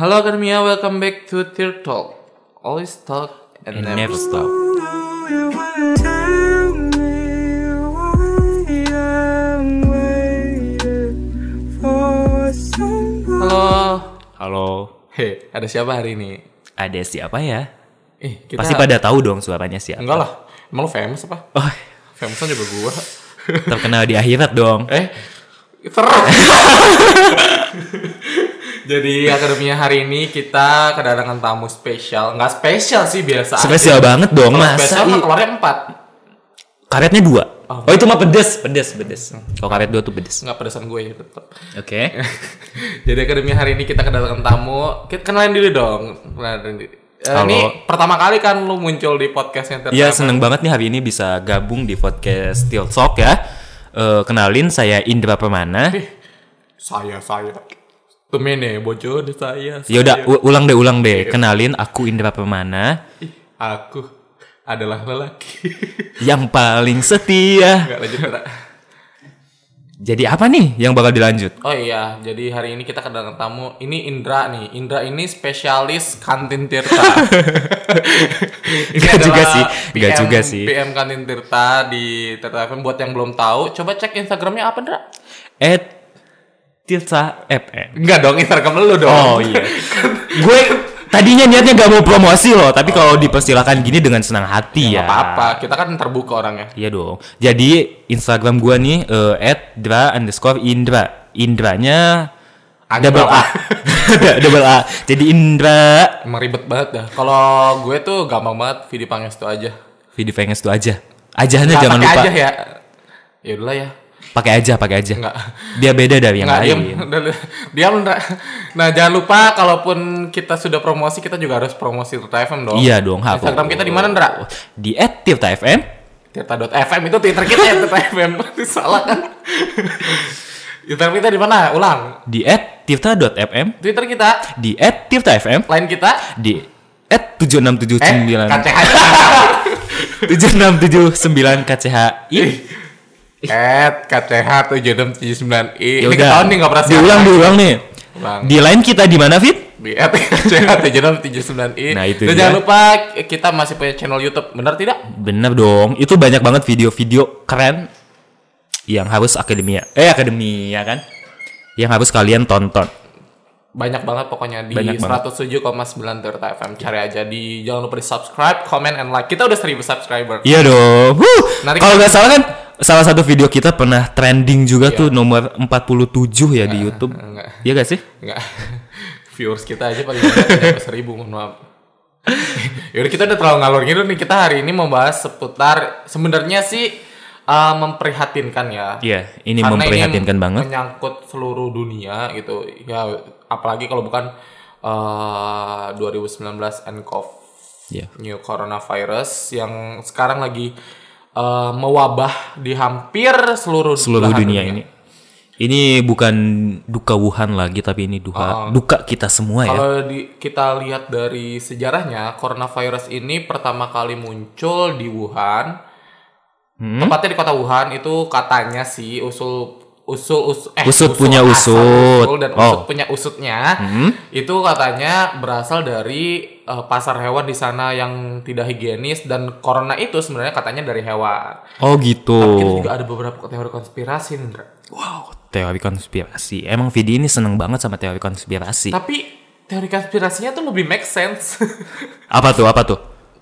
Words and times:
Halo 0.00 0.24
Akademia, 0.24 0.64
welcome 0.64 0.96
back 0.96 1.28
to 1.28 1.44
Tear 1.52 1.84
Talk. 1.84 2.16
Always 2.64 3.04
talk 3.04 3.52
and, 3.68 3.76
And 3.76 3.84
never 3.84 4.00
never 4.00 4.16
stop. 4.16 4.48
Halo. 13.28 13.68
Halo, 14.40 14.68
Hei, 15.12 15.52
ada 15.52 15.68
siapa 15.68 15.92
hari 15.92 16.16
ini? 16.16 16.40
ada 16.72 17.00
siapa 17.04 17.36
ya? 17.44 17.68
Eh, 18.16 18.48
kita 18.48 18.56
Pasti 18.56 18.72
pada 18.72 18.96
tahu 18.96 19.20
dong 19.20 19.44
suaranya 19.44 19.76
siapa. 19.76 20.00
Enggak 20.00 20.16
lah. 20.16 20.48
Emang 20.72 20.88
lu 20.88 20.88
famous 20.88 21.28
apa? 21.28 21.44
Oh, 21.52 21.70
Famous 22.16 22.40
juga 22.40 22.64
gua. 22.72 22.92
terkenal 23.68 24.08
di 24.08 24.16
akhirat 24.16 24.56
dong. 24.56 24.88
eh, 24.88 25.12
seru. 25.92 26.08
Jadi 28.90 29.30
Akademia 29.30 29.78
hari 29.78 30.02
ini 30.02 30.26
kita 30.26 30.92
kedatangan 30.92 31.38
tamu 31.38 31.70
spesial. 31.70 32.34
Nggak 32.34 32.58
spesial 32.58 33.06
sih 33.06 33.22
biasa. 33.22 33.54
aja. 33.54 33.62
Spesial 33.62 34.02
banget 34.02 34.34
dong, 34.34 34.50
Kalau 34.50 34.58
masa 34.60 34.74
spesial 34.76 35.04
mah 35.04 35.14
i- 35.14 35.22
keluarnya 35.22 35.48
empat. 35.54 35.76
karetnya 36.90 37.22
dua. 37.22 37.44
Oh, 37.70 37.86
itu 37.86 38.02
mah 38.02 38.18
pedes, 38.18 38.58
pedes, 38.58 38.98
pedes. 38.98 39.30
Kalau 39.30 39.70
karet 39.70 39.86
dua 39.86 40.02
tuh 40.02 40.10
pedes. 40.10 40.42
Nggak 40.42 40.58
pedesan 40.58 40.90
gue 40.90 41.00
ya 41.00 41.14
tetap. 41.14 41.44
Oke. 41.78 42.02
Jadi 43.06 43.18
Akademia 43.20 43.54
hari 43.54 43.78
ini 43.78 43.86
kita 43.86 44.02
kedatangan 44.02 44.42
tamu. 44.42 45.06
Kita 45.06 45.22
kenalin 45.22 45.54
dulu 45.54 45.68
dong. 45.70 46.02
Kenalin 46.34 46.74
diri. 46.76 46.98
Eh, 47.20 47.30
Halo. 47.30 47.46
ini 47.46 47.58
pertama 47.86 48.16
kali 48.16 48.40
kan 48.40 48.58
lu 48.58 48.74
muncul 48.74 49.14
di 49.14 49.28
podcast 49.28 49.68
yang 49.70 49.80
Iya, 49.92 50.08
seneng 50.10 50.40
banget 50.40 50.64
nih 50.64 50.72
hari 50.72 50.84
ini 50.88 50.98
bisa 50.98 51.38
gabung 51.38 51.84
di 51.84 51.94
podcast 51.94 52.66
Steel 52.66 52.90
Talk 52.90 53.22
ya. 53.22 53.38
Eh, 53.92 54.22
kenalin 54.26 54.66
saya 54.66 54.98
Indra 55.06 55.38
Permana. 55.38 55.94
Saya, 56.74 57.22
saya. 57.22 57.54
Temen 58.30 58.56
nih, 58.56 58.78
bocor 58.78 59.26
deh 59.26 59.34
saya. 59.34 59.82
Ya 59.84 59.98
udah 60.00 60.16
saya. 60.22 60.30
u- 60.30 60.42
ulang 60.46 60.64
deh, 60.64 60.76
ulang 60.78 61.02
deh. 61.02 61.26
Kenalin 61.26 61.74
aku 61.74 62.06
Indra 62.06 62.30
Permana 62.30 63.10
Ih, 63.18 63.30
Aku 63.58 64.06
adalah 64.62 65.02
lelaki. 65.02 65.66
yang 66.28 66.46
paling 66.46 67.02
setia. 67.02 67.90
Enggak 67.90 68.00
lanjut. 68.00 68.20
Jadi 70.00 70.24
apa 70.24 70.48
nih 70.48 70.80
yang 70.80 70.96
bakal 70.96 71.12
dilanjut? 71.12 71.60
Oh 71.60 71.76
iya, 71.76 72.16
jadi 72.24 72.48
hari 72.56 72.72
ini 72.72 72.88
kita 72.88 73.04
kedatangan 73.04 73.36
tamu. 73.36 73.76
Ini 73.76 74.08
Indra 74.08 74.48
nih. 74.48 74.72
Indra 74.72 75.04
ini 75.04 75.28
spesialis 75.28 76.16
kantin 76.16 76.72
Tirta. 76.72 76.96
ini 78.96 78.96
Nggak 78.96 79.18
juga 79.20 79.42
sih, 79.44 79.64
nggak 79.92 80.12
PM 80.14 80.20
juga 80.24 80.38
sih. 80.40 80.64
PM 80.64 80.96
kantin 80.96 81.28
Tirta 81.28 81.84
di 81.84 82.32
Tirta 82.40 82.64
FM. 82.64 82.80
Buat 82.80 82.96
yang 82.96 83.12
belum 83.12 83.36
tahu, 83.36 83.76
coba 83.76 83.92
cek 83.92 84.16
Instagramnya 84.16 84.72
apa, 84.72 84.78
Indra? 84.80 84.98
At 85.60 85.99
Tirta 86.90 87.46
FM. 87.46 88.02
Enggak 88.02 88.18
dong, 88.18 88.34
Instagram 88.34 88.72
lu 88.82 88.96
dong. 88.98 89.14
Oh 89.14 89.38
iya. 89.38 89.62
gue 90.42 90.58
tadinya 91.06 91.46
niatnya 91.46 91.78
gak 91.78 91.90
mau 91.94 92.02
promosi 92.02 92.50
loh, 92.50 92.74
tapi 92.74 92.90
kalau 92.90 93.14
dipersilakan 93.14 93.86
gini 93.86 94.02
dengan 94.02 94.26
senang 94.26 94.50
hati 94.50 94.98
ya. 94.98 95.06
Nggak 95.06 95.06
apa-apa, 95.06 95.46
kita 95.62 95.74
kan 95.78 95.88
terbuka 95.94 96.32
orangnya. 96.42 96.66
Iya 96.74 96.90
dong. 96.90 97.22
Jadi 97.38 98.02
Instagram 98.10 98.58
gue 98.58 98.74
nih 98.74 98.98
at 99.38 99.78
dra 99.78 100.10
underscore 100.18 100.58
indra. 100.58 101.30
Indranya 101.30 102.26
Agak 102.90 103.14
double 103.14 103.30
A. 103.30 103.42
double 104.42 104.66
A. 104.66 104.78
Jadi 105.06 105.30
Indra. 105.30 106.10
Emang 106.26 106.42
ribet 106.42 106.66
banget 106.66 106.88
dah. 106.90 107.06
Kalau 107.14 107.86
gue 107.86 108.02
tuh 108.02 108.26
gampang 108.26 108.58
banget 108.58 108.90
video 108.90 109.06
pangestu 109.06 109.46
aja. 109.46 109.70
Video 110.18 110.34
pengen 110.34 110.58
itu 110.58 110.66
aja. 110.66 110.98
Ajahannya 111.38 111.78
Nggak, 111.78 111.84
jangan 111.86 112.00
lupa. 112.02 112.18
aja 112.18 112.30
ya. 112.34 112.50
Ya 113.46 113.52
udahlah 113.54 113.76
ya. 113.78 113.88
Pakai 114.30 114.62
aja, 114.62 114.78
pakai 114.78 115.02
aja. 115.02 115.14
Enggak. 115.18 115.34
Biar 115.76 115.94
beda 115.94 116.16
dari 116.16 116.38
yang 116.38 116.46
Enggak, 116.46 116.62
diam. 116.62 116.78
lain. 116.78 117.34
Diam, 117.74 117.92
Indra. 117.98 118.14
Nah, 118.72 118.88
jangan 118.94 119.12
lupa 119.12 119.52
kalaupun 119.52 119.98
kita 120.30 120.54
sudah 120.54 120.78
promosi, 120.78 121.18
kita 121.18 121.34
juga 121.34 121.58
harus 121.58 121.74
promosi 121.74 122.14
Tirta 122.14 122.38
FM 122.40 122.60
dong. 122.62 122.78
Iya 122.78 123.02
dong, 123.02 123.18
harus. 123.20 123.42
Instagram 123.42 123.66
kita 123.66 123.82
di 123.82 123.90
mana, 123.90 124.06
Indra? 124.06 124.46
Di 124.72 124.94
at 124.94 125.26
Tirta 125.26 125.50
FM. 125.50 125.82
Tirta.fm 126.30 127.00
itu 127.04 127.16
Twitter 127.18 127.42
kita 127.44 127.62
ya, 127.64 127.74
Tirta 127.82 127.98
FM. 128.06 128.30
Salah 128.70 129.02
kan? 129.02 129.18
Instagram 130.86 131.14
kita 131.18 131.28
di 131.28 131.38
mana? 131.42 131.74
Ulang. 131.74 132.22
Di 132.22 132.46
at 132.46 132.86
Tirta.fm. 132.86 133.82
Twitter 133.82 134.04
kita, 134.06 134.28
Di 134.54 134.78
Tirta 135.10 135.34
FM. 135.34 135.66
line 135.66 135.86
kita 135.86 136.10
Di 136.38 136.62
at 137.10 137.34
7679. 137.34 138.30
eh 138.30 138.46
KCH. 138.46 138.78
7679 140.30 141.66
KCHI. 141.66 142.42
At 143.42 144.04
KCH 144.04 144.50
7679i. 144.68 145.80
Ya 145.80 146.00
Ini 146.02 146.06
udah. 146.06 146.18
ketahuan 146.18 146.46
nih 146.46 146.56
nggak 146.58 146.70
pernah. 146.70 146.86
Diulang, 146.86 147.20
diulang 147.24 147.54
nih. 147.56 147.74
Ulang. 148.12 148.40
Di 148.44 148.56
line 148.58 148.82
kita 148.82 149.02
di 149.04 149.16
mana, 149.16 149.40
Fit? 149.40 149.56
Di 149.80 149.96
at 149.96 150.12
KCH 150.18 150.68
7679i. 150.84 151.96
Nah, 151.96 152.04
itu 152.04 152.22
Dan 152.22 152.36
dia. 152.36 152.40
jangan 152.44 152.54
lupa 152.58 152.80
kita 153.16 153.48
masih 153.48 153.74
punya 153.74 153.94
channel 153.94 154.20
YouTube. 154.20 154.52
Benar 154.52 154.76
tidak? 154.76 154.96
Bener 155.16 155.52
dong. 155.52 155.96
Itu 155.96 156.20
banyak 156.20 156.40
banget 156.40 156.62
video-video 156.64 157.48
keren 157.48 157.88
yang 158.84 159.08
harus 159.08 159.34
akademia. 159.34 159.88
Eh, 159.94 160.06
akademia 160.06 160.84
kan? 160.84 160.98
Yang 161.74 161.90
harus 161.96 162.08
kalian 162.10 162.44
tonton. 162.44 162.88
banyak 163.70 164.02
banget 164.02 164.26
pokoknya 164.26 164.66
di 164.66 164.74
Banyak 164.74 164.98
banget. 164.98 165.30
107,9 165.30 165.62
Tirta 166.18 166.58
FM 166.58 166.74
cari 166.74 166.98
aja 166.98 167.22
di 167.22 167.62
jangan 167.62 167.86
lupa 167.86 167.96
di 167.96 168.02
subscribe, 168.02 168.58
comment, 168.66 168.98
and 168.98 169.14
like 169.14 169.30
kita 169.30 169.46
udah 169.46 169.54
1000 169.54 169.78
subscriber 169.78 170.42
Iya 170.42 170.66
dong. 170.66 171.14
Huh. 171.14 171.42
Nanti 171.62 171.78
Kalau 171.78 171.94
nggak 171.94 172.10
salah 172.10 172.34
kan 172.34 172.42
salah 172.80 173.04
satu 173.04 173.20
video 173.20 173.46
kita 173.46 173.72
pernah 173.72 174.08
trending 174.08 174.64
juga 174.64 174.88
tuh 174.90 175.08
nomor 175.08 175.52
47 175.54 176.56
ya 176.56 176.64
di 176.64 176.80
YouTube. 176.80 177.12
enggak. 177.12 177.60
Iya 177.60 177.72
gak 177.74 177.88
sih? 177.88 177.98
enggak 178.18 178.40
viewers 179.36 179.64
kita 179.64 179.88
aja 179.88 180.02
paling 180.02 180.20
banyak 180.20 180.80
1000 180.82 181.00
mohon 181.06 181.28
maaf 181.28 181.52
Yaudah 182.92 183.08
kita 183.08 183.24
udah 183.24 183.36
terlalu 183.36 183.56
ngalor 183.58 183.82
gitu 183.84 184.00
nih 184.02 184.18
kita 184.18 184.34
hari 184.36 184.56
ini 184.60 184.72
membahas 184.72 185.24
seputar 185.24 186.04
sebenarnya 186.04 186.60
sih 186.60 186.92
uh, 187.44 187.72
memprihatinkan 187.74 188.66
ya 188.68 188.88
Iya, 189.00 189.20
ini 189.44 189.60
Karena 189.60 189.72
memprihatinkan 189.76 190.36
ini 190.36 190.42
banget. 190.42 190.62
menyangkut 190.68 191.24
seluruh 191.26 191.72
dunia 191.72 192.28
gitu 192.32 192.68
ya 192.84 193.08
apalagi 193.46 193.88
kalau 193.88 194.04
bukan 194.04 194.36
uh, 194.84 195.96
2019 195.96 196.44
nCoV 197.00 197.26
Iya. 197.90 198.06
new 198.22 198.38
coronavirus 198.38 199.50
yang 199.50 199.72
sekarang 200.04 200.38
lagi 200.38 200.76
uh, 201.34 201.70
mewabah 201.74 202.58
di 202.58 202.74
hampir 202.74 203.34
seluruh 203.54 203.94
Seluruh 203.98 204.30
belahan 204.30 204.42
dunia 204.42 204.62
ini. 204.66 204.82
Ini 205.60 206.00
bukan 206.08 206.34
duka 206.88 207.12
Wuhan 207.20 207.52
lagi 207.52 207.84
tapi 207.84 208.08
ini 208.08 208.16
duka 208.16 208.72
duka 208.72 209.04
kita 209.04 209.28
semua 209.28 209.68
ya. 209.68 209.76
Kalau 209.76 210.08
di, 210.08 210.32
kita 210.40 210.80
lihat 210.80 211.12
dari 211.12 211.60
sejarahnya, 211.60 212.32
coronavirus 212.40 213.12
ini 213.12 213.44
pertama 213.44 213.92
kali 213.92 214.16
muncul 214.16 214.96
di 214.96 215.04
Wuhan. 215.04 215.84
Hmm? 216.80 217.04
Tepatnya 217.04 217.28
di 217.28 217.36
kota 217.36 217.52
Wuhan 217.52 217.92
itu 217.92 218.24
katanya 218.32 218.88
sih 218.88 219.20
usul 219.20 219.79
usul 220.10 220.50
us, 220.50 220.66
eh, 220.74 220.82
Usut 220.82 221.14
punya 221.14 221.38
asal 221.40 221.78
usut. 221.78 222.26
usul 222.26 222.38
dan 222.38 222.50
Oh. 222.52 222.58
usut 222.58 222.82
punya 222.84 223.04
usutnya 223.06 223.58
itu 224.30 224.54
katanya 224.60 225.38
berasal 225.38 225.80
dari 225.80 226.24
eh, 226.60 226.84
pasar 226.84 227.18
hewan 227.18 227.46
di 227.46 227.54
sana 227.54 227.90
yang 227.90 228.12
tidak 228.42 228.66
higienis 228.66 229.24
dan 229.24 229.58
corona 229.58 229.94
itu 229.94 230.18
sebenarnya 230.18 230.50
katanya 230.50 230.82
dari 230.84 231.00
hewan. 231.00 231.62
Oh 231.78 231.94
gitu. 231.96 232.34
Tapi 232.34 232.58
kita 232.58 232.72
juga 232.80 232.90
ada 232.92 233.04
beberapa 233.04 233.38
teori 233.42 233.70
konspirasi, 233.70 234.30
Indra. 234.34 234.66
Wow, 234.90 235.30
teori 235.48 235.78
konspirasi. 235.78 236.66
Emang 236.66 236.90
Vidi 236.90 237.14
ini 237.14 237.26
seneng 237.26 237.54
banget 237.54 237.78
sama 237.80 237.94
teori 237.94 238.18
konspirasi. 238.18 238.90
Tapi 238.90 239.16
teori 239.64 239.86
konspirasinya 239.86 240.50
tuh 240.50 240.66
lebih 240.66 240.82
make 240.84 241.02
sense. 241.02 241.62
Apa 242.26 242.50
tuh? 242.50 242.66
Apa 242.66 242.82
tuh? 242.82 242.98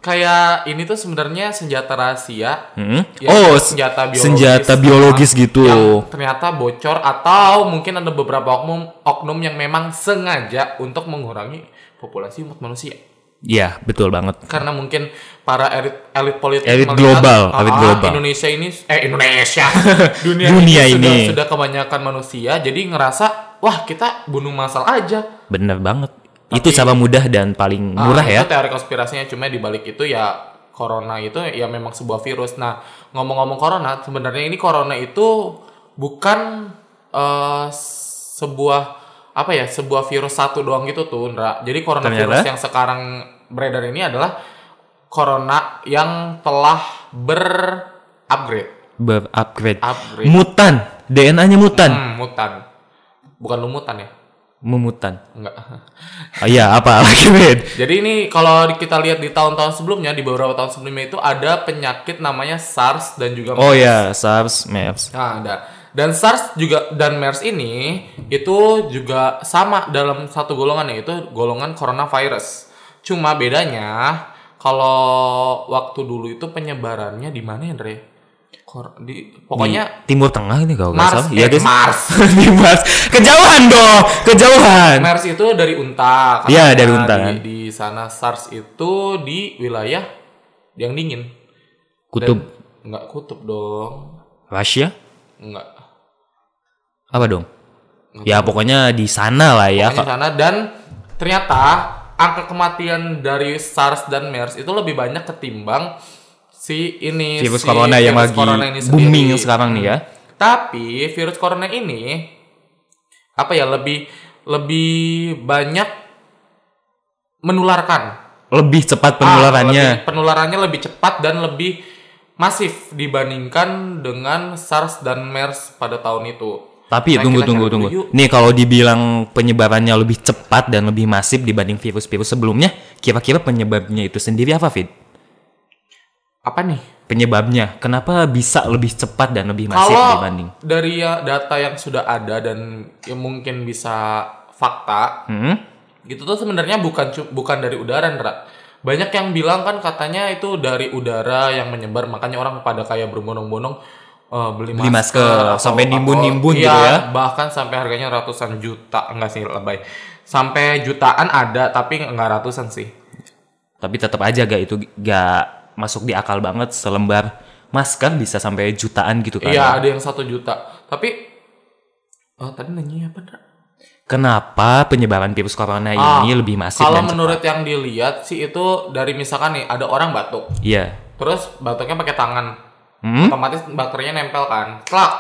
Kayak 0.08 0.64
ini 0.64 0.88
tuh 0.88 0.96
sebenarnya 0.96 1.52
senjata 1.52 1.92
rahasia. 1.92 2.72
Hmm? 2.72 3.04
yang 3.20 3.28
oh, 3.28 3.60
senjata 3.60 4.08
biologis. 4.08 4.24
senjata 4.24 4.72
biologis 4.80 5.30
Yang- 5.36 5.40
gitu. 5.44 5.60
Yang 5.68 6.08
ternyata 6.08 6.46
bocor 6.56 6.96
atau 7.04 7.68
mungkin 7.68 8.00
ada 8.00 8.08
beberapa 8.08 8.48
oknum 8.64 9.04
oknum 9.04 9.38
yang 9.44 9.60
memang 9.60 9.92
sengaja 9.92 10.80
untuk 10.80 11.04
mengurangi 11.04 11.68
populasi 12.00 12.48
umat 12.48 12.64
manusia. 12.64 12.96
Iya, 13.38 13.78
betul 13.86 14.10
banget. 14.10 14.34
Karena 14.50 14.74
mungkin 14.74 15.14
para 15.46 15.70
elit 15.70 16.10
elit 16.10 16.36
politik 16.42 16.66
Elit 16.66 16.90
melihat, 16.90 17.22
global, 17.22 17.42
"Ah, 17.54 17.62
elit 17.62 17.76
global." 17.78 18.10
Indonesia 18.10 18.48
ini 18.50 18.66
eh 18.66 19.00
Indonesia 19.06 19.66
dunia, 20.26 20.46
Dunia 20.50 20.82
ini, 20.90 20.98
ini. 20.98 21.06
Sudah, 21.06 21.14
sudah 21.30 21.46
kebanyakan 21.46 22.00
manusia 22.02 22.58
jadi 22.58 22.80
ngerasa 22.90 23.26
wah 23.62 23.86
kita 23.86 24.26
bunuh 24.26 24.50
massal 24.50 24.82
aja. 24.90 25.22
Bener 25.46 25.78
banget. 25.78 26.10
Itu 26.48 26.68
cara 26.72 26.96
mudah 26.96 27.28
dan 27.28 27.52
paling 27.52 27.92
murah 27.92 28.24
Ah, 28.24 28.32
ya. 28.32 28.40
Itu 28.44 28.48
teori 28.48 28.68
konspirasinya 28.72 29.24
cuma 29.28 29.52
di 29.52 29.60
balik 29.60 29.84
itu 29.84 30.08
ya 30.08 30.56
corona 30.72 31.18
itu 31.20 31.36
ya 31.52 31.66
memang 31.68 31.92
sebuah 31.92 32.22
virus. 32.24 32.56
Nah, 32.56 32.80
ngomong-ngomong 33.12 33.58
corona, 33.58 33.98
sebenarnya 34.00 34.46
ini 34.48 34.56
corona 34.56 34.94
itu 34.96 35.58
bukan 35.98 36.70
eh, 37.10 37.66
sebuah 38.38 38.82
apa 39.34 39.50
ya, 39.54 39.66
sebuah 39.66 40.06
virus 40.06 40.38
satu 40.38 40.62
doang 40.62 40.86
gitu 40.88 41.06
tuh, 41.10 41.30
Ndra. 41.30 41.62
Jadi 41.66 41.78
coronavirus 41.82 42.42
Ternyata? 42.42 42.50
yang 42.50 42.58
sekarang 42.58 43.00
beredar 43.50 43.82
ini 43.86 44.00
adalah 44.06 44.38
corona 45.10 45.82
yang 45.84 46.40
telah 46.42 47.10
ber-upgrade. 47.14 48.70
Berupgrade. 48.98 49.80
Upgrade. 49.80 50.26
Mutan. 50.26 50.74
DNA-nya 51.08 51.56
mutan. 51.56 51.90
Hmm, 51.90 52.12
mutan. 52.18 52.66
Bukan 53.38 53.58
lumutan 53.62 53.96
ya? 54.02 54.08
Mumutan. 54.58 55.22
Enggak. 55.38 55.54
Oh 56.38 56.46
iya, 56.46 56.70
apa 56.70 56.98
lagi, 57.02 57.26
Fit? 57.34 57.58
Jadi 57.82 57.94
ini 57.98 58.14
kalau 58.30 58.70
kita 58.78 59.02
lihat 59.02 59.18
di 59.18 59.34
tahun-tahun 59.34 59.74
sebelumnya, 59.74 60.14
di 60.14 60.22
beberapa 60.22 60.54
tahun 60.54 60.70
sebelumnya 60.70 61.10
itu 61.10 61.18
ada 61.18 61.66
penyakit 61.66 62.22
namanya 62.22 62.58
SARS 62.62 63.18
dan 63.18 63.34
juga 63.34 63.58
Oh 63.58 63.74
ya, 63.74 64.14
SARS, 64.14 64.70
MERS. 64.70 65.10
Nah, 65.10 65.42
ada. 65.42 65.54
Dan 65.90 66.14
SARS 66.14 66.54
juga 66.54 66.94
dan 66.94 67.18
MERS 67.18 67.42
ini 67.42 68.06
itu 68.30 68.86
juga 68.86 69.42
sama 69.42 69.90
dalam 69.90 70.30
satu 70.30 70.54
golongan 70.54 70.94
yaitu 70.94 71.10
golongan 71.34 71.74
coronavirus. 71.74 72.70
Cuma 73.02 73.34
bedanya 73.34 74.14
kalau 74.62 75.66
waktu 75.66 76.00
dulu 76.06 76.26
itu 76.30 76.46
penyebarannya 76.50 77.34
di 77.34 77.42
mana 77.42 77.66
ya, 77.66 77.74
Andre? 77.74 78.17
Kor- 78.68 79.00
di 79.00 79.32
pokoknya 79.48 80.04
Timur 80.04 80.28
Tengah 80.28 80.60
ini 80.60 80.76
kalau 80.76 80.92
nggak 80.92 81.00
Mars, 81.00 81.14
salah. 81.24 81.28
Iya, 81.32 81.46
eh. 81.48 81.62
Mars. 81.64 82.00
di 82.36 82.48
Mars. 82.52 82.80
Kejauhan 83.08 83.62
dong, 83.72 84.00
kejauhan. 84.28 84.96
MERS 85.00 85.24
itu 85.24 85.44
dari 85.56 85.72
unta. 85.72 86.44
Iya, 86.44 86.76
dari 86.76 86.92
unta, 86.92 87.14
Di, 87.16 87.22
kan. 87.24 87.34
di 87.40 87.58
sana 87.72 88.12
SARS 88.12 88.52
itu 88.52 88.92
di 89.24 89.56
wilayah 89.56 90.04
yang 90.76 90.92
dingin. 90.92 91.32
Kutub 92.12 92.36
Dan- 92.36 92.56
Enggak 92.84 93.04
kutub 93.08 93.40
dong. 93.42 94.20
Rusia? 94.52 94.92
Enggak. 95.40 95.64
Apa 97.08 97.24
dong? 97.24 97.44
Ya 98.24 98.44
pokoknya 98.44 98.92
di 98.92 99.08
sana 99.08 99.56
lah 99.56 99.72
ya. 99.72 99.88
Pokoknya 99.88 100.12
sana 100.12 100.28
dan 100.36 100.54
ternyata 101.16 101.60
angka 102.20 102.44
kematian 102.44 103.24
dari 103.24 103.56
SARS 103.56 104.12
dan 104.12 104.28
MERS 104.28 104.60
itu 104.60 104.68
lebih 104.68 104.92
banyak 104.92 105.24
ketimbang 105.24 105.96
si 106.68 107.00
ini 107.00 107.40
Virus 107.40 107.64
si 107.64 107.66
corona 107.66 107.96
yang 107.96 108.12
virus 108.12 108.28
lagi 108.28 108.36
corona 108.36 108.64
ini 108.68 108.80
booming 108.84 109.26
sendiri. 109.32 109.40
sekarang 109.40 109.68
nih 109.72 109.84
ya. 109.88 109.96
Tapi 110.36 110.86
virus 111.08 111.40
corona 111.40 111.64
ini 111.64 112.28
apa 113.32 113.56
ya 113.56 113.64
lebih 113.64 114.04
lebih 114.44 114.92
banyak 115.40 115.88
menularkan. 117.40 118.02
Lebih 118.48 118.82
cepat 118.86 119.16
Ah, 119.16 119.18
penularannya. 119.18 119.72
lebih- 119.72 120.04
penularannya 120.04 120.58
lebih 120.58 120.80
cepat 120.82 121.20
dan 121.20 121.40
lebih 121.40 121.80
masif 122.34 122.92
dibandingkan 122.92 124.00
dengan 124.00 124.54
SARS 124.54 125.00
dan 125.00 125.24
MERS 125.24 125.76
pada 125.76 125.98
tahun 125.98 126.34
itu. 126.34 126.64
Tapi 126.88 127.16
Nah, 127.16 127.24
tunggu 127.24 127.40
tunggu 127.44 127.66
tunggu. 127.68 127.88
yuk. 127.88 128.06
Nih 128.10 128.28
kalau 128.28 128.48
dibilang 128.48 129.28
penyebarannya 129.28 129.92
lebih 129.94 130.16
cepat 130.18 130.68
dan 130.68 130.88
lebih 130.88 131.04
masif 131.04 131.44
dibanding 131.44 131.76
virus-virus 131.76 132.32
sebelumnya, 132.32 132.72
kira-kira 132.96 133.36
penyebabnya 133.38 134.04
itu 134.04 134.16
sendiri 134.16 134.52
apa, 134.52 134.68
Fit? 134.68 134.88
Apa 136.48 136.64
nih? 136.64 136.80
Penyebabnya 137.04 137.76
kenapa 137.80 138.24
bisa 138.24 138.64
lebih 138.68 138.92
cepat 138.92 139.32
dan 139.32 139.48
lebih 139.48 139.68
masif 139.68 139.92
Kalau 139.92 140.20
dibanding? 140.20 140.48
dari 140.60 141.00
ya 141.00 141.20
data 141.20 141.56
yang 141.56 141.76
sudah 141.76 142.04
ada 142.04 142.40
dan 142.40 142.84
yang 143.04 143.20
mungkin 143.20 143.64
bisa 143.64 144.24
fakta, 144.52 145.24
Hmm? 145.28 145.56
itu 146.04 146.20
tuh 146.20 146.36
sebenarnya 146.36 146.80
bukan 146.80 147.12
bukan 147.32 147.60
dari 147.60 147.76
udara, 147.76 148.08
Ndra. 148.12 148.32
Banyak 148.84 149.08
yang 149.08 149.32
bilang 149.32 149.64
kan 149.64 149.80
katanya 149.80 150.28
itu 150.28 150.60
dari 150.60 150.92
udara 150.92 151.48
yang 151.48 151.72
menyebar, 151.72 152.08
makanya 152.08 152.40
orang 152.40 152.60
pada 152.60 152.84
kayak 152.84 153.08
berbondong-bondong 153.08 153.76
eh, 154.28 154.50
beli, 154.56 154.76
Beli 154.76 154.92
masker, 154.92 155.56
sampai 155.56 155.88
nimbun-nimbun 155.88 156.54
iya, 156.60 156.64
gitu 156.68 156.78
ya. 156.84 156.96
Bahkan 157.08 157.48
sampai 157.48 157.76
harganya 157.80 158.12
ratusan 158.12 158.60
juta, 158.60 159.08
enggak 159.08 159.32
sih 159.32 159.42
lebay. 159.48 159.80
Sampai 160.28 160.84
jutaan 160.84 161.32
ada, 161.32 161.72
tapi 161.72 162.04
enggak 162.04 162.40
ratusan 162.40 162.68
sih. 162.68 162.84
Tapi 163.80 163.96
tetap 163.96 164.20
aja 164.20 164.44
gak 164.44 164.60
itu 164.60 164.74
gak 165.00 165.57
masuk 165.78 166.02
di 166.02 166.12
akal 166.12 166.42
banget 166.42 166.74
selembar 166.74 167.38
masker 167.70 168.18
bisa 168.18 168.36
sampai 168.36 168.74
jutaan 168.74 169.22
gitu 169.22 169.38
kan. 169.38 169.48
Iya, 169.48 169.78
ada 169.78 169.86
yang 169.86 170.02
satu 170.02 170.20
juta. 170.20 170.58
Tapi 170.84 171.08
oh, 172.36 172.50
tadi 172.50 172.74
nanya 172.74 173.06
apa, 173.06 173.18
Ndra? 173.22 173.38
Kenapa 174.08 174.88
penyebaran 174.88 175.36
virus 175.36 175.52
corona 175.52 175.92
Ah, 175.92 176.24
ini 176.24 176.32
lebih 176.32 176.56
masif 176.56 176.80
Kalau 176.80 176.96
dan 176.96 177.04
cepat? 177.04 177.12
menurut 177.12 177.40
yang 177.44 177.60
dilihat 177.60 178.24
sih 178.24 178.40
itu 178.40 178.64
dari 178.88 179.12
misalkan 179.12 179.52
nih 179.52 179.64
ada 179.68 179.84
orang 179.84 180.10
batuk, 180.10 180.48
Iya. 180.58 180.96
terus 181.20 181.52
batuknya 181.60 181.92
pakai 181.94 182.16
tangan, 182.16 182.46
Hmm? 183.04 183.28
otomatis 183.28 183.60
bakterinya 183.68 184.16
nempel 184.16 184.48
kan, 184.48 184.80
klak, 184.82 185.12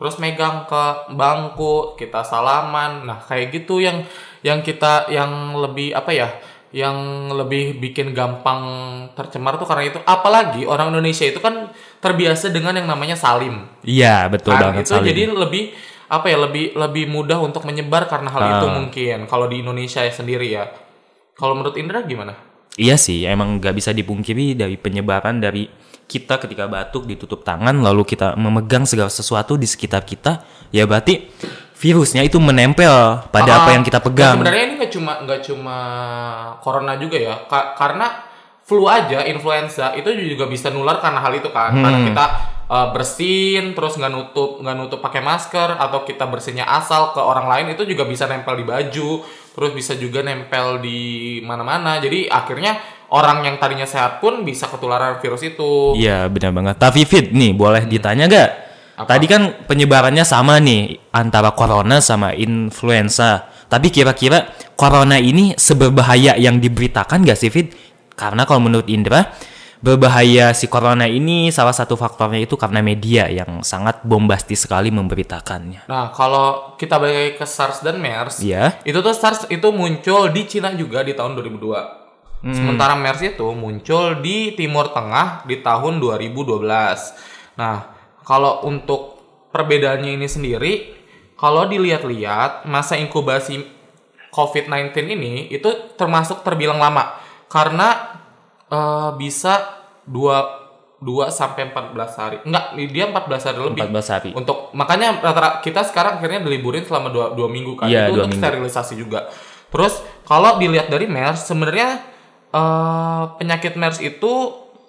terus 0.00 0.16
megang 0.16 0.64
ke 0.64 0.84
bangku, 1.12 1.94
kita 1.94 2.24
salaman, 2.24 3.04
nah 3.04 3.20
kayak 3.20 3.52
gitu 3.52 3.78
yang 3.78 4.00
yang 4.40 4.64
kita 4.64 5.04
yang 5.06 5.28
lebih 5.54 5.92
apa 5.92 6.10
ya, 6.10 6.32
yang 6.74 7.30
lebih 7.30 7.78
bikin 7.78 8.10
gampang 8.10 8.60
tercemar 9.14 9.54
tuh 9.54 9.64
karena 9.70 9.94
itu, 9.94 9.98
apalagi 10.02 10.66
orang 10.66 10.90
Indonesia 10.90 11.22
itu 11.22 11.38
kan 11.38 11.70
terbiasa 12.02 12.50
dengan 12.50 12.74
yang 12.74 12.90
namanya 12.90 13.14
salim, 13.14 13.62
Iya, 13.86 14.26
betul 14.26 14.58
kan 14.58 14.74
banget 14.74 14.90
itu 14.90 14.98
Salim. 14.98 15.06
jadi 15.06 15.22
lebih 15.30 15.64
apa 16.10 16.26
ya 16.28 16.36
lebih 16.36 16.74
lebih 16.74 17.06
mudah 17.08 17.38
untuk 17.38 17.62
menyebar 17.62 18.10
karena 18.10 18.28
hal 18.28 18.42
itu 18.58 18.66
Ah. 18.66 18.74
mungkin 18.74 19.18
kalau 19.30 19.46
di 19.46 19.62
Indonesia 19.62 20.02
sendiri 20.10 20.50
ya. 20.50 20.66
Kalau 21.34 21.54
menurut 21.54 21.74
Indra 21.74 22.02
gimana? 22.02 22.34
Iya 22.74 22.98
sih, 22.98 23.22
emang 23.22 23.62
nggak 23.62 23.74
bisa 23.74 23.90
dipungkiri 23.94 24.58
dari 24.58 24.74
penyebaran 24.74 25.38
dari 25.38 25.70
kita 26.04 26.42
ketika 26.42 26.66
batuk 26.68 27.06
ditutup 27.06 27.46
tangan 27.46 27.74
lalu 27.80 28.02
kita 28.04 28.34
memegang 28.34 28.82
segala 28.84 29.08
sesuatu 29.08 29.54
di 29.56 29.64
sekitar 29.64 30.02
kita, 30.02 30.42
ya 30.70 30.84
berarti 30.84 31.30
virusnya 31.74 32.22
itu 32.22 32.38
menempel 32.38 33.20
pada 33.28 33.50
apa 33.58 33.68
Ah, 33.70 33.74
yang 33.74 33.84
kita 33.84 33.98
pegang. 33.98 34.38
sebenarnya 34.38 34.62
ini 34.64 34.74
nggak 34.78 34.92
cuma 34.92 35.12
nggak 35.20 35.40
cuma 35.42 35.78
corona 36.58 36.94
juga 36.96 37.18
ya, 37.18 37.34
Ka- 37.44 37.74
karena 37.74 38.06
flu 38.64 38.88
aja, 38.88 39.20
influenza 39.24 39.92
itu 39.92 40.08
juga 40.16 40.46
bisa 40.46 40.72
nular 40.72 40.96
karena 40.96 41.20
hal 41.20 41.34
itu 41.34 41.50
kan. 41.50 41.74
Karena 41.74 41.98
Hmm. 42.00 42.08
kita 42.08 42.26
uh, 42.64 42.88
bersin 42.90 43.76
terus 43.76 43.92
nggak 43.94 44.08
nutup 44.08 44.56
nggak 44.58 44.72
nutup 44.74 44.98
pakai 44.98 45.20
masker 45.20 45.76
atau 45.76 46.00
kita 46.02 46.24
bersihnya 46.24 46.64
asal 46.64 47.12
ke 47.12 47.20
orang 47.20 47.44
lain 47.44 47.76
itu 47.76 47.84
juga 47.84 48.08
bisa 48.08 48.24
nempel 48.24 48.56
di 48.56 48.64
baju, 48.64 49.20
terus 49.52 49.70
bisa 49.70 49.92
juga 49.94 50.24
nempel 50.24 50.80
di 50.80 51.00
mana-mana. 51.40 52.00
Jadi 52.00 52.24
akhirnya 52.24 52.80
orang 53.12 53.44
yang 53.44 53.60
tadinya 53.60 53.84
sehat 53.84 54.16
pun 54.18 54.40
bisa 54.42 54.64
ketularan 54.66 55.20
virus 55.20 55.44
itu. 55.44 55.92
Iya, 55.94 56.32
benar 56.32 56.56
banget. 56.56 56.76
Tapi 56.78 57.04
Fit, 57.04 57.30
nih 57.30 57.52
boleh 57.52 57.84
ditanya 57.84 58.24
gak? 58.26 58.50
Apa? 58.94 59.18
Tadi 59.18 59.26
kan 59.26 59.42
penyebarannya 59.66 60.22
sama 60.22 60.62
nih 60.62 61.10
antara 61.10 61.50
corona 61.54 61.98
sama 61.98 62.30
influenza. 62.34 63.50
Tapi 63.66 63.90
kira-kira 63.90 64.54
corona 64.78 65.18
ini 65.18 65.56
seberbahaya 65.58 66.38
yang 66.38 66.62
diberitakan 66.62 67.26
gak 67.26 67.38
sih 67.38 67.50
Fit? 67.50 67.74
Karena 68.14 68.46
kalau 68.46 68.62
menurut 68.62 68.86
Indra, 68.86 69.34
berbahaya 69.82 70.54
si 70.56 70.70
corona 70.70 71.04
ini 71.04 71.50
salah 71.50 71.74
satu 71.74 71.98
faktornya 71.98 72.40
itu 72.40 72.54
karena 72.56 72.80
media 72.80 73.26
yang 73.26 73.66
sangat 73.66 74.00
bombastis 74.06 74.64
sekali 74.64 74.88
memberitakannya. 74.94 75.90
Nah, 75.90 76.14
kalau 76.14 76.78
kita 76.80 76.96
balik 76.96 77.42
ke 77.42 77.44
SARS 77.44 77.82
dan 77.82 78.00
MERS, 78.00 78.40
Iya. 78.40 78.78
itu 78.86 78.96
tuh 79.02 79.12
SARS 79.12 79.50
itu 79.50 79.68
muncul 79.74 80.30
di 80.30 80.46
Cina 80.46 80.70
juga 80.72 81.02
di 81.02 81.12
tahun 81.12 81.34
2002. 81.36 82.00
Sementara 82.44 82.92
MERS 82.92 83.36
itu 83.36 83.48
muncul 83.56 84.20
di 84.20 84.52
Timur 84.52 84.92
Tengah 84.92 85.48
di 85.48 85.64
tahun 85.64 85.96
2012. 85.96 87.16
Nah, 87.56 87.93
kalau 88.24 88.64
untuk 88.64 89.20
perbedaannya 89.52 90.16
ini 90.16 90.26
sendiri, 90.26 90.72
kalau 91.36 91.68
dilihat-lihat 91.68 92.64
masa 92.64 92.96
inkubasi 92.96 93.62
COVID-19 94.34 94.90
ini 95.14 95.46
itu 95.52 95.94
termasuk 95.94 96.42
terbilang 96.42 96.80
lama 96.82 97.14
karena 97.46 98.18
eh, 98.72 99.10
bisa 99.14 99.84
2 100.08 100.64
2 101.04 101.28
sampai 101.28 101.68
14 101.68 102.16
hari. 102.16 102.36
Enggak, 102.48 102.64
dia 102.88 103.04
14 103.12 103.44
hari 103.44 103.58
lebih. 103.60 103.82
14 103.92 104.08
hari. 104.16 104.30
Untuk 104.32 104.72
makanya 104.72 105.20
rata-rata 105.20 105.60
kita 105.60 105.84
sekarang 105.84 106.16
akhirnya 106.16 106.40
diliburin 106.40 106.80
selama 106.88 107.12
dua, 107.12 107.36
dua 107.36 107.44
minggu 107.52 107.76
kan 107.76 107.92
Iya, 107.92 108.08
itu 108.08 108.24
untuk 108.24 108.32
minggu. 108.32 108.40
sterilisasi 108.40 108.94
juga. 108.96 109.28
Terus 109.68 110.00
kalau 110.24 110.56
dilihat 110.56 110.88
dari 110.88 111.04
MERS 111.04 111.44
sebenarnya 111.44 112.00
eh, 112.56 113.22
penyakit 113.36 113.76
MERS 113.76 114.00
itu 114.00 114.32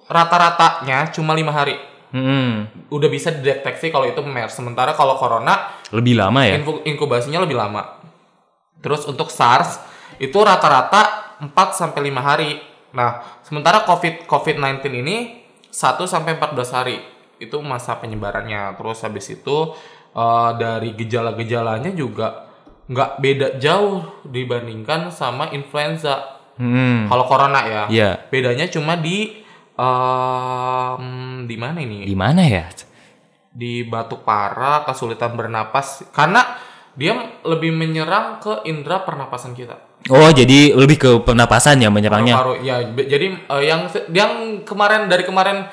rata-ratanya 0.08 1.12
cuma 1.12 1.36
lima 1.36 1.52
hari 1.52 1.76
Hmm, 2.16 2.72
udah 2.96 3.10
bisa 3.12 3.28
dideteksi 3.28 3.92
kalau 3.92 4.08
itu 4.08 4.24
MERS. 4.24 4.56
Sementara 4.56 4.96
kalau 4.96 5.20
corona 5.20 5.76
lebih 5.92 6.16
lama 6.16 6.48
ya? 6.48 6.56
inkubasinya 6.88 7.44
lebih 7.44 7.60
lama. 7.60 8.00
Terus 8.80 9.04
untuk 9.04 9.28
SARS 9.28 9.84
itu 10.16 10.40
rata-rata 10.40 11.36
4 11.44 11.52
sampai 11.76 12.08
5 12.08 12.24
hari. 12.24 12.64
Nah, 12.96 13.20
sementara 13.44 13.84
COVID 13.84 14.32
COVID-19 14.32 14.80
ini 15.04 15.44
1 15.68 16.08
sampai 16.08 16.40
14 16.40 16.72
hari. 16.72 17.04
Itu 17.36 17.60
masa 17.60 18.00
penyebarannya. 18.00 18.80
Terus 18.80 19.04
habis 19.04 19.28
itu 19.28 19.76
eh, 20.16 20.52
dari 20.56 20.96
gejala-gejalanya 20.96 21.92
juga 21.92 22.48
nggak 22.88 23.12
beda 23.20 23.48
jauh 23.60 24.24
dibandingkan 24.24 25.12
sama 25.12 25.52
influenza. 25.52 26.40
Hmm, 26.56 27.12
Kalau 27.12 27.28
corona 27.28 27.60
ya. 27.68 27.84
Iya. 27.92 28.12
Bedanya 28.32 28.72
cuma 28.72 28.96
di 28.96 29.44
em, 29.76 31.06
di 31.48 31.56
mana 31.60 31.78
ini? 31.84 32.08
di 32.08 32.16
mana 32.16 32.42
ya? 32.48 32.66
di 33.56 33.88
batuk 33.88 34.28
parah, 34.28 34.84
kesulitan 34.84 35.32
bernapas 35.40 36.04
karena 36.12 36.44
dia 36.96 37.40
lebih 37.48 37.72
menyerang 37.72 38.44
ke 38.44 38.68
indera 38.68 39.08
pernapasan 39.08 39.56
kita. 39.56 39.80
Oh, 40.12 40.30
jadi 40.30 40.76
lebih 40.76 40.98
ke 41.00 41.12
pernapasan 41.24 41.82
ya 41.82 41.90
menyerangnya? 41.90 42.36
Paru-paru. 42.36 42.62
Ya, 42.62 42.84
jadi 42.84 43.36
eh, 43.36 43.64
yang 43.64 43.88
yang 44.12 44.32
kemarin 44.68 45.08
dari 45.08 45.24
kemarin 45.24 45.66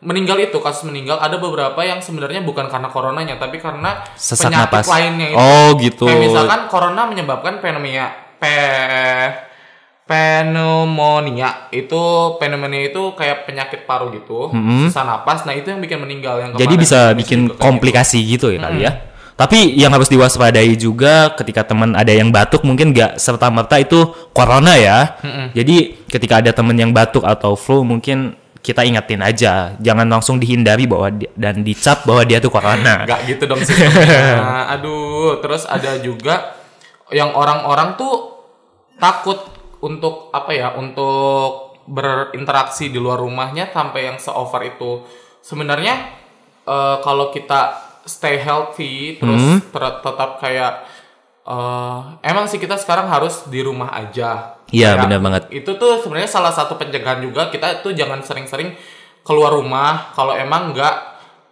meninggal 0.00 0.40
itu 0.40 0.56
kasus 0.60 0.88
meninggal 0.88 1.20
ada 1.20 1.36
beberapa 1.36 1.76
yang 1.84 2.00
sebenarnya 2.00 2.40
bukan 2.40 2.72
karena 2.72 2.88
coronanya 2.88 3.36
tapi 3.36 3.60
karena 3.60 4.00
Sesak 4.16 4.48
penyakit 4.48 4.72
napas. 4.72 4.86
lainnya 4.88 5.26
itu. 5.32 5.40
Oh, 5.40 5.68
gitu. 5.80 6.04
Kayak 6.08 6.20
misalkan 6.24 6.60
corona 6.72 7.02
menyebabkan 7.08 7.60
pneumonia 7.60 8.08
pe 8.40 8.52
pneumonia 10.10 11.70
itu 11.70 12.02
pneumonia 12.36 12.90
itu 12.90 13.14
kayak 13.14 13.46
penyakit 13.46 13.86
paru 13.86 14.10
gitu, 14.10 14.50
susah 14.90 15.06
napas. 15.06 15.46
Nah, 15.46 15.54
itu 15.54 15.70
yang 15.70 15.78
bikin 15.78 16.02
meninggal 16.02 16.42
yang 16.42 16.50
Jadi 16.58 16.74
bisa 16.74 17.14
bikin 17.14 17.46
kayak 17.46 17.54
gitu. 17.54 17.62
komplikasi 17.62 18.18
gitu 18.26 18.46
ya 18.50 18.58
kali 18.60 18.82
ya. 18.82 18.92
Tapi 19.38 19.72
yang 19.72 19.88
harus 19.96 20.12
diwaspadai 20.12 20.76
juga 20.76 21.32
ketika 21.32 21.64
teman 21.64 21.96
ada 21.96 22.12
yang 22.12 22.28
batuk 22.28 22.60
mungkin 22.60 22.92
nggak 22.92 23.16
serta 23.16 23.48
merta 23.48 23.80
itu 23.80 24.04
corona 24.36 24.76
ya. 24.76 25.16
Jadi 25.56 26.04
ketika 26.10 26.44
ada 26.44 26.52
teman 26.52 26.76
yang 26.76 26.92
batuk 26.92 27.24
atau 27.24 27.56
flu 27.56 27.80
mungkin 27.80 28.36
kita 28.60 28.84
ingetin 28.84 29.24
aja, 29.24 29.72
jangan 29.80 30.04
langsung 30.04 30.36
dihindari 30.36 30.84
bahwa 30.84 31.08
di- 31.08 31.32
dan 31.32 31.64
dicap 31.64 32.04
bahwa 32.04 32.28
dia 32.28 32.36
tuh 32.36 32.52
corona. 32.52 33.00
Nggak 33.08 33.20
gitu 33.32 33.42
dong 33.48 33.64
sistemnya. 33.64 34.68
Aduh, 34.76 35.40
terus 35.40 35.64
ada 35.64 35.96
juga 35.96 36.60
yang 37.08 37.32
orang-orang 37.32 37.96
tuh 37.96 38.44
takut 39.00 39.49
untuk 39.80 40.28
apa 40.30 40.50
ya? 40.50 40.68
Untuk 40.74 41.80
berinteraksi 41.84 42.86
di 42.86 42.96
luar 42.96 43.18
rumahnya 43.18 43.68
sampai 43.68 44.06
yang 44.06 44.16
se-over 44.16 44.62
itu. 44.64 45.02
Sebenarnya 45.40 45.94
eh, 46.62 46.96
kalau 47.00 47.28
kita 47.28 47.72
stay 48.04 48.38
healthy 48.38 49.16
terus 49.16 49.40
Hmm. 49.40 49.58
ter- 49.66 50.00
tetap 50.00 50.38
kayak 50.38 50.72
eh, 51.42 51.98
emang 52.22 52.46
sih 52.46 52.56
kita 52.56 52.76
sekarang 52.76 53.08
harus 53.08 53.48
di 53.48 53.60
rumah 53.60 53.90
aja. 53.90 54.60
Iya, 54.70 54.94
benar 54.96 55.18
banget. 55.18 55.42
Itu 55.50 55.74
tuh 55.74 55.98
sebenarnya 55.98 56.30
salah 56.30 56.52
satu 56.52 56.76
pencegahan 56.76 57.18
juga 57.20 57.48
kita 57.48 57.80
tuh 57.80 57.90
jangan 57.90 58.22
sering-sering 58.22 58.76
keluar 59.20 59.50
rumah 59.50 60.14
kalau 60.14 60.32
emang 60.32 60.70
nggak 60.70 60.94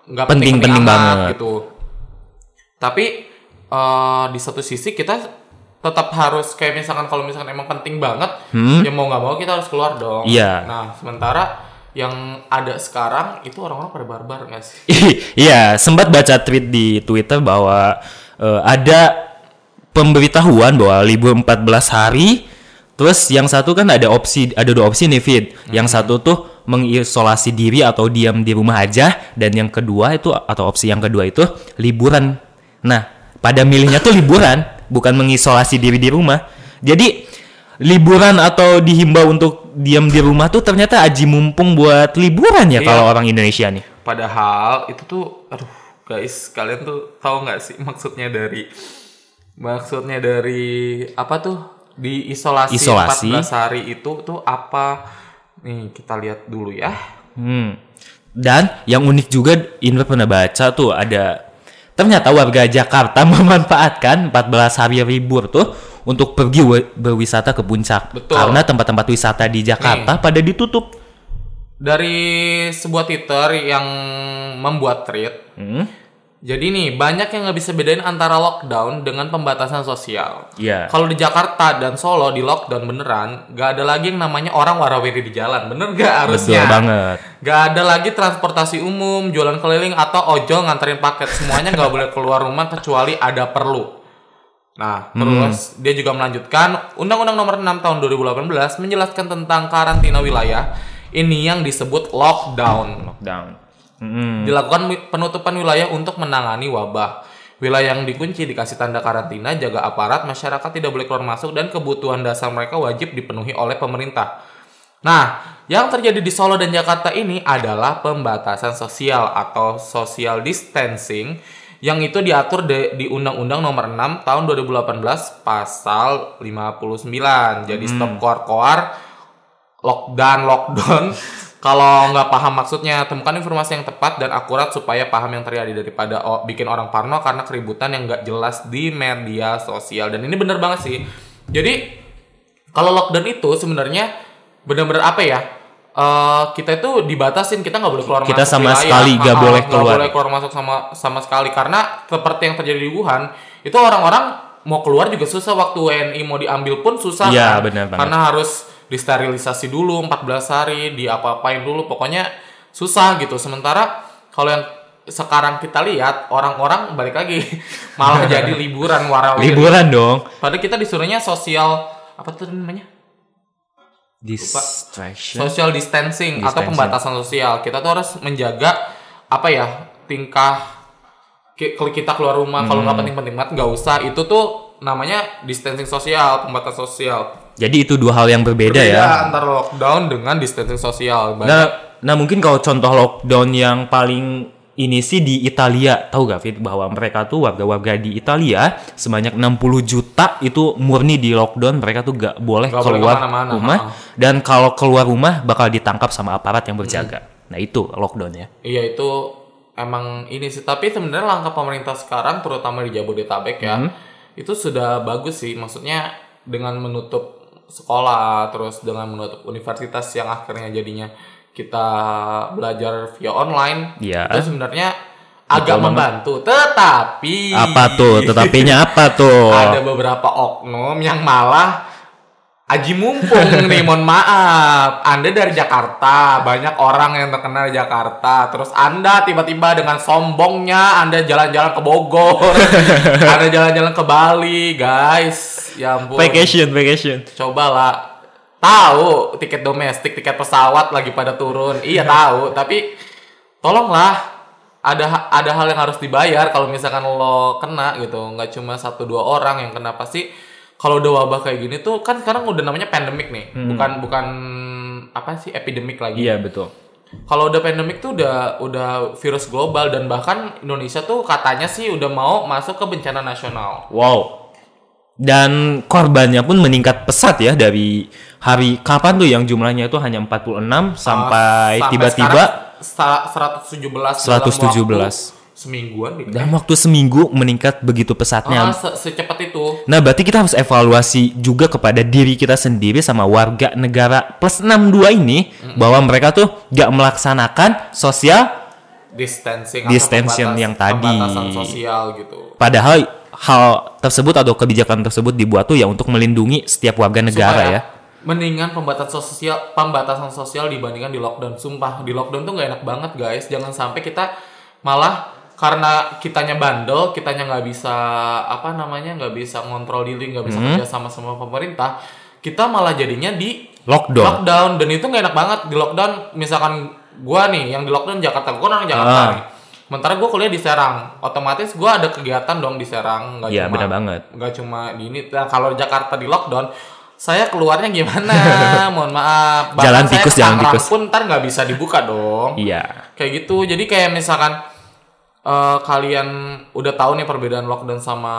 nggak 0.09 0.27
Penting-penting 0.29 0.87
banget. 0.87 1.35
gitu. 1.35 1.67
Tapi 2.79 3.05
eh, 3.69 4.25
di 4.31 4.39
satu 4.39 4.63
sisi 4.63 4.95
kita 4.95 5.38
tetap 5.79 6.11
harus 6.11 6.59
kayak 6.59 6.83
misalkan 6.83 7.07
kalau 7.07 7.23
misalkan 7.23 7.55
emang 7.55 7.71
penting 7.71 8.03
banget, 8.03 8.31
ya 8.83 8.91
mau 8.91 9.07
nggak 9.07 9.23
mau 9.23 9.35
kita 9.39 9.59
harus 9.59 9.69
keluar 9.71 9.95
dong. 9.95 10.27
Hmm? 10.27 10.35
Iya. 10.35 10.53
Nah 10.67 10.85
sementara 10.99 11.45
yang 11.97 12.45
ada 12.47 12.79
sekarang 12.79 13.43
itu 13.43 13.59
orang-orang 13.59 13.91
pada 13.91 14.07
barbar 14.07 14.41
nggak 14.51 14.63
sih? 14.63 14.79
Iya, 15.49 15.79
sempat 15.79 16.11
baca 16.11 16.35
tweet 16.43 16.71
di 16.71 17.03
Twitter 17.03 17.39
bahwa 17.39 17.99
eh, 18.39 18.61
ada 18.63 19.31
pemberitahuan 19.95 20.79
bahwa 20.79 21.03
libur 21.03 21.35
14 21.35 21.95
hari. 21.95 22.47
Terus 22.99 23.31
yang 23.31 23.47
satu 23.47 23.79
kan 23.79 23.87
ada 23.95 24.11
opsi 24.11 24.51
ada 24.59 24.75
dua 24.75 24.91
opsi 24.91 25.07
nih 25.07 25.23
Fit. 25.23 25.45
Yang 25.71 25.95
satu 25.95 26.19
tuh 26.19 26.39
mengisolasi 26.67 27.55
diri 27.55 27.87
atau 27.87 28.11
diam 28.11 28.43
di 28.43 28.51
rumah 28.51 28.83
aja 28.83 29.15
dan 29.39 29.55
yang 29.55 29.71
kedua 29.71 30.19
itu 30.19 30.35
atau 30.35 30.67
opsi 30.67 30.91
yang 30.91 30.99
kedua 30.99 31.31
itu 31.31 31.47
liburan. 31.79 32.35
Nah, 32.83 33.07
pada 33.39 33.63
milihnya 33.63 34.03
tuh 34.03 34.19
liburan, 34.19 34.67
bukan 34.89 35.15
mengisolasi 35.15 35.77
diri 35.77 35.97
di 35.97 36.09
rumah. 36.09 36.45
Jadi 36.81 37.25
liburan 37.79 38.43
atau 38.43 38.83
dihimbau 38.83 39.31
untuk 39.31 39.71
diam 39.79 40.11
di 40.11 40.19
rumah 40.19 40.51
tuh 40.51 40.67
ternyata 40.67 40.99
aji 41.07 41.25
mumpung 41.31 41.79
buat 41.79 42.19
liburan 42.19 42.67
ya 42.75 42.83
Iya. 42.83 42.89
kalau 42.89 43.05
orang 43.07 43.31
Indonesia 43.31 43.71
nih. 43.71 43.85
Padahal 44.03 44.91
itu 44.91 45.03
tuh, 45.07 45.47
aduh 45.47 45.69
guys, 46.03 46.51
kalian 46.51 46.83
tuh 46.83 47.15
tahu 47.23 47.47
nggak 47.47 47.61
sih 47.63 47.77
maksudnya 47.79 48.27
dari 48.27 48.67
maksudnya 49.55 50.19
dari 50.19 51.05
apa 51.15 51.35
tuh 51.39 51.59
di 51.99 52.31
isolasi, 52.31 52.79
Isolasi. 52.79 53.31
14 53.35 53.51
hari 53.51 53.81
itu 53.91 54.11
tuh 54.23 54.39
apa? 54.43 55.07
Nih 55.67 55.91
kita 55.91 56.15
lihat 56.15 56.47
dulu 56.47 56.71
ya. 56.71 56.95
Hmm. 57.35 57.75
Dan 58.31 58.71
yang 58.87 59.03
unik 59.03 59.27
juga 59.27 59.59
Indra 59.83 60.07
pernah 60.07 60.27
baca 60.27 60.71
tuh 60.71 60.95
ada 60.95 61.48
ternyata 61.99 62.31
warga 62.31 62.63
Jakarta 62.71 63.27
memanfaatkan 63.35 64.31
14 64.31 64.79
hari 64.79 65.03
libur 65.03 65.51
tuh 65.51 65.75
untuk 66.07 66.39
pergi 66.39 66.63
berwisata 66.95 67.51
ke 67.51 67.67
puncak. 67.67 68.15
Betul. 68.15 68.39
Karena 68.39 68.63
tempat-tempat 68.63 69.07
wisata 69.11 69.45
di 69.51 69.67
Jakarta 69.67 70.23
pada 70.23 70.39
ditutup. 70.39 70.95
Dari 71.79 72.71
sebuah 72.71 73.05
Twitter 73.07 73.71
yang 73.75 73.87
membuat 74.63 75.05
tweet. 75.07 75.35
Hmm. 75.59 75.85
Jadi 76.39 76.71
nih 76.71 76.89
banyak 76.95 77.35
yang 77.35 77.51
nggak 77.51 77.59
bisa 77.59 77.75
bedain 77.75 77.99
antara 77.99 78.39
lockdown 78.39 79.03
dengan 79.03 79.27
pembatasan 79.27 79.83
sosial. 79.83 80.47
Iya. 80.55 80.87
Kalau 80.87 81.11
di 81.11 81.19
Jakarta 81.19 81.83
dan 81.83 81.99
Solo 81.99 82.31
di 82.31 82.47
lockdown 82.47 82.87
beneran, 82.87 83.51
nggak 83.51 83.69
ada 83.75 83.83
lagi 83.83 84.15
yang 84.15 84.23
namanya 84.23 84.55
orang 84.55 84.79
warawiri 84.79 85.19
di 85.27 85.35
jalan, 85.35 85.67
bener 85.67 85.99
nggak 85.99 86.15
harusnya? 86.27 86.63
Betul 86.63 86.75
banget. 86.79 87.17
Gak 87.43 87.61
ada 87.75 87.83
lagi 87.83 88.11
transportasi 88.15 88.79
umum, 88.79 89.35
jualan 89.35 89.59
keliling 89.59 89.99
atau 89.99 90.39
ojol 90.39 90.63
nganterin 90.71 91.03
paket. 91.03 91.27
Semuanya 91.27 91.75
nggak 91.75 91.91
boleh 91.91 92.09
keluar 92.15 92.47
rumah 92.47 92.71
kecuali 92.71 93.19
ada 93.19 93.51
perlu. 93.51 93.99
Nah, 94.79 95.11
terus 95.11 95.75
dia 95.83 95.91
juga 95.91 96.15
melanjutkan 96.15 96.95
Undang-Undang 97.03 97.35
Nomor 97.35 97.59
6 97.59 97.83
Tahun 97.83 97.99
2018 97.99 98.79
menjelaskan 98.79 99.27
tentang 99.27 99.67
karantina 99.67 100.23
wilayah. 100.23 100.71
Ini 101.11 101.51
yang 101.51 101.67
disebut 101.67 102.15
lockdown. 102.15 103.11
Lockdown. 103.11 103.68
Hmm. 103.99 104.47
Dilakukan 104.47 105.11
penutupan 105.11 105.55
wilayah 105.59 105.91
untuk 105.91 106.19
menangani 106.23 106.71
wabah. 106.71 107.27
Wilayah 107.59 107.99
yang 107.99 108.07
dikunci 108.07 108.47
dikasih 108.47 108.79
tanda 108.79 109.03
karantina, 109.03 109.51
jaga 109.59 109.83
aparat, 109.83 110.23
masyarakat 110.23 110.71
tidak 110.71 110.95
boleh 110.95 111.11
keluar 111.11 111.27
masuk 111.27 111.51
dan 111.51 111.67
kebutuhan 111.75 112.23
dasar 112.23 112.55
mereka 112.55 112.79
wajib 112.79 113.19
dipenuhi 113.19 113.51
oleh 113.51 113.75
pemerintah. 113.75 114.47
Nah, 115.03 115.43
yang 115.67 115.91
terjadi 115.91 116.23
di 116.23 116.31
Solo 116.31 116.55
dan 116.55 116.71
Jakarta 116.71 117.11
ini 117.11 117.43
adalah 117.43 117.99
pembatasan 117.99 118.79
sosial 118.79 119.35
atau 119.35 119.79
social 119.79 120.43
distancing 120.43 121.39
yang 121.79 122.03
itu 122.03 122.19
diatur 122.19 122.67
de- 122.67 122.95
di 122.99 123.07
Undang-Undang 123.07 123.63
Nomor 123.63 123.87
6 123.91 124.27
Tahun 124.27 124.43
2018 124.51 125.47
Pasal 125.47 126.39
59. 126.43 127.71
Jadi 127.71 127.87
stop 127.87 128.19
koar-koar, 128.19 128.79
lockdown, 129.83 130.41
lockdown. 130.47 131.05
Kalau 131.59 132.11
nggak 132.11 132.29
paham 132.29 132.55
maksudnya, 132.55 133.03
temukan 133.05 133.35
informasi 133.35 133.75
yang 133.75 133.83
tepat 133.83 134.17
dan 134.17 134.31
akurat 134.31 134.71
supaya 134.71 135.07
paham 135.07 135.33
yang 135.33 135.43
terjadi 135.43 135.75
daripada 135.75 136.23
oh, 136.23 136.43
bikin 136.43 136.65
orang 136.65 136.87
parno 136.89 137.19
karena 137.19 137.43
keributan 137.43 137.91
yang 137.91 138.07
nggak 138.07 138.23
jelas 138.23 138.63
di 138.65 138.89
media 138.89 139.59
sosial. 139.59 140.07
Dan 140.09 140.23
ini 140.23 140.33
bener 140.33 140.57
banget 140.57 140.81
sih. 140.81 140.97
Jadi 141.47 141.99
kalau 142.71 142.93
lockdown 142.93 143.27
itu 143.29 143.51
sebenarnya 143.55 144.07
benar-benar 144.63 145.03
apa 145.09 145.23
ya? 145.23 145.41
eh, 145.91 146.45
kita 146.55 146.79
itu 146.79 146.91
dibatasin 147.03 147.59
kita 147.59 147.77
nggak 147.77 147.91
boleh 147.91 148.07
keluar 148.07 148.23
Kita 148.23 148.39
masuk 148.39 148.53
sama 148.53 148.63
wilayah. 148.69 148.79
sekali 148.79 149.13
nggak 149.19 149.35
Ah, 149.35 149.43
boleh 149.43 149.63
keluar. 149.67 149.95
boleh 149.99 150.09
keluar 150.09 150.29
masuk 150.31 150.51
sama 150.53 150.75
sama 150.95 151.19
sekali 151.19 151.51
karena 151.51 152.07
seperti 152.07 152.43
yang 152.45 152.55
terjadi 152.55 152.79
di 152.79 152.91
Wuhan 152.93 153.35
itu 153.61 153.75
orang-orang 153.75 154.31
mau 154.63 154.79
keluar 154.79 155.11
juga 155.11 155.27
susah 155.27 155.59
waktu 155.59 155.75
WNI 155.81 156.21
mau 156.23 156.39
diambil 156.39 156.87
pun 156.87 156.95
susah 156.95 157.35
Iya, 157.35 157.59
kan? 157.59 157.67
banget. 157.67 157.99
karena 157.99 158.19
harus 158.23 158.69
disterilisasi 158.89 159.69
dulu 159.69 160.01
14 160.03 160.17
hari 160.49 160.81
diapa-apain 160.93 161.61
dulu 161.61 161.85
pokoknya 161.87 162.29
susah 162.71 163.17
gitu 163.17 163.37
sementara 163.37 164.05
kalau 164.29 164.49
yang 164.51 164.65
sekarang 165.05 165.57
kita 165.57 165.81
lihat 165.83 166.29
orang-orang 166.29 166.93
balik 166.93 167.17
lagi 167.17 167.41
malah 168.01 168.25
jadi 168.25 168.53
liburan 168.53 169.09
warawiri 169.09 169.53
Liburan 169.53 169.87
dong. 169.89 170.19
padahal 170.37 170.59
kita 170.59 170.77
disuruhnya 170.77 171.17
sosial 171.19 171.89
apa 172.15 172.29
tuh 172.31 172.49
namanya 172.49 172.85
Distraction. 174.19 175.39
social 175.39 175.71
distancing, 175.71 176.43
atau 176.43 176.51
Distancing. 176.59 176.69
pembatasan 176.75 177.15
sosial. 177.15 177.63
Kita 177.63 177.79
tuh 177.79 177.91
harus 177.95 178.19
menjaga 178.19 178.75
apa 179.31 179.47
ya 179.47 179.67
tingkah 180.05 180.59
kalau 181.55 181.91
kita 181.91 182.19
keluar 182.19 182.35
rumah 182.35 182.67
kalau 182.67 182.83
Hmm. 182.83 182.91
nggak 182.91 182.99
penting-penting 182.99 183.35
banget 183.39 183.51
nggak 183.55 183.71
usah. 183.71 184.03
Itu 184.03 184.27
tuh 184.27 184.75
namanya 184.79 185.23
distancing 185.47 185.87
sosial, 185.87 186.43
pembatasan 186.45 186.83
sosial. 186.83 187.31
Jadi 187.59 187.77
itu 187.83 187.95
dua 187.95 188.15
hal 188.15 188.31
yang 188.31 188.41
berbeda, 188.41 188.79
ya. 188.79 189.27
antara 189.27 189.45
lockdown 189.45 190.07
dengan 190.09 190.39
distancing 190.39 190.79
sosial. 190.79 191.35
Banyak- 191.35 191.49
Nah, 191.49 191.65
nah 192.01 192.15
mungkin 192.15 192.39
kalau 192.39 192.59
contoh 192.59 192.89
lockdown 192.89 193.51
yang 193.51 193.79
paling 193.87 194.47
ini 194.75 195.03
sih 195.03 195.19
di 195.19 195.43
Italia, 195.43 196.07
tahu 196.07 196.23
gak 196.25 196.39
Fit 196.39 196.57
bahwa 196.57 196.87
mereka 196.87 197.27
tuh 197.27 197.43
warga-warga 197.43 197.99
di 197.99 198.15
Italia 198.15 198.79
sebanyak 198.95 199.35
60 199.35 199.59
juta 199.83 200.39
itu 200.39 200.79
murni 200.79 201.19
di 201.19 201.35
lockdown, 201.35 201.83
mereka 201.83 202.01
tuh 202.01 202.15
gak 202.15 202.39
boleh 202.39 202.71
boleh 202.71 202.79
keluar 202.81 203.19
ke 203.19 203.21
mana-mana, 203.21 203.51
rumah 203.53 203.79
ha-ha. 203.91 204.15
dan 204.15 204.39
kalau 204.39 204.73
keluar 204.73 205.03
rumah 205.03 205.43
bakal 205.43 205.67
ditangkap 205.67 206.09
sama 206.09 206.31
aparat 206.33 206.63
yang 206.63 206.79
berjaga. 206.79 207.27
Nah 207.51 207.59
itu 207.59 207.91
lockdown 207.91 208.33
ya. 208.33 208.47
Iya 208.63 208.83
itu 208.89 209.09
emang 209.75 210.27
ini 210.29 210.47
sih. 210.47 210.63
Tapi 210.63 210.91
sebenarnya 210.91 211.27
langkah 211.27 211.51
pemerintah 211.53 211.95
sekarang, 211.95 212.39
terutama 212.39 212.83
di 212.83 212.91
Jabodetabek 212.93 213.59
ya, 213.59 213.75
Hmm. 213.77 213.91
itu 214.35 214.53
sudah 214.53 215.03
bagus 215.03 215.43
sih. 215.43 215.55
Maksudnya 215.55 216.15
dengan 216.45 216.79
menutup 216.79 217.38
sekolah, 217.69 218.49
terus 218.51 218.81
dengan 218.81 219.07
menutup 219.09 219.45
universitas 219.45 220.09
yang 220.17 220.27
akhirnya 220.27 220.73
jadinya 220.73 221.07
kita 221.53 221.87
belajar 222.55 223.13
via 223.19 223.31
online, 223.31 223.99
Iya. 224.01 224.31
itu 224.33 224.53
sebenarnya 224.53 224.95
agak 225.49 225.77
membantu. 225.81 226.41
Tetapi 226.45 227.53
Apa 227.53 227.97
tuh? 227.97 228.21
Tetapinya 228.25 228.85
apa 228.85 229.05
tuh? 229.17 229.49
ada 229.53 229.81
beberapa 229.81 230.29
oknum 230.29 230.97
yang 231.01 231.25
malah 231.25 231.89
Aji 232.69 232.93
mumpung 233.01 233.65
nih, 233.73 233.81
mohon 233.81 234.05
maaf. 234.05 235.01
Anda 235.01 235.33
dari 235.33 235.57
Jakarta, 235.57 236.45
banyak 236.45 236.77
orang 236.77 237.17
yang 237.17 237.33
terkenal 237.33 237.73
di 237.73 237.81
Jakarta. 237.81 238.53
Terus 238.53 238.69
Anda 238.77 239.25
tiba-tiba 239.25 239.73
dengan 239.73 239.97
sombongnya 239.97 241.01
Anda 241.01 241.25
jalan-jalan 241.25 241.73
ke 241.73 241.81
Bogor. 241.81 242.53
Anda 243.33 243.49
jalan-jalan 243.49 243.97
ke 243.97 244.05
Bali, 244.05 244.77
guys. 244.77 245.73
Ya 245.81 245.97
ampun. 245.97 246.21
Vacation, 246.21 246.69
vacation. 246.69 247.25
Cobalah. 247.33 248.21
Tahu 248.61 249.41
tiket 249.41 249.65
domestik, 249.65 250.13
tiket 250.13 250.37
pesawat 250.37 250.93
lagi 250.93 251.17
pada 251.17 251.41
turun. 251.41 251.81
Iya 251.81 252.05
tahu, 252.05 252.53
tapi 252.53 252.93
tolonglah 253.65 254.19
ada 254.85 255.33
ada 255.33 255.51
hal 255.57 255.73
yang 255.73 255.81
harus 255.89 255.97
dibayar 255.97 256.53
kalau 256.53 256.69
misalkan 256.69 257.01
lo 257.01 257.57
kena 257.65 257.97
gitu. 257.97 258.19
Nggak 258.37 258.61
cuma 258.61 258.77
satu 258.77 259.09
dua 259.09 259.25
orang 259.25 259.65
yang 259.65 259.73
kena 259.73 259.97
pasti 259.97 260.29
kalau 260.79 261.03
udah 261.03 261.13
wabah 261.23 261.41
kayak 261.43 261.59
gini 261.59 261.77
tuh 261.83 262.01
kan 262.01 262.23
sekarang 262.23 262.47
udah 262.47 262.63
namanya 262.63 262.87
pandemik 262.87 263.29
nih. 263.29 263.51
Bukan 263.53 263.99
bukan 263.99 264.27
apa 265.11 265.35
sih 265.37 265.51
epidemik 265.51 265.99
lagi. 265.99 266.23
Iya 266.23 266.39
betul. 266.39 266.71
Kalau 267.25 267.49
udah 267.49 267.59
pandemik 267.59 267.99
tuh 267.99 268.13
udah 268.15 268.61
udah 268.61 268.91
virus 269.17 269.49
global 269.49 269.89
dan 269.89 270.07
bahkan 270.07 270.55
Indonesia 270.61 271.01
tuh 271.03 271.25
katanya 271.25 271.65
sih 271.67 271.89
udah 271.89 272.07
mau 272.07 272.47
masuk 272.47 272.79
ke 272.79 272.85
bencana 272.85 273.25
nasional. 273.25 273.89
Wow. 273.91 274.53
Dan 275.19 275.83
korbannya 275.91 276.47
pun 276.47 276.63
meningkat 276.63 277.03
pesat 277.03 277.43
ya 277.43 277.59
dari 277.59 278.07
hari 278.39 278.79
kapan 278.87 279.19
tuh 279.19 279.27
yang 279.27 279.43
jumlahnya 279.51 279.91
itu 279.91 279.99
hanya 279.99 280.23
46 280.23 280.95
sampai 280.95 281.83
Sampai 281.83 281.91
tiba-tiba 281.91 282.43
sekarang 282.79 282.79
sa- 282.79 283.27
117 283.67 284.15
117. 284.23 285.38
Semingguan 285.59 286.15
gitu. 286.17 286.31
dalam 286.31 286.55
waktu 286.55 286.71
seminggu 286.73 287.35
meningkat 287.35 287.83
begitu 287.83 288.15
pesatnya. 288.15 288.71
Ah, 288.71 288.71
se- 288.71 289.11
secepat 289.11 289.35
itu. 289.43 289.83
Nah, 289.85 289.99
berarti 289.99 290.23
kita 290.23 290.39
harus 290.39 290.55
evaluasi 290.55 291.35
juga 291.35 291.67
kepada 291.67 291.99
diri 292.01 292.39
kita 292.39 292.55
sendiri 292.55 293.03
sama 293.03 293.27
warga 293.27 293.75
negara 293.75 294.23
plus 294.39 294.63
62 294.63 295.11
ini 295.11 295.51
bahwa 295.75 295.99
mereka 296.01 296.31
tuh 296.31 296.47
gak 296.71 296.87
melaksanakan 296.89 297.91
sosial 297.91 298.71
Distancing, 299.09 299.89
Distancing 299.89 300.47
pembatas- 300.47 300.63
yang 300.63 300.75
tadi. 300.75 301.15
sosial 301.51 302.03
gitu. 302.15 302.55
padahal 302.55 303.03
hal 303.35 303.65
tersebut 303.99 304.35
atau 304.37 304.55
kebijakan 304.55 305.01
tersebut 305.01 305.33
dibuat 305.33 305.67
tuh 305.67 305.75
ya 305.75 305.87
untuk 305.87 306.07
melindungi 306.07 306.63
setiap 306.65 306.99
warga 306.99 307.19
negara 307.19 307.59
Supaya 307.59 307.73
ya. 307.73 307.81
Mendingan 308.19 308.71
pembatasan 308.71 309.19
sosial, 309.19 309.73
pembatasan 309.73 310.29
sosial 310.29 310.67
dibandingkan 310.67 311.09
di 311.09 311.17
lockdown. 311.17 311.55
Sumpah, 311.55 312.03
di 312.03 312.11
lockdown 312.11 312.43
tuh 312.43 312.53
nggak 312.53 312.69
enak 312.69 312.83
banget 312.83 313.11
guys. 313.15 313.47
Jangan 313.47 313.71
sampai 313.71 314.03
kita 314.03 314.35
malah 314.83 315.38
karena 315.59 315.91
kitanya 316.17 316.55
bandel, 316.55 317.11
kitanya 317.11 317.43
nggak 317.45 317.67
bisa 317.67 317.91
apa 318.47 318.73
namanya 318.73 319.19
nggak 319.19 319.35
bisa 319.35 319.59
ngontrol 319.61 320.07
diri, 320.07 320.31
nggak 320.31 320.47
bisa 320.47 320.55
kerja 320.57 320.87
sama 320.87 321.11
sama 321.11 321.35
pemerintah, 321.35 321.99
kita 322.39 322.65
malah 322.65 322.95
jadinya 322.95 323.35
di 323.35 323.67
Lockdown. 323.83 324.45
lockdown 324.45 324.71
dan 324.77 324.89
itu 324.89 325.03
nggak 325.03 325.23
enak 325.25 325.35
banget 325.35 325.61
di 325.67 325.75
lockdown. 325.75 326.13
Misalkan 326.35 326.95
gua 327.21 327.49
nih 327.49 327.73
yang 327.73 327.83
di 327.83 327.91
lockdown 327.91 328.21
Jakarta, 328.21 328.55
gua 328.55 328.69
kan 328.69 328.75
orang 328.79 328.87
Jakarta 328.87 329.19
Ah. 329.19 329.29
nih. 329.33 329.43
Sementara 329.83 330.13
gua 330.15 330.29
kuliah 330.29 330.53
di 330.53 330.61
Serang, 330.61 330.97
otomatis 331.19 331.73
gua 331.73 331.97
ada 331.97 332.09
kegiatan 332.09 332.57
dong 332.59 332.77
di 332.77 332.85
Serang, 332.85 333.41
nggak 333.41 333.51
Iya, 333.51 333.67
cuma 333.67 333.73
benar 333.75 333.89
banget. 333.91 334.23
nggak 334.31 334.53
cuma 334.55 334.81
di 334.95 335.03
ini. 335.09 335.21
Nah, 335.27 335.49
kalau 335.49 335.73
Jakarta 335.73 336.15
di 336.15 336.29
lockdown, 336.29 336.69
saya 337.17 337.49
keluarnya 337.49 337.89
gimana? 337.89 338.31
Mohon 338.95 339.11
maaf. 339.11 339.65
Bahkan 339.75 339.83
Jalan 339.83 340.05
tikus, 340.07 340.35
jalan 340.37 340.59
tikus. 340.63 340.85
pun 340.87 341.01
ntar 341.09 341.25
nggak 341.25 341.43
bisa 341.43 341.65
dibuka 341.65 342.05
dong. 342.05 342.55
Iya. 342.55 343.11
Kayak 343.17 343.43
gitu. 343.43 343.65
Jadi 343.65 343.89
kayak 343.89 344.13
misalkan 344.13 344.53
eh, 345.41 345.79
kalian 345.81 346.29
udah 346.71 346.93
tahu 346.93 347.15
nih 347.15 347.27
perbedaan 347.27 347.67
lockdown 347.67 347.99
sama 347.99 348.35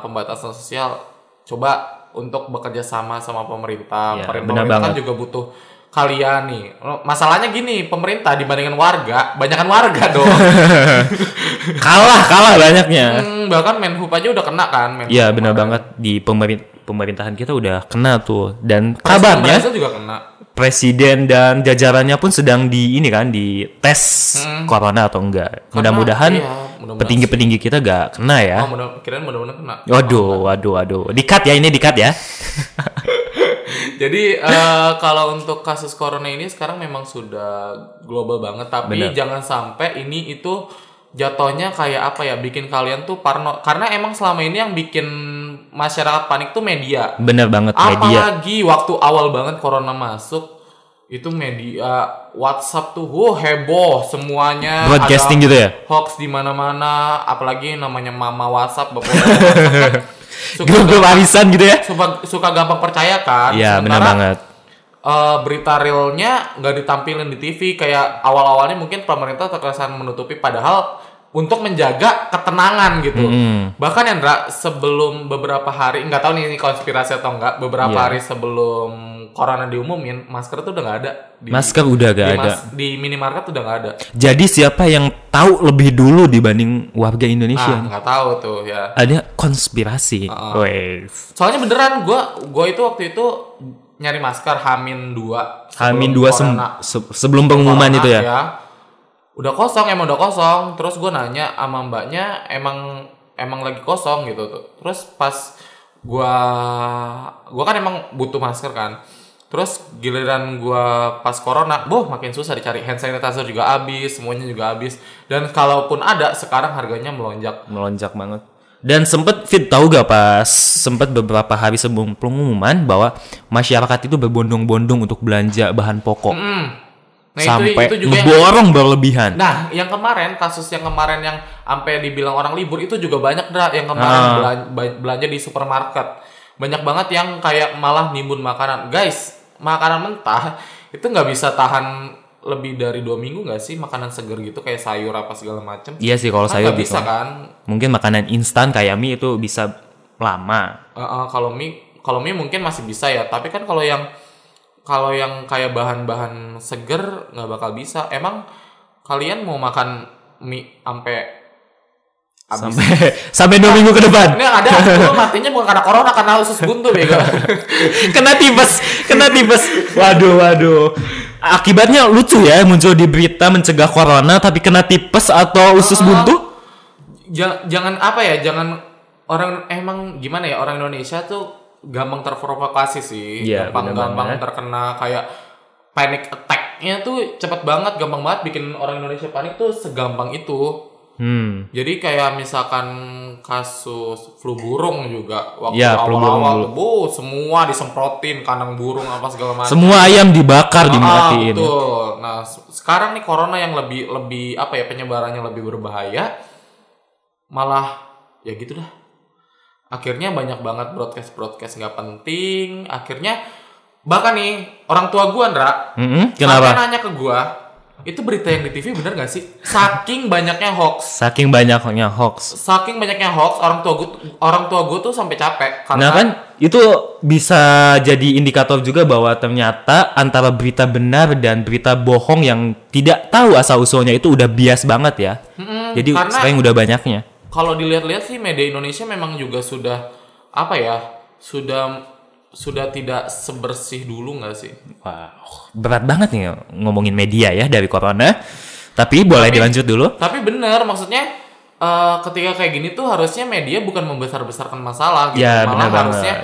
pembatasan 0.00 0.50
sosial, 0.50 1.00
coba 1.44 1.70
untuk 2.10 2.50
bekerja 2.50 2.80
sama 2.80 3.18
sama 3.18 3.44
pemerintah. 3.44 4.18
Iya, 4.18 4.26
Pemerintah 4.26 4.66
kan 4.66 4.90
banget. 4.90 4.98
juga 4.98 5.12
butuh 5.14 5.44
kalian 5.90 6.42
nih. 6.46 6.64
Masalahnya 7.02 7.50
gini, 7.50 7.86
pemerintah 7.86 8.34
dibandingkan 8.34 8.74
warga, 8.74 9.34
banyakan 9.34 9.68
warga 9.68 10.04
dong. 10.10 10.26
Kalah, 11.84 12.20
kalah 12.26 12.54
banyaknya. 12.56 13.06
Hmm, 13.20 13.44
bahkan 13.46 13.76
Menhub 13.76 14.08
aja 14.08 14.30
udah 14.30 14.44
kena 14.44 14.64
kan. 14.70 14.88
Iya, 15.06 15.30
benar 15.30 15.52
banget 15.52 15.82
di 15.98 16.18
pemerin- 16.18 16.64
pemerintahan 16.82 17.34
kita 17.34 17.52
udah 17.52 17.84
kena 17.86 18.22
tuh. 18.22 18.54
Dan 18.62 18.94
Presiden 18.96 19.42
kabarnya 19.42 19.54
juga 19.60 19.90
kena. 19.92 20.16
Presiden 20.60 21.24
dan 21.24 21.64
jajarannya 21.64 22.20
pun 22.20 22.28
sedang 22.28 22.68
di 22.68 23.00
ini 23.00 23.08
kan 23.08 23.32
di 23.32 23.64
tes 23.80 24.36
corona 24.68 25.08
atau 25.08 25.24
enggak. 25.24 25.72
Mudah-mudahan 25.72 26.36
iya, 26.36 26.44
mudah-mudahan 26.76 27.00
petinggi-petinggi 27.00 27.56
kita 27.56 27.80
gak 27.80 28.20
kena 28.20 28.44
ya. 28.44 28.58
Oh, 28.60 28.76
mudah 28.76 29.00
kirain 29.00 29.24
mudah-mudahan 29.24 29.56
kena. 29.56 29.74
Waduh, 29.88 30.44
waduh, 30.44 30.72
waduh. 30.76 31.04
Dikat 31.16 31.48
ya 31.48 31.56
ini 31.56 31.72
dikat 31.72 31.96
ya. 31.96 32.12
Jadi 34.00 34.36
eh, 34.36 34.90
kalau 35.00 35.32
untuk 35.40 35.64
kasus 35.64 35.96
corona 35.96 36.28
ini 36.28 36.44
sekarang 36.52 36.76
memang 36.76 37.08
sudah 37.08 37.72
global 38.04 38.44
banget, 38.44 38.68
tapi 38.68 39.00
Bener. 39.00 39.16
jangan 39.16 39.40
sampai 39.40 40.04
ini 40.04 40.28
itu 40.28 40.68
jatuhnya 41.16 41.72
kayak 41.72 42.12
apa 42.12 42.20
ya, 42.28 42.36
bikin 42.36 42.68
kalian 42.68 43.08
tuh 43.08 43.24
parno. 43.24 43.64
Karena 43.64 43.88
emang 43.96 44.12
selama 44.12 44.44
ini 44.44 44.60
yang 44.60 44.72
bikin 44.76 45.08
masyarakat 45.72 46.28
panik 46.28 46.52
tuh 46.52 46.60
media. 46.60 47.16
Bener 47.16 47.48
banget 47.48 47.72
media. 47.76 47.96
Apalagi 47.96 48.60
waktu 48.60 48.92
awal 49.00 49.32
banget 49.32 49.56
corona 49.62 49.96
masuk 49.96 50.59
itu 51.10 51.26
media 51.28 52.06
WhatsApp 52.32 52.94
tuh 52.94 53.02
wow, 53.02 53.34
heboh 53.34 54.06
semuanya 54.06 54.86
Broadcasting 54.86 55.42
ada 55.42 55.44
gitu 55.44 55.56
ya? 55.58 55.68
hoax 55.84 56.14
di 56.14 56.30
mana-mana 56.30 57.18
apalagi 57.26 57.74
namanya 57.74 58.14
mama 58.14 58.46
WhatsApp 58.46 58.94
bapak 58.94 59.10
suka, 60.56 60.66
Grup-grup 60.66 61.02
arisan 61.04 61.50
gitu 61.50 61.66
ya. 61.66 61.82
suka 61.82 62.22
suka 62.22 62.48
gampang 62.54 62.78
percaya 62.78 63.20
kan 63.20 63.50
Iya, 63.52 63.82
benar 63.82 63.98
banget. 64.00 64.38
eh, 65.00 65.36
berita 65.42 65.82
realnya 65.82 66.54
nggak 66.56 66.74
ditampilin 66.78 67.28
di 67.28 67.38
TV 67.38 67.74
kayak 67.74 68.22
awal-awalnya 68.22 68.78
mungkin 68.78 69.02
pemerintah 69.02 69.50
terkesan 69.50 69.98
menutupi 69.98 70.38
padahal 70.38 71.02
untuk 71.30 71.62
menjaga 71.62 72.26
ketenangan 72.28 72.92
gitu. 73.00 73.22
Mm. 73.22 73.78
Bahkan 73.78 74.04
Hendra 74.04 74.34
sebelum 74.48 75.26
beberapa 75.26 75.70
hari 75.70 76.02
nggak 76.02 76.18
tahu 76.18 76.32
nih 76.34 76.44
ini 76.46 76.56
konspirasi 76.56 77.14
atau 77.14 77.30
enggak 77.32 77.58
beberapa 77.58 77.92
Iya. 77.92 78.02
hari 78.02 78.18
sebelum 78.18 78.90
corona 79.30 79.64
diumumin 79.64 80.26
masker 80.26 80.58
tuh 80.60 80.74
udah 80.74 80.82
nggak 80.82 80.98
ada 80.98 81.12
di, 81.38 81.48
Masker 81.48 81.86
udah 81.86 82.10
gak 82.10 82.18
di, 82.18 82.34
ada. 82.34 82.42
mas- 82.50 82.66
di 82.74 82.88
minimarket 82.98 83.46
udah 83.46 83.62
nggak 83.62 83.78
ada. 83.78 83.90
Jadi 84.10 84.44
siapa 84.44 84.84
yang 84.84 85.06
tahu 85.30 85.62
lebih 85.62 85.94
dulu 85.94 86.26
dibanding 86.26 86.90
warga 86.92 87.24
Indonesia? 87.24 87.78
Ah, 87.78 87.86
nggak 87.86 88.04
tahu 88.04 88.28
tuh 88.42 88.58
ya. 88.66 88.90
Ada 88.92 89.22
konspirasi. 89.38 90.26
Ah. 90.26 90.58
Wes. 90.58 91.30
Soalnya 91.32 91.62
beneran 91.62 92.02
gua 92.02 92.42
gua 92.44 92.66
itu 92.66 92.82
waktu 92.82 93.14
itu 93.14 93.24
nyari 93.96 94.18
masker 94.18 94.56
Hamin 94.58 95.14
2 95.14 95.78
Hamin 95.78 96.10
dua 96.10 96.32
sem- 96.32 96.56
se- 96.80 97.12
sebelum 97.14 97.46
pengumuman 97.46 97.92
itu 97.92 98.08
ya. 98.10 98.58
Udah 99.40 99.56
kosong 99.56 99.88
emang 99.88 100.04
udah 100.04 100.20
kosong. 100.20 100.64
Terus 100.76 101.00
gue 101.00 101.08
nanya 101.08 101.56
sama 101.56 101.80
mbaknya 101.88 102.44
emang 102.52 103.08
emang 103.40 103.64
lagi 103.64 103.80
kosong 103.80 104.28
gitu 104.28 104.44
tuh. 104.52 104.64
Terus 104.84 105.08
pas 105.16 105.56
gua 106.04 106.34
gua 107.48 107.64
kan 107.64 107.76
emang 107.80 107.96
butuh 108.12 108.36
masker 108.36 108.72
kan. 108.76 109.00
Terus 109.50 109.82
giliran 109.98 110.62
gua 110.62 111.18
pas 111.26 111.34
corona, 111.42 111.82
boh 111.88 112.06
makin 112.06 112.30
susah 112.30 112.54
dicari 112.54 112.86
hand 112.86 113.02
sanitizer 113.02 113.42
juga 113.42 113.66
habis, 113.74 114.20
semuanya 114.20 114.46
juga 114.46 114.76
habis. 114.76 115.00
Dan 115.26 115.50
kalaupun 115.50 116.04
ada 116.04 116.36
sekarang 116.36 116.76
harganya 116.76 117.10
melonjak. 117.10 117.66
melonjak 117.66 118.14
banget. 118.14 118.44
Dan 118.80 119.04
sempet 119.04 119.44
fit 119.44 119.68
tahu 119.68 119.92
gak 119.92 120.08
pas 120.08 120.48
sempet 120.80 121.12
beberapa 121.12 121.52
hari 121.52 121.76
sebelum 121.76 122.16
pengumuman 122.16 122.88
bahwa 122.88 123.12
masyarakat 123.52 124.08
itu 124.08 124.16
berbondong-bondong 124.16 125.04
untuk 125.04 125.20
belanja 125.20 125.68
bahan 125.76 126.00
pokok 126.00 126.32
Hmm. 126.32 126.80
Nah, 127.42 127.48
sampai 127.50 127.72
itu, 127.72 127.80
itu 127.86 127.96
juga 128.02 128.14
yang 128.14 128.26
ngeborong 128.26 128.68
berlebihan. 128.70 129.30
Nah, 129.34 129.54
yang 129.70 129.86
kemarin 129.86 130.36
kasus 130.36 130.68
yang 130.68 130.82
kemarin 130.82 131.20
yang 131.20 131.36
sampai 131.60 131.98
dibilang 131.98 132.34
orang 132.34 132.52
libur 132.52 132.78
itu 132.78 132.96
juga 132.96 133.16
banyak 133.18 133.48
Dra, 133.48 133.70
yang 133.70 133.86
kemarin 133.86 134.20
Ah. 134.20 134.32
belan- 134.34 134.66
ba- 134.70 134.96
belanja 134.98 135.26
di 135.26 135.38
supermarket. 135.38 136.06
Banyak 136.54 136.80
banget 136.80 137.06
yang 137.10 137.38
kayak 137.38 137.74
malah 137.74 138.10
nimbun 138.10 138.38
makanan. 138.38 138.88
Guys, 138.88 139.32
makanan 139.56 140.00
mentah 140.02 140.60
itu 140.88 141.02
nggak 141.02 141.26
bisa 141.26 141.52
tahan 141.52 142.12
lebih 142.40 142.74
dari 142.74 143.00
dua 143.00 143.14
minggu 143.14 143.44
nggak 143.44 143.58
sih 143.58 143.76
makanan 143.76 144.08
seger 144.08 144.40
gitu 144.40 144.60
kayak 144.60 144.76
sayur 144.76 145.12
apa 145.12 145.32
segala 145.32 145.60
macem. 145.60 145.92
Iya 145.96 146.16
sih 146.16 146.28
kalau 146.28 146.44
Kan 146.44 146.54
saya 146.54 146.64
nggak 146.68 146.80
bisa. 146.80 146.96
bisa 146.96 147.04
kan. 147.04 147.28
Mungkin 147.64 147.88
makanan 147.90 148.28
instan 148.28 148.70
kayak 148.70 148.96
mie 148.96 149.14
itu 149.14 149.36
bisa 149.36 149.76
lama. 150.16 150.88
Eh, 150.90 151.00
eh, 151.00 151.24
kalau 151.28 151.48
mie 151.50 151.76
kalau 152.00 152.16
mie 152.18 152.32
mungkin 152.32 152.60
masih 152.60 152.82
bisa 152.82 153.06
ya, 153.06 153.24
tapi 153.24 153.48
kan 153.48 153.64
kalau 153.64 153.80
yang 153.80 154.08
kalau 154.84 155.12
yang 155.14 155.44
kayak 155.44 155.76
bahan-bahan 155.76 156.56
seger 156.58 157.30
nggak 157.32 157.48
bakal 157.48 157.70
bisa. 157.76 158.08
Emang 158.10 158.44
kalian 159.04 159.44
mau 159.44 159.58
makan 159.60 160.08
mie 160.40 160.80
sampai 160.82 161.40
Sampai 162.50 162.82
sampai 163.30 163.62
dua 163.62 163.70
minggu 163.70 163.94
ke 163.94 164.02
depan. 164.10 164.34
Ini 164.34 164.42
ada, 164.42 164.70
lu 165.06 165.14
matinya 165.14 165.54
bukan 165.54 165.70
karena 165.70 165.82
corona, 165.86 166.10
karena 166.10 166.42
usus 166.42 166.58
buntu 166.58 166.90
bego. 166.90 167.14
kena 168.14 168.34
tipes, 168.34 168.82
kena 169.06 169.30
tipes. 169.30 169.62
Waduh, 169.94 170.34
waduh. 170.34 170.90
Akibatnya 171.38 172.10
lucu 172.10 172.42
ya 172.42 172.66
muncul 172.66 172.98
di 172.98 173.06
berita 173.06 173.54
mencegah 173.54 173.86
corona 173.86 174.42
tapi 174.42 174.58
kena 174.58 174.82
tipes 174.82 175.30
atau 175.30 175.78
usus 175.78 176.02
Ah. 176.02 176.06
buntu. 176.10 176.34
jangan, 177.30 177.70
jangan 177.70 177.94
apa 178.02 178.20
ya, 178.26 178.42
jangan 178.42 178.82
orang 179.30 179.70
emang 179.70 180.18
gimana 180.18 180.50
ya 180.50 180.58
orang 180.58 180.82
Indonesia 180.82 181.22
tuh 181.22 181.54
gampang 181.82 182.20
terprovokasi 182.20 183.00
sih. 183.00 183.44
Iya, 183.44 183.68
gampang 183.72 183.92
bener 183.92 183.96
gampang 183.96 184.28
terkena 184.38 184.84
kayak 184.96 185.24
panic 185.90 186.28
attack-nya 186.28 187.02
tuh 187.02 187.36
cepet 187.36 187.64
banget, 187.64 187.96
gampang 187.96 188.20
banget 188.20 188.40
bikin 188.46 188.72
orang 188.74 189.00
Indonesia 189.00 189.28
panik 189.28 189.56
tuh 189.56 189.72
segampang 189.72 190.30
itu. 190.32 190.86
Hmm. 191.20 191.68
Jadi 191.76 192.00
kayak 192.00 192.40
misalkan 192.40 192.88
kasus 193.44 194.40
flu 194.40 194.56
burung 194.56 195.04
juga 195.12 195.52
waktu 195.60 195.76
burung 196.00 196.16
awal-awal 196.40 196.72
bu, 196.72 197.12
semua 197.12 197.68
disemprotin 197.68 198.40
kandang 198.40 198.72
burung 198.72 199.04
apa 199.04 199.28
segala 199.28 199.52
macam. 199.52 199.68
Semua 199.68 200.08
ayam 200.08 200.32
dibakar 200.32 200.88
Ah, 200.88 200.92
dimatiin. 200.92 201.52
betul. 201.60 202.24
Nah, 202.24 202.40
se- 202.40 202.64
sekarang 202.72 203.12
nih 203.12 203.20
corona 203.20 203.60
yang 203.60 203.76
lebih 203.76 204.08
lebih 204.08 204.56
apa 204.56 204.80
ya 204.80 204.88
penyebarannya 204.88 205.44
lebih 205.44 205.60
berbahaya, 205.68 206.40
malah 207.52 208.00
ya 208.40 208.56
gitu 208.56 208.80
dah. 208.80 208.88
Akhirnya 209.90 210.30
banyak 210.30 210.62
banget 210.62 210.94
broadcast 210.94 211.34
broadcast 211.34 211.74
nggak 211.74 211.98
penting. 211.98 212.86
Akhirnya 212.86 213.42
bahkan 214.06 214.32
nih 214.32 214.86
orang 214.86 215.10
tua 215.10 215.34
gua 215.34 215.50
Ndra, 215.50 215.70
Mm-mm, 215.98 216.32
sampai 216.32 216.38
Kenapa? 216.38 216.78
nanya 216.78 216.98
ke 217.02 217.10
gua, 217.10 217.38
itu 218.00 218.22
berita 218.22 218.48
yang 218.48 218.62
di 218.62 218.70
TV 218.70 218.94
bener 218.94 219.12
gak 219.12 219.28
sih? 219.28 219.44
Saking 219.60 220.30
banyaknya 220.30 220.72
hoax, 220.72 221.20
Saking 221.20 221.50
banyaknya 221.50 222.06
hoax. 222.08 222.56
saking 222.56 222.96
banyaknya 222.96 223.28
hoax, 223.28 223.58
orang 223.58 223.82
tua 223.82 223.92
gua 223.98 224.08
orang 224.40 224.64
tua 224.70 224.80
gua 224.86 224.98
tuh 225.02 225.12
sampai 225.12 225.34
capek 225.34 225.84
karena 225.84 226.00
Nah 226.00 226.10
kan 226.14 226.26
itu 226.56 226.80
bisa 227.20 227.60
jadi 227.98 228.38
indikator 228.38 228.80
juga 228.80 229.02
bahwa 229.02 229.34
ternyata 229.34 230.14
antara 230.14 230.48
berita 230.48 230.86
benar 230.86 231.34
dan 231.34 231.60
berita 231.60 231.92
bohong 231.92 232.40
yang 232.40 232.72
tidak 232.88 233.28
tahu 233.28 233.52
asal 233.52 233.82
usulnya 233.82 234.14
itu 234.14 234.32
udah 234.32 234.46
bias 234.46 234.86
banget 234.86 235.14
ya. 235.18 235.32
Mm-mm, 235.58 235.92
Jadi 235.92 236.10
karena 236.14 236.30
sekarang 236.32 236.56
udah 236.56 236.72
banyaknya. 236.72 237.20
Kalau 237.50 237.74
dilihat-lihat 237.74 238.24
sih 238.24 238.38
media 238.38 238.66
Indonesia 238.66 239.04
memang 239.04 239.34
juga 239.34 239.60
sudah 239.60 240.08
apa 240.50 240.74
ya 240.74 240.96
sudah 241.36 242.06
sudah 242.48 242.88
tidak 242.88 243.26
sebersih 243.26 244.02
dulu 244.04 244.38
nggak 244.38 244.54
sih 244.54 244.72
Wow, 245.00 245.70
berat 245.72 246.02
banget 246.02 246.28
nih 246.30 246.42
ngomongin 246.74 247.12
media 247.12 247.50
ya 247.50 247.66
dari 247.66 247.86
corona. 247.86 248.38
Tapi 248.90 249.22
boleh 249.22 249.48
dilanjut 249.48 249.82
dulu. 249.82 250.06
tapi 250.14 250.40
benar 250.40 250.82
maksudnya 250.82 251.24
eh, 251.76 252.16
ketika 252.20 252.54
kayak 252.54 252.72
gini 252.72 252.88
tuh 252.90 253.06
harusnya 253.06 253.46
media 253.46 253.80
bukan 253.80 254.02
membesar-besarkan 254.04 254.76
masalah 254.76 255.30
gitu 255.32 255.40
Ya, 255.40 255.62
malah 255.64 255.86
banget. 255.86 255.98
harusnya 256.02 256.34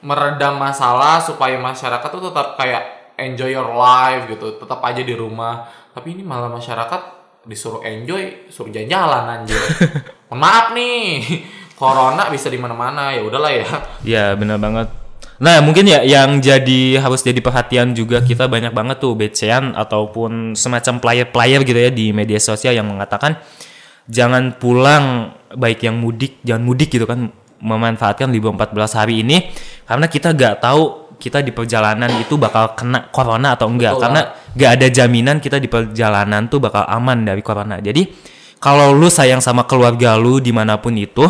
meredam 0.00 0.54
masalah 0.54 1.16
supaya 1.18 1.56
masyarakat 1.56 2.06
tuh 2.06 2.22
tetap 2.22 2.54
kayak 2.54 2.82
enjoy 3.16 3.48
your 3.48 3.72
life 3.72 4.28
gitu 4.28 4.54
tetap 4.54 4.78
aja 4.80 5.00
di 5.00 5.16
rumah 5.16 5.64
tapi 5.90 6.12
ini 6.12 6.20
malah 6.20 6.46
masyarakat 6.46 7.00
disuruh 7.42 7.80
enjoy 7.80 8.46
suruh 8.46 8.68
jalan-jalan 8.68 9.24
anjir 9.34 9.56
maaf 10.36 10.74
nih. 10.74 11.24
Corona 11.80 12.30
bisa 12.30 12.46
di 12.46 12.58
mana-mana 12.58 13.10
ya 13.10 13.22
udahlah 13.26 13.50
ya. 13.50 13.66
Ya 14.06 14.24
benar 14.38 14.62
banget. 14.62 14.86
Nah 15.42 15.58
mungkin 15.58 15.90
ya 15.90 16.06
yang 16.06 16.38
jadi 16.38 17.02
harus 17.02 17.26
jadi 17.26 17.42
perhatian 17.42 17.90
juga 17.98 18.22
kita 18.22 18.46
banyak 18.46 18.70
banget 18.70 19.02
tuh 19.02 19.18
becean 19.18 19.74
ataupun 19.74 20.54
semacam 20.54 21.02
player-player 21.02 21.60
gitu 21.66 21.78
ya 21.78 21.90
di 21.90 22.14
media 22.14 22.38
sosial 22.38 22.78
yang 22.78 22.86
mengatakan 22.86 23.42
jangan 24.06 24.54
pulang 24.54 25.34
baik 25.58 25.82
yang 25.82 25.98
mudik 25.98 26.38
jangan 26.46 26.62
mudik 26.62 26.94
gitu 26.94 27.10
kan 27.10 27.34
memanfaatkan 27.58 28.30
libur 28.30 28.54
14 28.54 28.98
hari 29.00 29.26
ini 29.26 29.50
karena 29.88 30.06
kita 30.06 30.36
nggak 30.36 30.62
tahu 30.62 31.04
kita 31.18 31.40
di 31.40 31.56
perjalanan 31.56 32.10
itu 32.20 32.36
bakal 32.36 32.76
kena 32.76 33.08
corona 33.08 33.56
atau 33.56 33.70
enggak. 33.70 33.96
Betul 33.96 34.02
karena 34.04 34.20
nggak 34.54 34.70
ada 34.76 34.86
jaminan 34.90 35.36
kita 35.40 35.56
di 35.56 35.68
perjalanan 35.72 36.46
tuh 36.52 36.60
bakal 36.60 36.84
aman 36.84 37.24
dari 37.24 37.40
corona. 37.40 37.80
Jadi 37.80 38.02
kalau 38.64 38.96
lu 38.96 39.12
sayang 39.12 39.44
sama 39.44 39.68
keluarga 39.68 40.16
lu 40.16 40.40
di 40.40 40.48
mana 40.48 40.80
pun 40.80 40.96
itu 40.96 41.28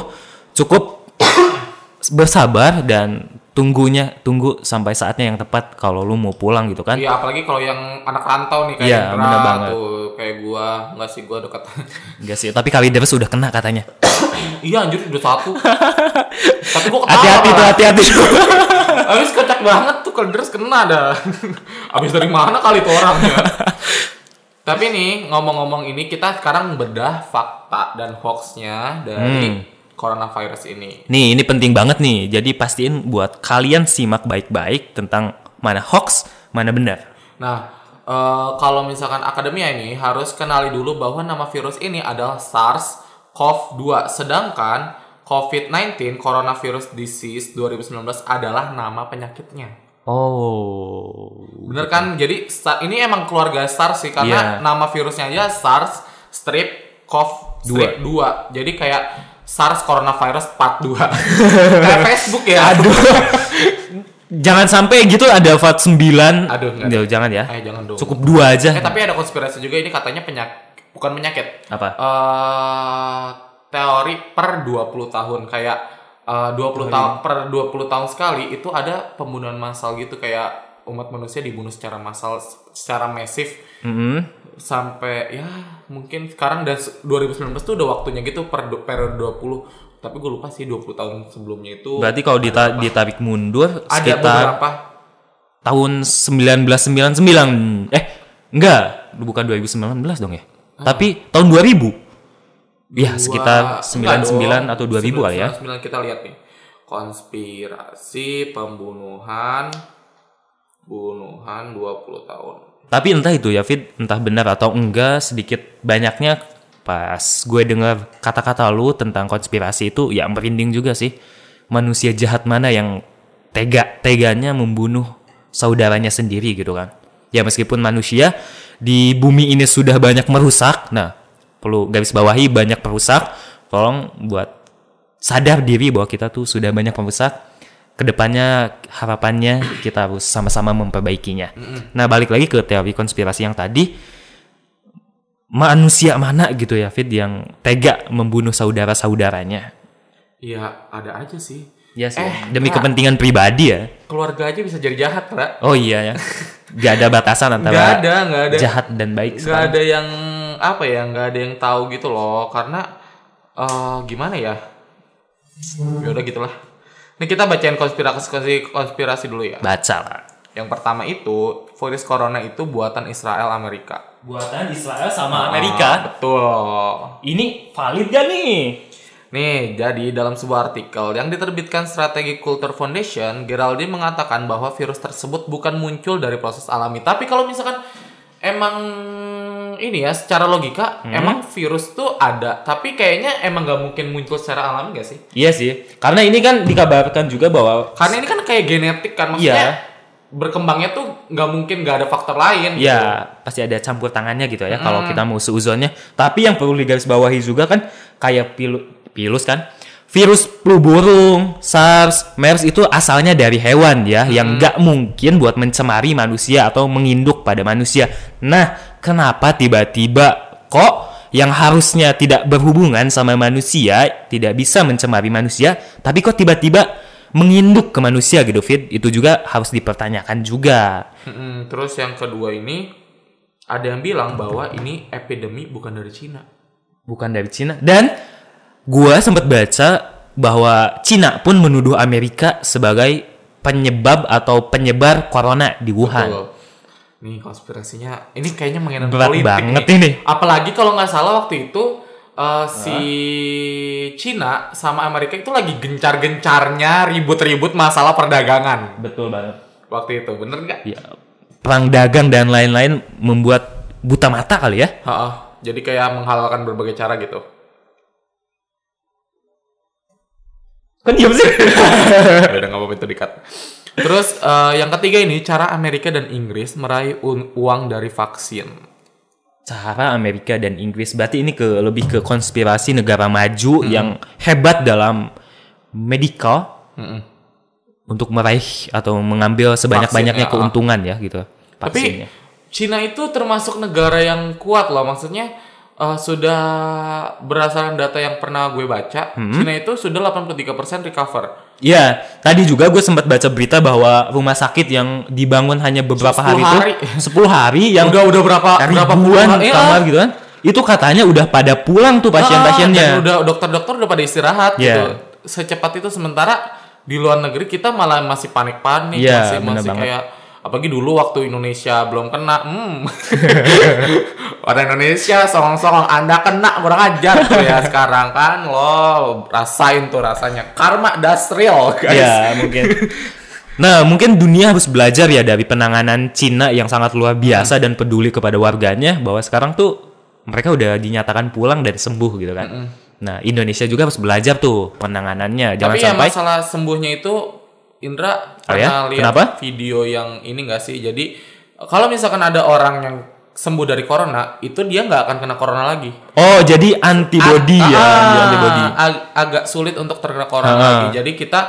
cukup 0.54 1.10
bersabar 2.14 2.78
dan 2.86 3.26
tunggunya 3.54 4.14
tunggu 4.22 4.62
sampai 4.62 4.94
saatnya 4.94 5.30
yang 5.34 5.38
tepat 5.38 5.74
kalau 5.74 6.06
lu 6.06 6.14
mau 6.14 6.30
pulang 6.34 6.70
gitu 6.70 6.86
kan 6.86 6.94
Iya, 6.94 7.18
apalagi 7.18 7.42
kalau 7.42 7.58
yang 7.58 8.02
anak 8.06 8.22
rantau 8.22 8.70
nih 8.70 8.74
kayak 8.78 8.86
Iya, 8.90 9.00
Indra 9.10 9.18
bener 9.18 9.40
banget. 9.42 9.70
tuh, 9.70 10.02
kayak 10.18 10.34
gua, 10.42 10.66
enggak 10.94 11.10
sih 11.10 11.22
gua 11.26 11.38
dekat. 11.42 11.62
enggak 12.22 12.38
sih 12.38 12.48
tapi 12.54 12.68
Kalideres 12.70 13.10
sudah 13.10 13.26
kena 13.26 13.50
katanya 13.50 13.82
iya 14.66 14.86
anjir 14.86 15.02
udah 15.02 15.22
satu. 15.22 15.50
Tapi 16.74 16.86
gua 16.90 17.02
ketawa. 17.02 17.14
hati-hati 17.18 17.48
tuh 17.50 17.64
hati-hati 17.66 18.02
tuh 18.10 18.26
Abis 19.14 19.30
kocak 19.36 19.60
banget 19.60 19.96
tuh 20.06 20.12
kalau 20.14 20.30
kena 20.32 20.80
dah. 20.86 21.12
Abis 21.92 22.10
dari 22.14 22.30
mana 22.30 22.58
kali 22.62 22.80
tuh 22.80 22.94
orangnya? 22.94 23.36
Tapi 24.64 24.88
nih 24.88 25.12
ngomong-ngomong 25.28 25.84
ini 25.84 26.08
kita 26.08 26.40
sekarang 26.40 26.80
bedah 26.80 27.20
fakta 27.28 28.00
dan 28.00 28.16
hoaxnya 28.16 29.04
dari 29.04 29.20
Hmm. 29.44 29.60
coronavirus 29.94 30.72
ini. 30.72 31.04
nih 31.06 31.36
ini 31.36 31.42
penting 31.44 31.70
banget 31.70 32.00
nih 32.00 32.26
jadi 32.26 32.50
pastiin 32.56 33.06
buat 33.06 33.38
kalian 33.38 33.86
simak 33.86 34.26
baik-baik 34.26 34.90
tentang 34.90 35.36
mana 35.60 35.78
hoax 35.78 36.26
mana 36.50 36.74
benar 36.74 37.12
Nah, 37.36 37.70
eh, 38.02 38.50
kalau 38.56 38.82
misalkan 38.84 39.20
akademia 39.20 39.70
ini 39.70 39.94
harus 39.94 40.32
kenali 40.32 40.72
dulu 40.72 40.96
bahwa 40.96 41.20
nama 41.20 41.46
virus 41.46 41.76
ini 41.78 41.98
adalah 41.98 42.38
SARS-CoV-2, 42.38 44.06
sedangkan 44.08 44.94
COVID-19 45.24 46.16
Coronavirus 46.16 46.92
Disease 46.92 47.52
2019 47.52 48.22
adalah 48.24 48.70
nama 48.70 49.08
penyakitnya. 49.08 49.83
Oh 50.04 51.44
Bener 51.64 51.86
kan? 51.86 52.14
Jadi 52.14 52.44
ini 52.82 52.96
emang 52.98 53.24
keluarga 53.24 53.64
SARS 53.64 54.00
sih 54.00 54.10
karena 54.10 54.60
Iya. 54.60 54.62
nama 54.62 54.86
virusnya 54.86 55.26
aja 55.26 55.48
SARS 55.48 56.00
strip 56.28 56.68
CoV 57.04 57.30
strip 57.62 57.98
2. 57.98 58.52
Jadi 58.52 58.70
kayak 58.74 59.02
SARS 59.42 59.82
coronavirus 59.82 60.54
part 60.54 60.80
2. 60.80 60.94
kayak 61.84 62.00
Facebook 62.04 62.44
ya. 62.44 62.70
Aduh. 62.70 62.92
jangan 64.30 64.66
sampai 64.66 65.06
gitu 65.06 65.24
ada 65.24 65.54
VAT 65.54 65.78
9 65.78 65.94
Aduh, 66.50 66.74
enggak. 66.74 66.86
Nggak, 66.86 67.04
jangan 67.06 67.30
ya 67.30 67.44
Eh 67.48 67.62
jangan 67.62 67.82
dong. 67.84 67.94
cukup 67.94 68.18
dua 68.20 68.44
aja 68.52 68.70
Eh 68.72 68.82
tapi 68.82 68.98
ada 68.98 69.14
konspirasi 69.14 69.62
juga 69.62 69.78
ini 69.78 69.88
katanya 69.88 70.20
penyakit 70.20 70.58
bukan 70.90 71.10
penyakit. 71.12 71.70
apa 71.70 71.88
eh 71.94 73.26
teori 73.68 74.14
per 74.30 74.62
20 74.62 74.74
tahun 75.08 75.40
kayak 75.46 75.78
eh, 76.24 76.50
20 76.56 76.88
tahun 76.88 77.12
per 77.20 77.48
20 77.48 77.92
tahun 77.92 78.06
sekali 78.08 78.44
itu 78.52 78.68
ada 78.68 79.14
pembunuhan 79.14 79.56
massal 79.56 79.96
gitu 79.96 80.16
kayak 80.16 80.64
umat 80.84 81.08
manusia 81.08 81.40
dibunuh 81.40 81.72
secara 81.72 81.96
massal 81.96 82.40
secara 82.72 83.08
masif. 83.08 83.56
Mm-mm. 83.84 84.24
sampai 84.54 85.34
ya 85.34 85.46
mungkin 85.90 86.30
sekarang 86.30 86.62
dan 86.62 86.78
2019 86.78 87.58
tuh 87.58 87.74
udah 87.74 87.98
waktunya 87.98 88.22
gitu 88.22 88.46
per 88.46 88.70
periode 88.70 89.18
20 89.18 89.98
tapi 89.98 90.16
gue 90.16 90.30
lupa 90.30 90.46
sih 90.48 90.62
20 90.62 90.94
tahun 90.94 91.14
sebelumnya 91.28 91.82
itu 91.82 91.98
berarti 91.98 92.20
kalau 92.22 92.38
dita- 92.38 92.78
ditarik 92.78 93.18
mundur 93.18 93.82
ada 93.84 93.98
sekitar 93.98 94.44
beberapa. 94.54 94.68
tahun 95.64 96.06
1999 96.06 97.90
eh 97.90 98.04
enggak. 98.52 98.84
Bukan 99.14 99.44
2019 99.46 100.02
dong 100.18 100.34
ya. 100.34 100.42
Tapi 100.74 101.30
tahun 101.30 101.46
2000 101.50 102.03
ya 102.92 103.16
sekitar 103.16 103.80
Dua- 103.80 104.20
99 104.20 104.44
enggak 104.44 104.60
dong. 104.60 104.74
atau 104.76 104.84
2000 104.84 105.24
kali 105.24 105.36
ya. 105.40 105.48
99 105.56 105.80
kita 105.80 105.98
lihat 106.04 106.18
nih. 106.26 106.36
Konspirasi 106.84 108.52
pembunuhan 108.52 109.72
bunuhan 110.84 111.72
20 111.72 112.28
tahun. 112.28 112.56
Tapi 112.92 113.08
entah 113.16 113.32
itu 113.32 113.48
ya 113.48 113.64
Fit 113.64 113.96
entah 113.96 114.20
benar 114.20 114.44
atau 114.52 114.76
enggak 114.76 115.24
sedikit 115.24 115.60
banyaknya 115.80 116.44
pas 116.84 117.24
gue 117.48 117.62
dengar 117.64 118.12
kata-kata 118.20 118.68
lu 118.68 118.92
tentang 118.92 119.24
konspirasi 119.24 119.88
itu 119.88 120.12
ya 120.12 120.28
merinding 120.28 120.70
juga 120.70 120.92
sih. 120.92 121.16
Manusia 121.72 122.12
jahat 122.12 122.44
mana 122.44 122.68
yang 122.68 123.00
tega 123.56 123.88
teganya 124.04 124.52
membunuh 124.52 125.08
saudaranya 125.48 126.12
sendiri 126.12 126.52
gitu 126.52 126.76
kan. 126.76 126.92
Ya 127.32 127.40
meskipun 127.40 127.80
manusia 127.80 128.36
di 128.76 129.16
bumi 129.16 129.56
ini 129.56 129.64
sudah 129.64 129.96
banyak 129.96 130.28
merusak 130.28 130.92
nah 130.92 131.23
perlu 131.64 131.88
garis 131.88 132.12
bawahi 132.12 132.52
banyak 132.52 132.84
perusak 132.84 133.32
tolong 133.72 134.12
buat 134.28 134.52
sadar 135.16 135.64
diri 135.64 135.88
bahwa 135.88 136.04
kita 136.04 136.28
tuh 136.28 136.44
sudah 136.44 136.68
banyak 136.68 136.92
merusak 136.92 137.32
ke 137.96 138.04
depannya 138.04 138.76
harapannya 138.92 139.64
kita 139.80 140.04
harus 140.04 140.26
sama-sama 140.28 140.76
memperbaikinya. 140.76 141.56
Nah 141.96 142.04
balik 142.04 142.28
lagi 142.28 142.44
ke 142.44 142.60
teori 142.60 142.92
konspirasi 142.92 143.48
yang 143.48 143.56
tadi 143.56 143.96
manusia 145.48 146.18
mana 146.20 146.50
gitu 146.52 146.74
ya 146.74 146.90
Fit 146.92 147.08
yang 147.08 147.48
tega 147.64 148.04
membunuh 148.12 148.52
saudara-saudaranya. 148.52 149.72
Iya 150.44 150.92
ada 150.92 151.24
aja 151.24 151.40
sih 151.40 151.64
Ya 151.94 152.10
sih. 152.10 152.18
Eh, 152.18 152.50
demi 152.50 152.74
Kak. 152.74 152.82
kepentingan 152.82 153.14
pribadi 153.14 153.70
ya. 153.70 153.86
keluarga 154.10 154.50
aja 154.50 154.60
bisa 154.66 154.82
jadi 154.82 155.06
jahat 155.06 155.30
Ra. 155.30 155.62
Oh 155.62 155.78
iya 155.78 156.12
ya. 156.12 156.14
Gak 156.74 156.98
ada 156.98 157.06
batasan 157.06 157.54
antara 157.54 158.02
ada 158.02 158.14
nggak 158.26 158.42
ada 158.50 158.56
jahat 158.58 158.86
dan 158.98 159.14
baik. 159.14 159.38
nggak 159.38 159.46
sekarang. 159.46 159.70
ada 159.70 159.80
yang 159.80 160.06
apa 160.58 160.84
ya 160.84 161.06
nggak 161.06 161.26
ada 161.34 161.38
yang 161.38 161.54
tahu 161.58 161.90
gitu 161.94 162.10
loh. 162.10 162.50
Karena 162.50 162.80
eh 163.54 163.98
gimana 164.06 164.34
ya? 164.36 164.54
Ya 166.02 166.08
udah 166.10 166.24
gitulah. 166.26 166.52
Ini 167.18 167.30
kita 167.30 167.46
bacain 167.46 167.78
konspirasi 167.78 168.74
konspirasi 168.74 169.30
dulu 169.30 169.46
ya. 169.46 169.58
Baca 169.62 169.96
lah. 170.02 170.22
yang 170.54 170.70
pertama 170.70 171.02
itu 171.02 171.66
virus 171.74 172.06
corona 172.06 172.38
itu 172.38 172.62
buatan 172.62 173.10
Israel 173.10 173.50
Amerika. 173.50 174.14
Buatan 174.22 174.70
Israel 174.70 175.10
sama 175.10 175.50
Ah, 175.50 176.14
betul. 176.14 176.46
Ini 177.26 177.74
valid 177.74 178.06
gak 178.06 178.24
nih? 178.30 178.54
Nih, 179.34 179.74
jadi 179.74 180.14
dalam 180.14 180.38
sebuah 180.38 180.70
artikel 180.70 181.10
yang 181.18 181.26
diterbitkan 181.26 181.90
Strategi 181.90 182.38
Culture 182.38 182.70
Foundation, 182.70 183.50
Geraldine 183.50 183.90
mengatakan 183.90 184.46
bahwa 184.46 184.70
virus 184.78 185.02
tersebut 185.02 185.50
bukan 185.50 185.74
muncul 185.74 186.22
dari 186.22 186.38
proses 186.38 186.70
alami. 186.70 187.02
Tapi 187.02 187.26
kalau 187.26 187.42
misalkan 187.42 187.82
emang 188.38 188.78
ini 189.78 190.04
ya, 190.04 190.12
secara 190.12 190.44
logika, 190.44 191.02
emang 191.06 191.42
virus 191.44 191.92
tuh 191.92 192.16
ada. 192.16 192.60
Tapi 192.60 192.94
kayaknya 192.94 193.42
emang 193.42 193.64
nggak 193.64 193.80
mungkin 193.80 194.04
muncul 194.10 194.36
secara 194.36 194.70
alami 194.70 194.96
gak 194.96 195.06
sih? 195.06 195.18
Iya 195.32 195.50
sih. 195.50 195.70
Karena 195.96 196.20
ini 196.22 196.38
kan 196.38 196.62
dikabarkan 196.62 197.26
juga 197.26 197.48
bahwa 197.48 197.94
Karena 197.94 198.14
ini 198.20 198.26
kan 198.26 198.38
kayak 198.42 198.64
genetik 198.64 199.12
kan, 199.14 199.34
maksudnya 199.34 199.54
Iya. 199.54 199.92
berkembangnya 200.34 200.90
tuh 200.90 201.30
nggak 201.30 201.48
mungkin 201.48 201.76
nggak 201.86 201.96
ada 202.02 202.06
faktor 202.10 202.34
lain. 202.34 202.74
gitu. 202.74 202.90
ya 202.90 203.22
pasti 203.46 203.62
ada 203.62 203.78
campur 203.78 204.10
tangannya 204.10 204.50
gitu 204.50 204.66
ya 204.66 204.82
kalau 204.82 205.06
kita 205.06 205.22
mau 205.22 205.38
seuzonnya. 205.38 205.94
Tapi 206.18 206.50
yang 206.50 206.58
perlu 206.58 206.74
digarisbawahi 206.74 207.38
juga 207.38 207.70
kan 207.70 207.86
kayak 208.18 208.58
pilu, 208.58 208.82
pilus 209.14 209.46
kan. 209.46 209.70
Virus 210.04 210.46
flu 210.46 210.78
burung, 210.78 211.58
SARS, 211.58 212.38
MERS 212.38 212.62
itu 212.62 212.86
asalnya 212.86 213.34
dari 213.34 213.58
hewan 213.58 214.06
ya, 214.06 214.22
yang 214.30 214.62
nggak 214.62 214.78
mungkin 214.78 215.42
buat 215.42 215.58
mencemari 215.58 216.14
manusia 216.14 216.70
atau 216.70 216.86
menginduk 216.86 217.42
pada 217.42 217.66
manusia. 217.66 218.06
Nah, 218.38 218.93
kenapa 219.04 219.52
tiba-tiba 219.52 220.56
kok 220.72 221.12
yang 221.36 221.52
harusnya 221.52 222.16
tidak 222.16 222.48
berhubungan 222.48 223.12
sama 223.12 223.36
manusia, 223.36 224.24
tidak 224.32 224.56
bisa 224.56 224.80
mencemari 224.80 225.28
manusia, 225.28 225.76
tapi 226.00 226.24
kok 226.24 226.40
tiba-tiba 226.40 226.96
menginduk 227.36 227.92
ke 227.92 228.00
manusia 228.00 228.40
gitu, 228.46 228.64
Fit? 228.64 228.88
Itu 228.88 229.12
juga 229.12 229.44
harus 229.44 229.68
dipertanyakan 229.68 230.40
juga. 230.40 231.12
Mm-mm. 231.28 231.68
Terus 231.68 231.92
yang 232.00 232.16
kedua 232.16 232.54
ini 232.54 232.94
ada 233.68 233.92
yang 233.92 234.00
bilang 234.00 234.40
bahwa 234.40 234.72
ini 234.72 235.12
epidemi 235.12 235.68
bukan 235.68 235.92
dari 235.92 236.14
Cina. 236.14 236.40
bukan 237.04 237.36
dari 237.36 237.52
Cina 237.52 237.76
dan 237.84 238.16
gua 238.88 239.20
sempat 239.20 239.44
baca 239.44 239.88
bahwa 240.32 241.04
Cina 241.04 241.36
pun 241.44 241.60
menuduh 241.60 242.00
Amerika 242.00 242.64
sebagai 242.64 243.28
penyebab 243.60 244.24
atau 244.24 244.72
penyebar 244.72 245.28
corona 245.28 245.76
di 245.84 245.92
Wuhan. 245.92 246.28
Betul. 246.32 246.46
Nih 247.24 247.40
konspirasinya 247.40 248.36
ini 248.36 248.52
kayaknya 248.52 248.84
mengenai 248.84 249.08
Berat 249.08 249.32
politik 249.32 249.48
banget 249.48 249.84
nih. 249.88 249.96
ini. 249.96 250.10
Apalagi 250.28 250.70
kalau 250.76 250.92
nggak 250.92 251.08
salah 251.08 251.32
waktu 251.40 251.72
itu 251.72 252.04
eh, 252.36 252.66
si 252.68 252.98
Cina 254.20 254.68
sama 254.76 255.08
Amerika 255.08 255.32
itu 255.32 255.48
lagi 255.48 255.72
gencar-gencarnya 255.80 257.08
ribut-ribut 257.08 257.72
masalah 257.72 258.12
perdagangan 258.12 259.00
Betul 259.00 259.32
banget. 259.32 259.56
waktu 259.88 260.20
itu 260.20 260.32
bener 260.36 260.58
nggak? 260.68 260.80
Ya, 260.84 261.00
perang 261.64 261.88
dagang 261.88 262.28
dan 262.28 262.52
lain-lain 262.52 263.00
membuat 263.16 263.88
buta 264.04 264.28
mata 264.28 264.60
kali 264.60 264.84
ya. 264.84 264.92
Ha-ha. 265.08 265.56
Jadi 265.64 265.80
kayak 265.80 266.20
menghalalkan 266.20 266.68
berbagai 266.68 266.92
cara 266.92 267.16
gitu. 267.16 267.40
Kan 271.00 271.16
diam 271.16 271.32
sih. 271.32 271.48
udah 272.52 272.68
nggak 272.68 272.68
apa-apa 272.68 272.94
itu 273.00 273.06
dikat. 273.08 273.30
Terus 273.94 274.42
eh, 274.42 274.72
yang 274.82 274.90
ketiga 274.98 275.22
ini 275.22 275.38
cara 275.46 275.70
Amerika 275.70 276.10
dan 276.10 276.26
Inggris 276.30 276.74
meraih 276.74 277.18
uang 277.54 277.86
dari 277.86 278.10
vaksin. 278.10 278.66
Cara 279.64 280.12
Amerika 280.12 280.60
dan 280.60 280.76
Inggris 280.76 281.16
berarti 281.16 281.40
ini 281.40 281.56
ke 281.56 281.64
lebih 281.80 282.04
ke 282.04 282.18
konspirasi 282.20 282.92
negara 282.92 283.32
maju 283.32 283.80
yang 283.86 284.20
hebat 284.44 284.84
dalam 284.84 285.32
medical 285.94 286.84
Mm-mm. 287.00 287.24
untuk 288.04 288.28
meraih 288.28 288.92
atau 288.92 289.24
mengambil 289.24 289.72
sebanyak-banyaknya 289.78 290.44
Vaksinnya, 290.44 290.52
ah. 290.52 290.68
keuntungan 290.68 291.00
ya 291.00 291.16
gitu. 291.16 291.40
Tapi 291.80 291.96
vaksinnya. 291.96 292.28
Cina 292.74 292.98
itu 293.00 293.22
termasuk 293.30 293.78
negara 293.78 294.18
yang 294.18 294.58
kuat 294.60 294.90
loh, 294.92 295.06
maksudnya 295.06 295.56
eh, 295.96 296.18
sudah 296.20 296.60
berdasarkan 297.40 297.96
data 297.96 298.20
yang 298.20 298.36
pernah 298.42 298.68
gue 298.74 298.84
baca, 298.84 299.32
Hmm. 299.32 299.54
Cina 299.54 299.72
itu 299.72 299.96
sudah 299.96 300.20
83% 300.20 301.08
recover. 301.08 301.63
Iya, 301.76 302.04
tadi 302.38 302.62
juga 302.62 302.86
gue 302.86 302.98
sempat 302.98 303.24
baca 303.24 303.48
berita 303.48 303.78
bahwa 303.78 304.30
rumah 304.30 304.54
sakit 304.54 304.86
yang 304.86 305.08
dibangun 305.26 305.78
hanya 305.78 306.00
beberapa 306.00 306.34
10 306.34 306.46
hari 306.46 306.62
itu, 306.62 306.76
hari. 306.76 306.92
10 307.18 307.46
hari 307.46 307.84
yang 307.92 308.06
udah 308.08 308.22
udah 308.24 308.42
berapa 308.42 308.70
berapa 308.80 309.14
puluhan- 309.14 309.60
iya. 309.60 309.74
kamar 309.74 310.00
gitu 310.02 310.16
kan, 310.16 310.30
itu 310.60 310.80
katanya 310.80 311.22
udah 311.24 311.44
pada 311.46 311.74
pulang 311.76 312.18
tuh 312.18 312.30
Ah, 312.30 312.40
pasien-pasiennya. 312.40 313.20
udah 313.20 313.34
dokter-dokter 313.42 313.92
udah 313.96 314.08
pada 314.08 314.22
istirahat 314.22 314.72
Iya. 314.76 314.94
gitu. 314.94 315.04
Secepat 315.44 315.92
itu 315.98 316.08
sementara 316.08 316.72
di 317.02 317.20
luar 317.20 317.36
negeri 317.38 317.66
kita 317.66 317.90
malah 317.90 318.22
masih 318.22 318.48
panik-panik, 318.48 319.20
Iya, 319.20 319.44
masih 319.44 319.58
masih 319.60 319.84
banget. 319.84 320.02
kayak 320.08 320.22
apalagi 320.64 320.88
dulu 320.88 321.20
waktu 321.20 321.52
Indonesia 321.52 322.08
belum 322.08 322.32
kena, 322.32 322.56
hmm. 322.64 322.94
Orang 324.68 324.88
Indonesia 324.88 325.44
songong-songong 325.44 326.08
Anda 326.08 326.40
kena 326.40 326.80
kurang 326.80 327.00
ajar 327.04 327.44
tuh 327.44 327.60
ya 327.60 327.84
sekarang 327.84 328.32
kan 328.32 328.64
lo 328.64 329.44
rasain 329.52 330.08
tuh 330.08 330.24
rasanya 330.24 330.72
karma 330.72 331.20
das 331.20 331.52
real 331.52 331.92
guys. 331.92 332.16
Iya, 332.16 332.56
mungkin. 332.56 332.84
Nah, 333.74 334.06
mungkin 334.06 334.40
dunia 334.40 334.72
harus 334.72 334.88
belajar 334.88 335.28
ya 335.28 335.44
dari 335.44 335.68
penanganan 335.68 336.32
Cina 336.32 336.72
yang 336.72 336.88
sangat 336.88 337.12
luar 337.12 337.36
biasa 337.36 337.76
dan 337.76 337.92
peduli 337.98 338.32
kepada 338.32 338.56
warganya 338.56 339.20
bahwa 339.20 339.42
sekarang 339.44 339.76
tuh 339.76 340.00
mereka 340.48 340.72
udah 340.72 340.96
dinyatakan 340.96 341.52
pulang 341.52 341.84
dan 341.84 341.98
sembuh 341.98 342.32
gitu 342.40 342.54
kan. 342.56 342.88
Nah, 343.24 343.40
Indonesia 343.42 343.84
juga 343.84 344.06
harus 344.06 344.16
belajar 344.16 344.62
tuh 344.62 344.94
penanganannya. 344.96 345.76
Jangan 345.76 345.96
Tapi 345.96 346.00
ya 346.00 346.10
sampai 346.12 346.28
masalah 346.30 346.58
sembuhnya 346.62 347.10
itu 347.18 347.34
Indra 348.04 348.60
Oh 348.62 348.76
ya? 348.76 349.08
lihat 349.08 349.32
Kenapa? 349.32 349.42
video 349.58 350.04
yang 350.04 350.40
ini 350.40 350.64
gak 350.64 350.78
sih? 350.78 350.98
Jadi 350.98 351.34
kalau 351.80 352.06
misalkan 352.06 352.38
ada 352.38 352.62
orang 352.62 352.94
yang 353.00 353.16
sembuh 353.50 353.86
dari 353.86 354.02
corona, 354.02 354.58
itu 354.60 354.82
dia 354.82 355.02
nggak 355.02 355.22
akan 355.24 355.36
kena 355.38 355.54
corona 355.54 355.86
lagi. 355.86 356.10
Oh, 356.34 356.58
jadi 356.60 356.98
antibody 356.98 357.78
Ag- 357.78 357.86
ya, 357.88 357.98
ah, 357.98 358.42
antibody. 358.44 358.82
ag- 358.92 359.24
agak 359.32 359.64
sulit 359.64 359.94
untuk 359.94 360.18
terkena 360.18 360.44
corona 360.44 360.70
Ah. 360.70 360.80
lagi. 360.80 361.06
Jadi 361.14 361.32
kita 361.34 361.60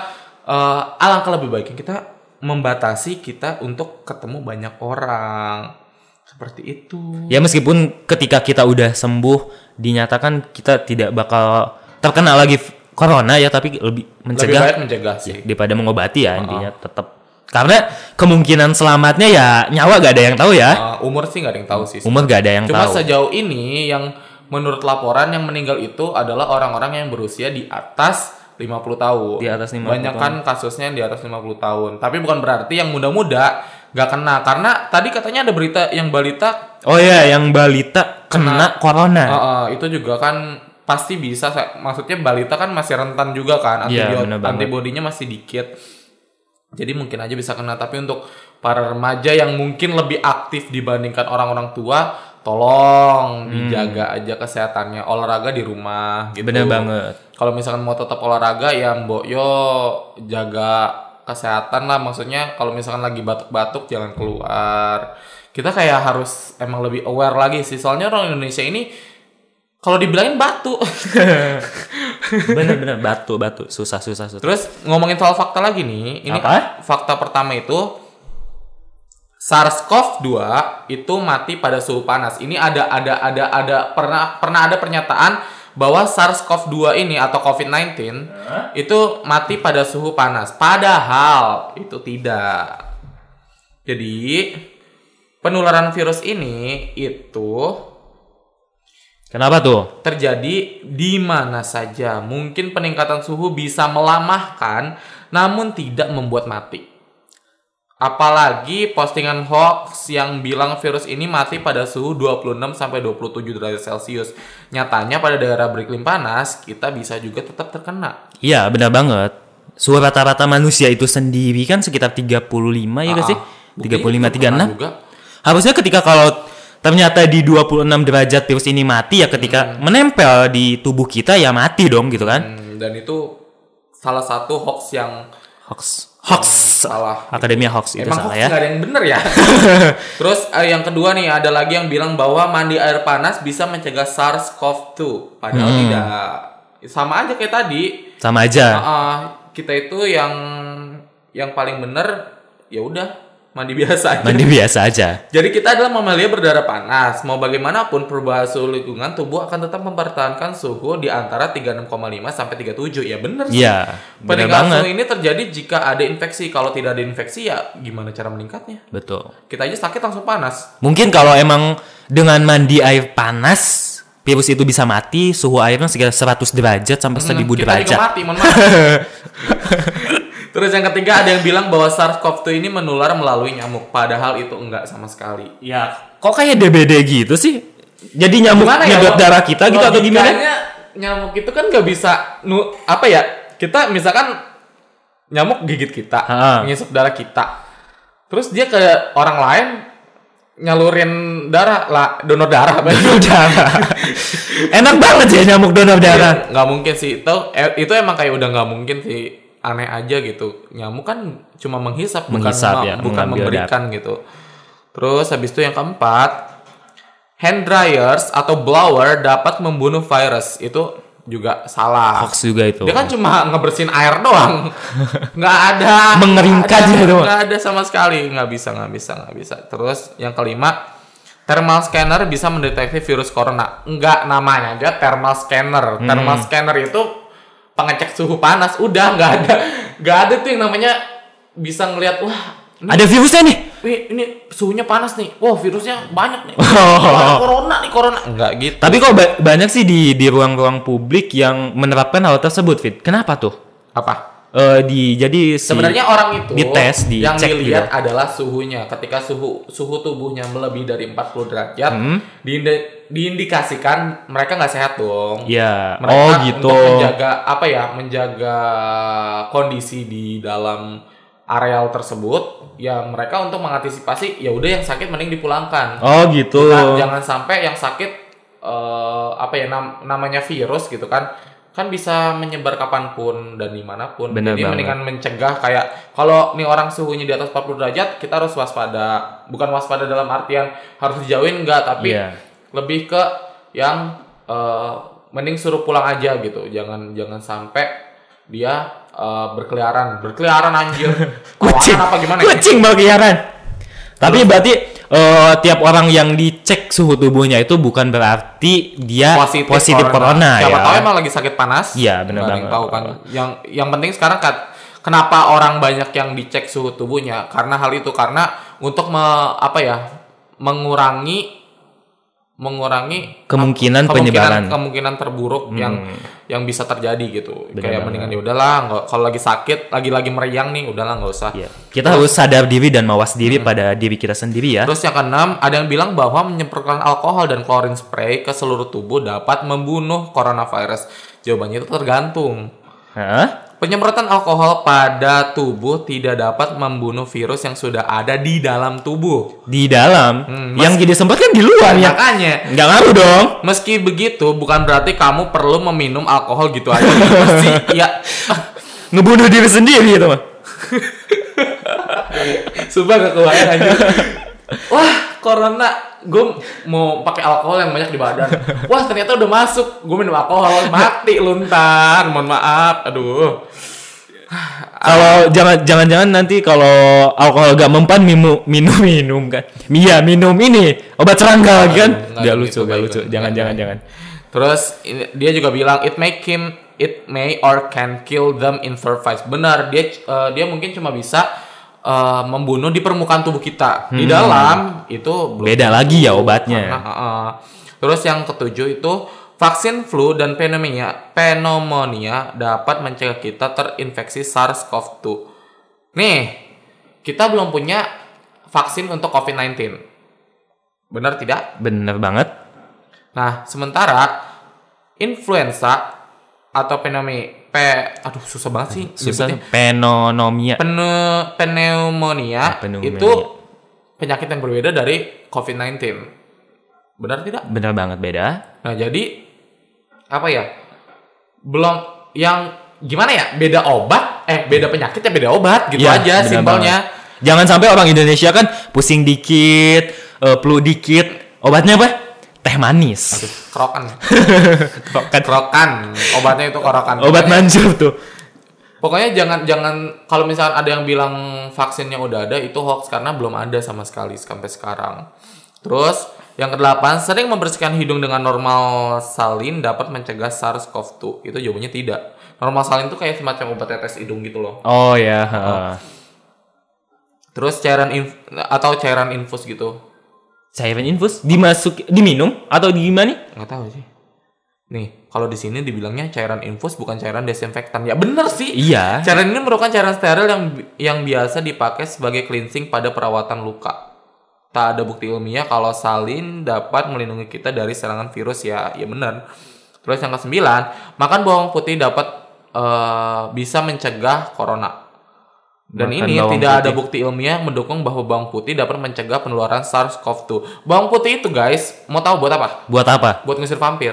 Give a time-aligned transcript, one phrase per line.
[0.45, 1.95] eh, alangkah lebih baiknya kita
[2.39, 5.73] membatasi kita untuk ketemu banyak orang.
[6.21, 7.25] Seperti itu.
[7.27, 9.39] Ya meskipun ketika kita udah sembuh
[9.75, 12.57] dinyatakan kita tidak bakal terkena lagi
[12.95, 15.43] corona ya tapi lebih Lebih mencegah baik mencegah sih.
[15.43, 17.05] daripada mengobati ya intinya tetap
[17.45, 20.71] karena kemungkinan selamatnya ya nyawa gak ada yang tahu ya.
[20.97, 21.99] Eh, umur sih nggak ada yang tahu sih.
[22.01, 22.93] Umur gak ada yang Cuma tahu.
[22.95, 24.11] sejauh ini yang
[24.47, 28.65] menurut laporan yang meninggal itu adalah orang-orang yang berusia di atas 50
[28.97, 29.37] tahun.
[29.39, 31.91] Di atas 50 Banyak kan kasusnya yang di atas 50 tahun.
[31.99, 36.99] Tapi bukan berarti yang muda-muda nggak kena karena tadi katanya ada berita yang balita Oh
[36.99, 39.23] ya, yang balita kena, corona.
[39.23, 43.89] eh, eh, itu juga kan pasti bisa Sa- maksudnya balita kan masih rentan juga kan
[43.89, 44.49] antibio- bener banget.
[44.55, 45.73] antibodinya masih dikit.
[46.75, 48.27] Jadi mungkin aja bisa kena tapi untuk
[48.59, 55.01] para remaja yang mungkin lebih aktif dibandingkan orang-orang tua, tolong dijaga aja kesehatannya.
[55.01, 56.43] Olahraga di rumah gitu.
[56.43, 57.15] Bener banget.
[57.33, 59.49] Kalau misalkan mau tetap olahraga ya Mbok yo
[60.21, 60.91] jaga
[61.25, 65.15] kesehatan lah maksudnya kalau misalkan lagi batuk-batuk jangan keluar.
[65.49, 68.91] Kita kayak harus emang lebih aware lagi sih soalnya orang Indonesia ini
[69.85, 70.81] kalau dibilangin batu.
[72.57, 74.41] Bener-bener batu batu susah susah susah.
[74.41, 76.81] Terus ngomongin soal fakta lagi nih, ini Apa?
[76.81, 78.01] fakta pertama itu
[79.37, 80.25] SARS-CoV-2
[80.89, 82.41] itu mati pada suhu panas.
[82.41, 85.37] Ini ada ada ada ada pernah pernah ada pernyataan
[85.77, 87.93] bahwa SARS-CoV-2 ini atau COVID-19
[88.73, 90.49] itu mati pada suhu panas.
[90.57, 92.89] Padahal itu tidak.
[93.85, 94.49] Jadi
[95.45, 97.53] penularan virus ini itu
[99.35, 99.99] Kenapa tuh?
[99.99, 102.23] terjadi di mana saja.
[102.23, 104.95] Mungkin peningkatan suhu bisa melamahkan,
[105.27, 106.87] namun tidak membuat mati.
[107.99, 114.31] Apalagi postingan hoax yang bilang virus ini mati pada suhu 26 sampai 27 derajat Celcius.
[114.71, 118.31] Nyatanya pada daerah beriklim panas, kita bisa juga tetap terkena.
[118.39, 119.35] Iya, benar banget.
[119.75, 122.47] Suhu rata-rata manusia itu sendiri kan sekitar 35
[123.03, 123.35] ya gak sih?
[123.35, 123.43] Ah,
[123.75, 124.75] buktinya 35 juga pernah 36.
[124.79, 124.89] Juga.
[125.43, 126.27] Harusnya ketika kalau
[126.85, 131.89] ternyata di 26 derajat virus ini mati ya ketika menempel di tubuh kita ya mati
[131.89, 132.45] dong gitu kan.
[132.45, 133.41] Hmm, dan itu
[133.91, 135.25] salah satu hoax yang
[135.65, 136.13] Hoax.
[136.21, 136.45] Hoax.
[136.85, 137.25] salah.
[137.33, 138.47] Akademia hoax itu Emang salah hoax ya.
[138.47, 139.19] nggak ada yang bener ya.
[140.21, 144.05] Terus eh, yang kedua nih ada lagi yang bilang bahwa mandi air panas bisa mencegah
[144.05, 145.01] SARS-CoV-2.
[145.41, 145.79] Padahal Hmm.
[145.81, 146.05] tidak.
[146.85, 147.83] Sama aja kayak tadi.
[148.21, 148.65] Sama aja.
[148.77, 149.17] Ah,
[149.49, 150.33] kita itu yang
[151.33, 152.37] yang paling bener
[152.69, 153.24] ya udah
[153.55, 154.21] mandi biasa aja.
[154.21, 155.07] Mandi biasa aja.
[155.25, 157.23] Jadi kita adalah mamalia berdarah panas.
[157.23, 161.87] Mau bagaimanapun perubahan suhu lingkungan tubuh akan tetap mempertahankan suhu di antara 36,5
[162.29, 163.01] sampai 37.
[163.01, 163.63] Ya bener sih.
[163.63, 164.77] Iya, benar Peningkatan banget.
[164.77, 166.51] suhu ini terjadi jika ada infeksi.
[166.51, 168.83] Kalau tidak ada infeksi ya gimana cara meningkatnya?
[168.87, 169.31] Betul.
[169.47, 170.75] Kita aja sakit langsung panas.
[170.79, 173.83] Mungkin kalau emang dengan mandi air panas
[174.21, 177.87] virus itu bisa mati, suhu airnya sekitar 100 derajat sampai 1000 Hmm, kita derajat.
[177.87, 178.57] juga mati, mohon maaf.
[180.55, 183.91] Terus yang ketiga ada yang bilang bahwa SARS-CoV-2 ini menular melalui nyamuk.
[183.91, 185.51] Padahal itu enggak sama sekali.
[185.59, 187.59] Ya, kok kayak DBD gitu sih?
[188.15, 190.31] Jadi nyamuk Gimana ya, nyedot Lo- darah kita gitu atau gimana?
[190.95, 192.11] Nyamuk itu kan nggak bisa
[192.47, 193.19] nu apa ya?
[193.59, 194.31] Kita misalkan
[195.27, 196.63] nyamuk gigit kita, Ha.
[196.87, 197.67] darah kita.
[198.31, 198.79] Terus dia ke
[199.11, 199.67] orang lain
[200.55, 201.11] nyalurin
[201.51, 203.75] darah lah donor darah Donor darah.
[204.79, 206.47] Enak banget ya nyamuk donor darah.
[206.47, 210.69] nggak mungkin sih itu eh, itu emang kayak udah nggak mungkin sih aneh aja gitu.
[210.69, 214.21] Nyamuk kan cuma menghisap, Menghisap bukan ya, bukan memberikan gitu.
[214.93, 216.55] Terus habis itu yang keempat
[217.41, 220.61] hand dryers atau blower dapat membunuh virus.
[220.61, 222.21] Itu juga salah.
[222.21, 222.85] Hoax juga itu.
[222.85, 224.69] dia kan cuma ngebersihin air doang.
[225.39, 225.97] Nggak ada.
[226.21, 227.17] Mengeringkan gitu.
[227.17, 227.25] doang.
[227.25, 228.29] nggak ada sama sekali.
[228.29, 229.55] Nggak bisa nggak bisa nggak bisa.
[229.65, 230.95] Terus yang kelima
[231.49, 233.81] thermal scanner bisa mendeteksi virus corona.
[233.89, 235.97] Nggak namanya aja thermal scanner.
[235.97, 236.05] Hmm.
[236.05, 237.24] thermal scanner itu
[237.75, 239.53] pengecek suhu panas udah nggak ada
[239.97, 240.91] nggak ada tuh yang namanya
[241.53, 242.39] bisa ngelihat wah
[242.75, 243.57] ini, Ada virusnya nih.
[243.81, 247.37] wih, ini suhunya panas nih wah virusnya banyak nih Oh.
[247.37, 251.71] Corona nih corona nggak gitu Tapi kok ba- banyak sih di di ruang-ruang publik yang
[251.73, 252.95] menerapkan hal tersebut, Fit.
[252.99, 253.55] Kenapa tuh?
[253.91, 257.95] apa Eh di jadi si- Sebenarnya orang itu dites, yang dicek dilihat gitu.
[257.97, 258.87] adalah suhunya.
[258.87, 262.23] Ketika suhu suhu tubuhnya melebihi dari 40 derajat, Hmm.
[262.39, 265.45] diinde- diindikasikan mereka nggak sehat dong.
[265.45, 265.97] ya.
[265.97, 266.67] Mereka Oh gitu.
[266.67, 267.83] untuk menjaga apa ya?
[267.91, 268.57] Menjaga
[269.49, 271.01] kondisi di dalam
[271.45, 276.01] areal tersebut, ya mereka untuk mengantisipasi ya udah yang sakit mending dipulangkan.
[276.01, 276.65] Oh gitu.
[276.67, 278.11] Nah, jangan sampai yang sakit
[278.59, 281.29] eh, apa ya nam- namanya virus gitu kan
[281.69, 284.31] kan bisa menyebar kapan pun dan di mana pun.
[284.31, 284.73] Bener Jadi banget.
[284.73, 289.43] mendingan mencegah kayak kalau nih orang suhunya di atas 40 derajat kita harus waspada.
[289.45, 292.31] Bukan waspada dalam artian harus dijauhin enggak, tapi Iya.
[292.75, 293.23] Lebih ke
[293.71, 294.93] yang eh,
[295.31, 296.67] mending suruh pulang aja gitu.
[296.67, 297.87] Jangan jangan sampai
[298.51, 301.09] dia eh, berkeliaran, berkeliaran anjir.
[301.63, 302.39] kucing apa gimana?
[302.43, 302.45] ya?
[302.51, 303.55] kucing berkeliaran
[304.15, 304.73] tapi berarti
[305.11, 310.79] eh, tiap orang yang dicek suhu tubuhnya itu bukan berarti dia positif, corona, Siapa ya
[310.81, 311.93] tahu emang lagi sakit panas.
[311.99, 312.71] Iya, benar banget.
[312.71, 313.03] tahu kan.
[313.27, 314.71] Yang yang penting sekarang kan
[315.03, 317.51] kenapa orang banyak yang dicek suhu tubuhnya?
[317.51, 319.97] Karena hal itu karena untuk me- apa ya?
[320.55, 321.64] mengurangi
[322.55, 326.07] mengurangi kemungkinan penyebaran kemungkinan terburuk yang
[326.45, 327.67] yang bisa terjadi gitu.
[327.73, 331.51] Benar Kayak mendingan ya udahlah, nggak kalau lagi sakit, lagi-lagi meriang nih, udahlah nggak usah.
[331.57, 331.67] Iya.
[331.89, 335.57] kita harus sadar diri dan mawas diri pada diri kita sendiri ya Terus yang keenam,
[335.57, 341.09] ada yang bilang bahwa menyemprotkan alkohol dan klorin spray ke seluruh tubuh dapat membunuh coronavirus.
[341.43, 342.69] Jawabannya itu tergantung.
[343.17, 343.64] Hah?
[343.75, 349.67] Penyemprotan alkohol pada tubuh tidak dapat membunuh virus yang sudah ada di dalam tubuh.
[349.67, 353.99] di dalam Hmm, yang jadi sempat kan di luar ya Makanya, nggak ngaruh dong meski
[353.99, 357.03] begitu bukan berarti kamu perlu meminum alkohol gitu aja.
[357.03, 358.23] Mesti ya
[359.11, 360.39] ngebunuh diri sendiri itu mah
[362.91, 363.91] Sumpah gak kebayang aja.
[364.87, 365.13] Wah,
[365.45, 366.57] corona gue
[366.89, 368.49] mau pakai alkohol yang banyak di badan.
[368.89, 370.01] Wah, ternyata udah masuk.
[370.01, 372.25] Gue minum alkohol, mati luntar.
[372.33, 373.05] Mohon maaf.
[373.05, 373.61] Aduh.
[375.01, 380.53] kalau jangan jangan jangan nanti kalau alkohol gak mempan minum minum minum kan iya minum
[380.53, 383.29] ini obat serangga kan nggak gak gitu, lucu gak lucu gitu.
[383.33, 383.97] jangan jangan jangan
[384.55, 388.95] Terus ini- dia juga bilang it make him it may or can kill them in
[388.95, 389.43] surface.
[389.43, 391.51] Benar, dia eh, dia mungkin cuma bisa
[392.05, 394.13] eh, membunuh di permukaan tubuh kita.
[394.13, 395.67] Di dalam itu belum Hmm.
[395.67, 395.97] Beda tentu.
[395.97, 396.81] lagi ya obatnya.
[396.85, 397.49] Karena, eh.
[397.97, 399.13] Terus yang ketujuh itu
[399.57, 405.25] vaksin flu dan pneumonia pneumonia dapat mencegah kita terinfeksi SARS-CoV-2.
[406.15, 406.39] Nih,
[407.25, 408.05] kita belum punya
[408.69, 409.97] vaksin untuk COVID-19.
[411.09, 411.79] Benar tidak?
[411.79, 412.51] Bener banget.
[413.35, 414.43] Nah, sementara
[415.17, 416.11] influenza
[416.75, 417.91] atau pneumonia, pe,
[418.23, 419.51] aduh susah banget sih Susah.
[419.67, 420.79] Pneumonia.
[420.79, 423.11] Pene- pneumonia, Ah, pneumonia.
[423.11, 423.31] itu
[424.15, 425.99] penyakit yang berbeda dari COVID-19.
[427.15, 427.67] Benar tidak?
[427.67, 428.45] Bener banget beda.
[428.79, 429.43] Nah, jadi
[430.25, 430.63] apa ya?
[431.59, 431.95] Belum
[432.31, 433.45] yang gimana ya?
[433.55, 436.95] Beda obat, eh beda penyakit ya beda obat gitu Iya, aja simpelnya.
[437.03, 437.43] banget.
[437.43, 440.03] Jangan sampai orang Indonesia kan pusing dikit,
[440.39, 442.07] eh, flu dikit, obatnya apa?
[442.65, 443.45] Teh manis.
[443.69, 444.09] Kerokan.
[445.13, 445.41] Krokan.
[445.45, 445.89] Kerokan.
[446.41, 447.15] Obatnya itu kerokan.
[447.21, 448.13] Obat manjur tuh.
[448.97, 451.33] Pokoknya jangan jangan kalau misalnya ada yang bilang
[451.69, 455.29] vaksinnya udah ada itu hoax karena belum ada sama sekali sampai sekarang.
[455.85, 456.25] Terus
[456.57, 458.81] yang kedelapan sering membersihkan hidung dengan normal
[459.21, 461.45] salin dapat mencegah SARS-CoV-2.
[461.45, 462.33] Itu jawabannya tidak.
[462.57, 464.81] Normal salin itu kayak semacam obat tetes hidung gitu loh.
[464.81, 465.45] Oh ya.
[465.45, 465.91] heeh.
[467.53, 470.01] Terus cairan inf- atau cairan infus gitu.
[470.75, 473.37] Cairan infus dimasuk diminum atau di gimana nih?
[473.55, 474.03] Nggak tahu sih.
[474.91, 478.03] Nih, kalau di sini dibilangnya cairan infus bukan cairan desinfektan.
[478.03, 478.75] Ya bener sih.
[478.75, 479.23] Iya.
[479.23, 480.63] Cairan ini merupakan cairan steril yang
[480.99, 484.19] yang biasa dipakai sebagai cleansing pada perawatan luka.
[484.75, 489.47] Tak ada bukti ilmiah kalau salin dapat melindungi kita dari serangan virus ya, ya benar.
[490.03, 492.27] Terus yang kesembilan, makan bawang putih dapat
[492.75, 495.04] eh, bisa mencegah corona.
[495.85, 496.97] Dan Makan ini tidak ada putih.
[496.97, 500.83] bukti ilmiah yang mendukung bahwa bawang putih dapat mencegah penularan SARS-CoV-2.
[500.83, 502.83] Bawang putih itu guys, mau tahu buat apa?
[502.85, 503.29] Buat apa?
[503.43, 504.11] Buat ngusir vampir.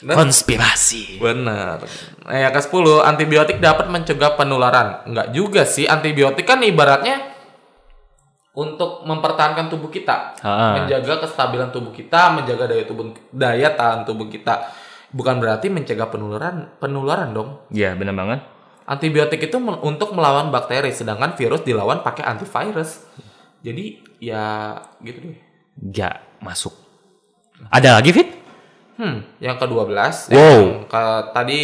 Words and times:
Dan- 0.00 0.16
Konspirasi. 0.18 1.20
Benar. 1.20 1.84
Nah, 2.24 2.36
yang 2.38 2.50
ke-10, 2.50 2.74
antibiotik 3.02 3.58
dapat 3.58 3.86
mencegah 3.86 4.34
penularan. 4.34 5.04
Enggak 5.04 5.30
juga 5.30 5.62
sih, 5.62 5.84
antibiotik 5.84 6.42
kan 6.42 6.58
ibaratnya 6.58 7.30
untuk 8.50 9.06
mempertahankan 9.06 9.70
tubuh 9.70 9.88
kita, 9.88 10.34
Ha-ha. 10.36 10.74
menjaga 10.74 11.22
kestabilan 11.22 11.70
tubuh 11.70 11.94
kita, 11.94 12.34
menjaga 12.34 12.66
daya 12.66 12.82
tubuh 12.82 13.04
daya 13.30 13.68
tahan 13.70 14.02
tubuh 14.02 14.26
kita. 14.26 14.74
Bukan 15.10 15.38
berarti 15.38 15.70
mencegah 15.70 16.08
penularan, 16.08 16.66
penularan 16.78 17.30
dong. 17.30 17.62
Iya, 17.68 17.94
benar 17.94 18.14
banget. 18.14 18.40
Antibiotik 18.90 19.38
itu 19.38 19.54
untuk 19.62 20.10
melawan 20.18 20.50
bakteri, 20.50 20.90
sedangkan 20.90 21.38
virus 21.38 21.62
dilawan 21.62 22.02
pakai 22.02 22.26
antivirus. 22.26 23.06
Jadi 23.62 24.02
ya 24.18 24.74
gitu 24.98 25.30
deh. 25.30 25.38
Gak 25.78 26.42
masuk. 26.42 26.74
Ada 27.70 28.00
lagi, 28.00 28.10
Fit? 28.10 28.40
Hmm, 29.00 29.24
yang 29.40 29.56
ke-12, 29.56 30.28
Wow. 30.28 30.36
yang 30.36 30.84
ke 30.84 31.04
tadi 31.32 31.62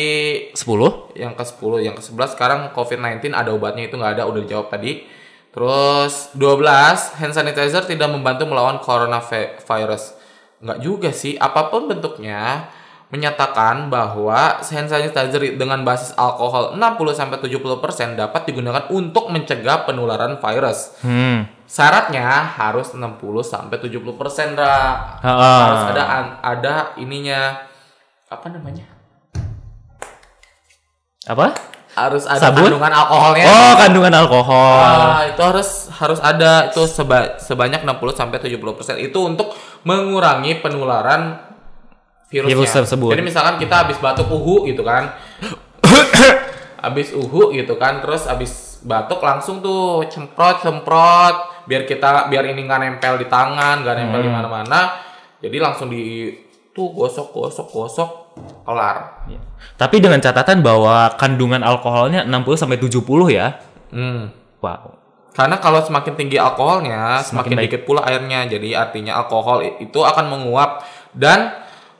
10? 0.57 1.13
yang 1.13 1.37
ke-10, 1.37 1.73
yang 1.85 1.95
ke-11 1.99 2.33
sekarang 2.33 2.61
COVID-19 2.73 3.37
ada 3.37 3.53
obatnya 3.53 3.85
itu 3.85 4.01
nggak 4.01 4.17
ada 4.17 4.25
udah 4.25 4.41
dijawab 4.41 4.73
tadi. 4.73 5.05
Terus 5.53 6.33
12 6.33 7.17
hand 7.21 7.37
sanitizer 7.37 7.85
tidak 7.85 8.09
membantu 8.09 8.49
melawan 8.49 8.81
coronavirus. 8.81 10.17
Nggak 10.65 10.79
juga 10.81 11.11
sih, 11.13 11.37
apa 11.37 11.69
pun 11.69 11.89
bentuknya 11.93 12.73
menyatakan 13.07 13.87
bahwa 13.87 14.59
hand 14.59 14.91
sanitizer 14.91 15.39
dengan 15.55 15.87
basis 15.87 16.11
alkohol 16.19 16.75
60 16.75 17.15
sampai 17.15 17.39
70% 17.39 18.19
dapat 18.19 18.43
digunakan 18.51 18.91
untuk 18.91 19.31
mencegah 19.31 19.87
penularan 19.87 20.43
virus. 20.43 20.99
Hmm. 21.07 21.47
Syaratnya 21.67 22.27
harus 22.59 22.95
60 22.95 23.19
sampai 23.47 23.79
70% 23.79 24.59
Ra. 24.59 24.79
Ha-ha. 25.23 25.55
Harus 25.71 25.83
ada 25.95 26.05
ada 26.43 26.75
ininya 26.99 27.63
apa 28.27 28.47
namanya? 28.51 28.87
Apa? 31.27 31.55
harus 31.97 32.29
ada 32.29 32.53
Sabun? 32.53 32.69
kandungan 32.69 32.93
alkoholnya. 32.93 33.45
Oh, 33.49 33.73
kandungan 33.81 34.13
alkohol. 34.13 34.81
Ah, 34.85 35.25
itu 35.25 35.41
harus 35.41 35.89
harus 35.97 36.21
ada 36.21 36.69
itu 36.69 36.85
seba- 36.85 37.41
sebanyak 37.41 37.89
60 37.89 38.13
sampai 38.13 38.37
70% 38.37 39.01
itu 39.01 39.17
untuk 39.17 39.57
mengurangi 39.89 40.61
penularan 40.61 41.41
virusnya. 42.27 42.53
Virus 42.53 42.71
tersebut. 42.73 43.11
Jadi 43.13 43.23
misalkan 43.23 43.55
kita 43.57 43.87
habis 43.87 43.99
batuk 43.99 44.27
uhu 44.29 44.67
gitu 44.67 44.83
kan. 44.83 45.15
habis 46.85 47.11
uhu 47.13 47.55
gitu 47.55 47.75
kan, 47.77 48.01
terus 48.01 48.27
habis 48.27 48.79
batuk 48.83 49.19
langsung 49.19 49.59
tuh 49.59 50.07
cemprot 50.07 50.63
cemprot 50.63 51.67
biar 51.67 51.83
kita 51.83 52.31
biar 52.31 52.47
ini 52.47 52.63
nggak 52.63 52.81
nempel 52.81 53.19
di 53.19 53.27
tangan, 53.27 53.83
nggak 53.83 53.95
nempel 53.97 54.21
Hmm. 54.23 54.27
di 54.27 54.33
mana-mana. 54.33 54.81
Jadi 55.43 55.57
langsung 55.59 55.91
di 55.91 56.31
tuh 56.71 56.93
gosok 56.93 57.33
gosok 57.33 57.67
gosok 57.67 58.11
kelar. 58.63 59.27
Iya. 59.27 59.41
Tapi 59.75 59.97
dengan 59.99 60.21
catatan 60.21 60.61
bahwa 60.61 61.09
kandungan 61.17 61.65
alkoholnya 61.65 62.23
60 62.23 62.55
sampai 62.55 62.77
70 62.77 63.33
ya. 63.33 63.57
Hmm. 63.91 64.29
Wow. 64.61 64.95
Karena 65.33 65.61
kalau 65.61 65.85
semakin 65.85 66.17
tinggi 66.17 66.41
alkoholnya, 66.41 67.21
Semakin 67.21 67.29
semakin 67.29 67.53
baik. 67.57 67.65
dikit 67.69 67.83
pula 67.85 68.01
airnya. 68.09 68.49
Jadi 68.49 68.73
artinya 68.73 69.21
alkohol 69.21 69.65
itu 69.81 70.01
akan 70.01 70.33
menguap 70.33 70.81
dan 71.13 71.53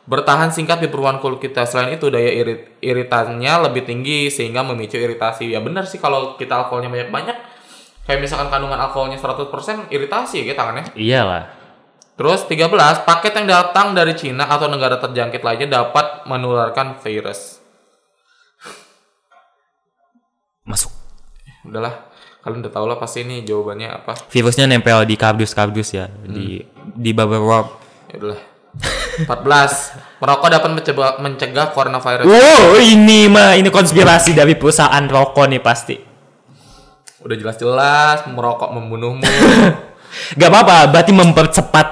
bertahan 0.07 0.55
singkat 0.55 0.79
di 0.79 0.89
perubahan 0.89 1.19
kulit 1.19 1.43
kita. 1.43 1.67
Selain 1.67 1.93
itu 1.93 2.09
daya 2.09 2.31
irit 2.31 2.79
iritannya 2.79 3.71
lebih 3.71 3.83
tinggi 3.85 4.31
sehingga 4.31 4.63
memicu 4.63 4.97
iritasi. 4.97 5.51
Ya 5.51 5.61
benar 5.61 5.91
sih 5.91 5.99
kalau 5.99 6.39
kita 6.39 6.67
alkoholnya 6.67 6.89
banyak-banyak 6.89 7.37
kayak 8.07 8.21
misalkan 8.23 8.49
kandungan 8.49 8.79
alkoholnya 8.79 9.19
100% 9.19 9.91
iritasi 9.91 10.47
ya 10.47 10.55
tangannya. 10.55 10.95
Iyalah. 10.95 11.45
Terus 12.17 12.49
13, 12.49 13.05
paket 13.05 13.37
yang 13.37 13.45
datang 13.45 13.93
dari 13.93 14.17
Cina 14.17 14.49
atau 14.49 14.73
negara 14.73 14.97
terjangkit 14.97 15.45
lainnya 15.45 15.85
dapat 15.85 16.25
menularkan 16.25 16.97
virus. 17.05 17.61
Masuk. 20.71 20.89
Udahlah, 21.67 22.09
kalian 22.41 22.65
udah 22.65 22.73
tau 22.73 22.87
lah 22.89 22.97
pasti 22.97 23.21
ini 23.21 23.45
jawabannya 23.45 24.01
apa. 24.01 24.17
Virusnya 24.33 24.65
nempel 24.65 25.05
di 25.05 25.19
kardus-kardus 25.19 25.93
ya, 25.93 26.09
di 26.09 26.65
di 26.97 27.11
bubble 27.13 27.45
wrap. 27.45 27.69
Ya 28.09 28.17
udahlah. 28.17 28.56
14. 28.77 30.21
Merokok 30.21 30.49
dapat 30.49 30.71
mencegah, 30.73 31.13
mencegah 31.19 31.67
coronavirus. 31.73 32.25
Wow, 32.25 32.77
ini 32.79 33.29
mah 33.29 33.57
ini 33.57 33.69
konspirasi 33.69 34.33
dari 34.33 34.57
perusahaan 34.57 35.05
rokok 35.05 35.45
nih 35.49 35.61
pasti. 35.61 35.97
Udah 37.21 37.37
jelas-jelas 37.37 38.29
merokok 38.29 38.71
membunuhmu, 38.71 39.25
Gak 40.39 40.49
apa-apa, 40.49 40.87
berarti 40.89 41.13
mempercepat 41.13 41.87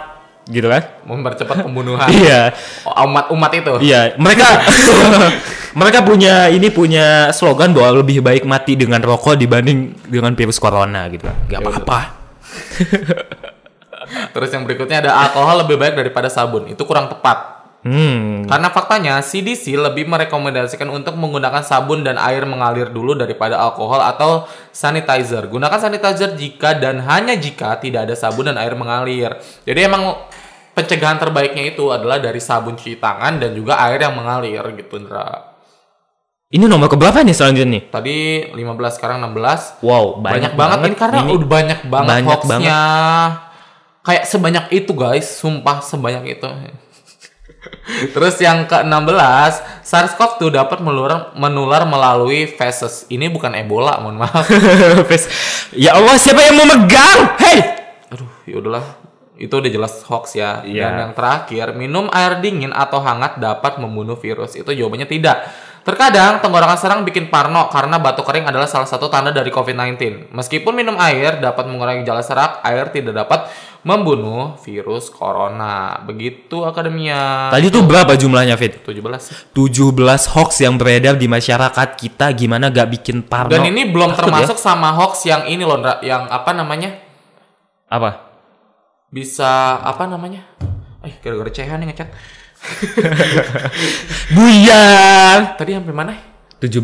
gitu 0.46 0.68
kan? 0.68 0.84
mempercepat 1.08 1.64
pembunuhan. 1.64 2.04
Iya, 2.20 2.52
Umat-umat 2.86 3.50
itu. 3.56 3.72
iya. 3.80 4.12
Mereka 4.14 4.46
mereka 5.80 5.98
punya 6.04 6.46
ini 6.48 6.68
punya 6.68 7.32
slogan 7.32 7.72
bahwa 7.72 8.04
lebih 8.04 8.20
baik 8.20 8.44
mati 8.44 8.76
dengan 8.76 9.00
rokok 9.00 9.34
dibanding 9.34 9.96
dengan 10.06 10.36
virus 10.36 10.60
corona 10.60 11.08
gitu 11.08 11.24
kan. 11.26 11.36
Gak 11.48 11.50
Ya 11.50 11.58
udah. 11.58 11.72
apa-apa. 11.82 12.00
Terus 14.34 14.50
yang 14.50 14.62
berikutnya 14.68 15.04
ada 15.04 15.12
alkohol 15.28 15.66
lebih 15.66 15.76
baik 15.78 15.94
daripada 15.98 16.26
sabun. 16.30 16.70
Itu 16.70 16.86
kurang 16.86 17.10
tepat. 17.10 17.54
Hmm. 17.84 18.48
Karena 18.48 18.72
faktanya 18.72 19.20
CDC 19.20 19.76
lebih 19.76 20.08
merekomendasikan 20.08 20.88
untuk 20.88 21.20
menggunakan 21.20 21.60
sabun 21.60 22.00
dan 22.00 22.16
air 22.16 22.48
mengalir 22.48 22.88
dulu 22.88 23.12
daripada 23.12 23.60
alkohol 23.60 24.00
atau 24.00 24.48
sanitizer. 24.72 25.44
Gunakan 25.52 25.76
sanitizer 25.76 26.32
jika 26.32 26.80
dan 26.80 27.04
hanya 27.04 27.36
jika 27.36 27.76
tidak 27.76 28.08
ada 28.08 28.16
sabun 28.16 28.48
dan 28.48 28.56
air 28.56 28.72
mengalir. 28.72 29.36
Jadi 29.68 29.80
emang 29.84 30.16
pencegahan 30.72 31.20
terbaiknya 31.20 31.76
itu 31.76 31.92
adalah 31.92 32.16
dari 32.16 32.40
sabun 32.40 32.72
cuci 32.72 32.96
tangan 32.96 33.36
dan 33.36 33.52
juga 33.52 33.76
air 33.76 34.00
yang 34.00 34.16
mengalir 34.16 34.64
gitu, 34.80 35.04
Ndra. 35.04 35.54
Ini 36.54 36.64
nomor 36.70 36.86
keberapa 36.86 37.18
nih 37.20 37.34
selanjutnya 37.34 37.68
nih? 37.68 37.82
Tadi 37.90 38.16
15 38.54 38.96
sekarang 38.96 39.18
16. 39.26 39.82
Wow, 39.82 40.22
Banyak, 40.22 40.54
banget, 40.54 40.78
ini 40.86 40.96
karena 40.96 41.18
Ini 41.26 41.32
udah 41.34 41.48
banyak 41.50 41.80
banget 41.90 42.10
banyak 42.14 42.28
hoaxnya. 42.30 42.82
Kayak 44.04 44.24
sebanyak 44.28 44.64
itu 44.76 44.92
guys, 44.92 45.40
sumpah 45.40 45.80
sebanyak 45.80 46.36
itu. 46.36 46.44
Terus 48.14 48.36
yang 48.36 48.68
ke-16, 48.68 49.52
SARS-CoV-2 49.80 50.52
dapat 50.52 50.78
menular, 50.84 51.32
menular 51.32 51.82
melalui 51.88 52.44
feces. 52.44 53.08
Ini 53.08 53.32
bukan 53.32 53.56
Ebola, 53.56 53.96
mohon 54.04 54.20
maaf. 54.20 54.44
Ya 55.74 55.96
Allah, 55.96 56.14
siapa 56.20 56.38
yang 56.44 56.54
mau 56.60 56.68
megang? 56.68 57.34
Hei! 57.40 57.58
Aduh, 58.12 58.30
ya 58.46 58.60
udahlah. 58.60 58.84
Itu 59.34 59.58
udah 59.58 59.70
jelas 59.72 60.04
hoax 60.06 60.38
ya. 60.38 60.62
Iya. 60.62 60.86
Dan 60.86 60.92
yang 61.00 61.12
terakhir, 61.16 61.74
minum 61.74 62.06
air 62.14 62.38
dingin 62.38 62.70
atau 62.70 63.02
hangat 63.02 63.42
dapat 63.42 63.82
membunuh 63.82 64.14
virus. 64.14 64.54
Itu 64.54 64.70
jawabannya 64.70 65.08
tidak. 65.10 65.48
Terkadang 65.84 66.40
tenggorokan 66.40 66.80
serang 66.80 67.00
bikin 67.04 67.28
parno 67.28 67.68
karena 67.68 68.00
batuk 68.00 68.24
kering 68.24 68.48
adalah 68.48 68.64
salah 68.64 68.88
satu 68.88 69.12
tanda 69.12 69.28
dari 69.36 69.52
COVID-19. 69.52 70.32
Meskipun 70.32 70.72
minum 70.72 70.96
air 70.96 71.36
dapat 71.44 71.68
mengurangi 71.68 72.00
gejala 72.00 72.24
serak, 72.24 72.64
air 72.64 72.88
tidak 72.88 73.12
dapat 73.12 73.52
membunuh 73.84 74.56
virus 74.64 75.12
corona. 75.12 76.00
Begitu 76.00 76.64
akademia. 76.64 77.52
Tadi 77.52 77.68
tuh 77.68 77.84
berapa 77.84 78.16
jumlahnya, 78.16 78.56
Fit? 78.56 78.80
17. 78.80 79.52
17 79.52 80.32
hoax 80.32 80.64
yang 80.64 80.80
beredar 80.80 81.20
di 81.20 81.28
masyarakat 81.28 81.88
kita 82.00 82.32
gimana 82.32 82.72
gak 82.72 82.88
bikin 82.88 83.20
parno. 83.20 83.52
Dan 83.52 83.68
ini 83.68 83.84
belum 83.84 84.16
Takut 84.16 84.24
termasuk 84.24 84.56
sama 84.56 84.88
hoax 84.96 85.28
yang 85.28 85.44
ini 85.44 85.68
loh, 85.68 85.84
yang 86.00 86.32
apa 86.32 86.56
namanya? 86.56 86.96
ya? 86.96 87.04
Apa? 87.92 88.10
Bisa 89.12 89.84
apa 89.84 90.08
namanya? 90.08 90.48
Eh, 91.04 91.20
gara-gara 91.20 91.52
CH 91.52 91.76
nih 91.76 91.92
ngechat. 91.92 92.08
Buyar! 94.34 95.56
Tadi 95.56 95.70
sampai 95.76 95.94
mana? 95.94 96.12
17? 96.58 96.80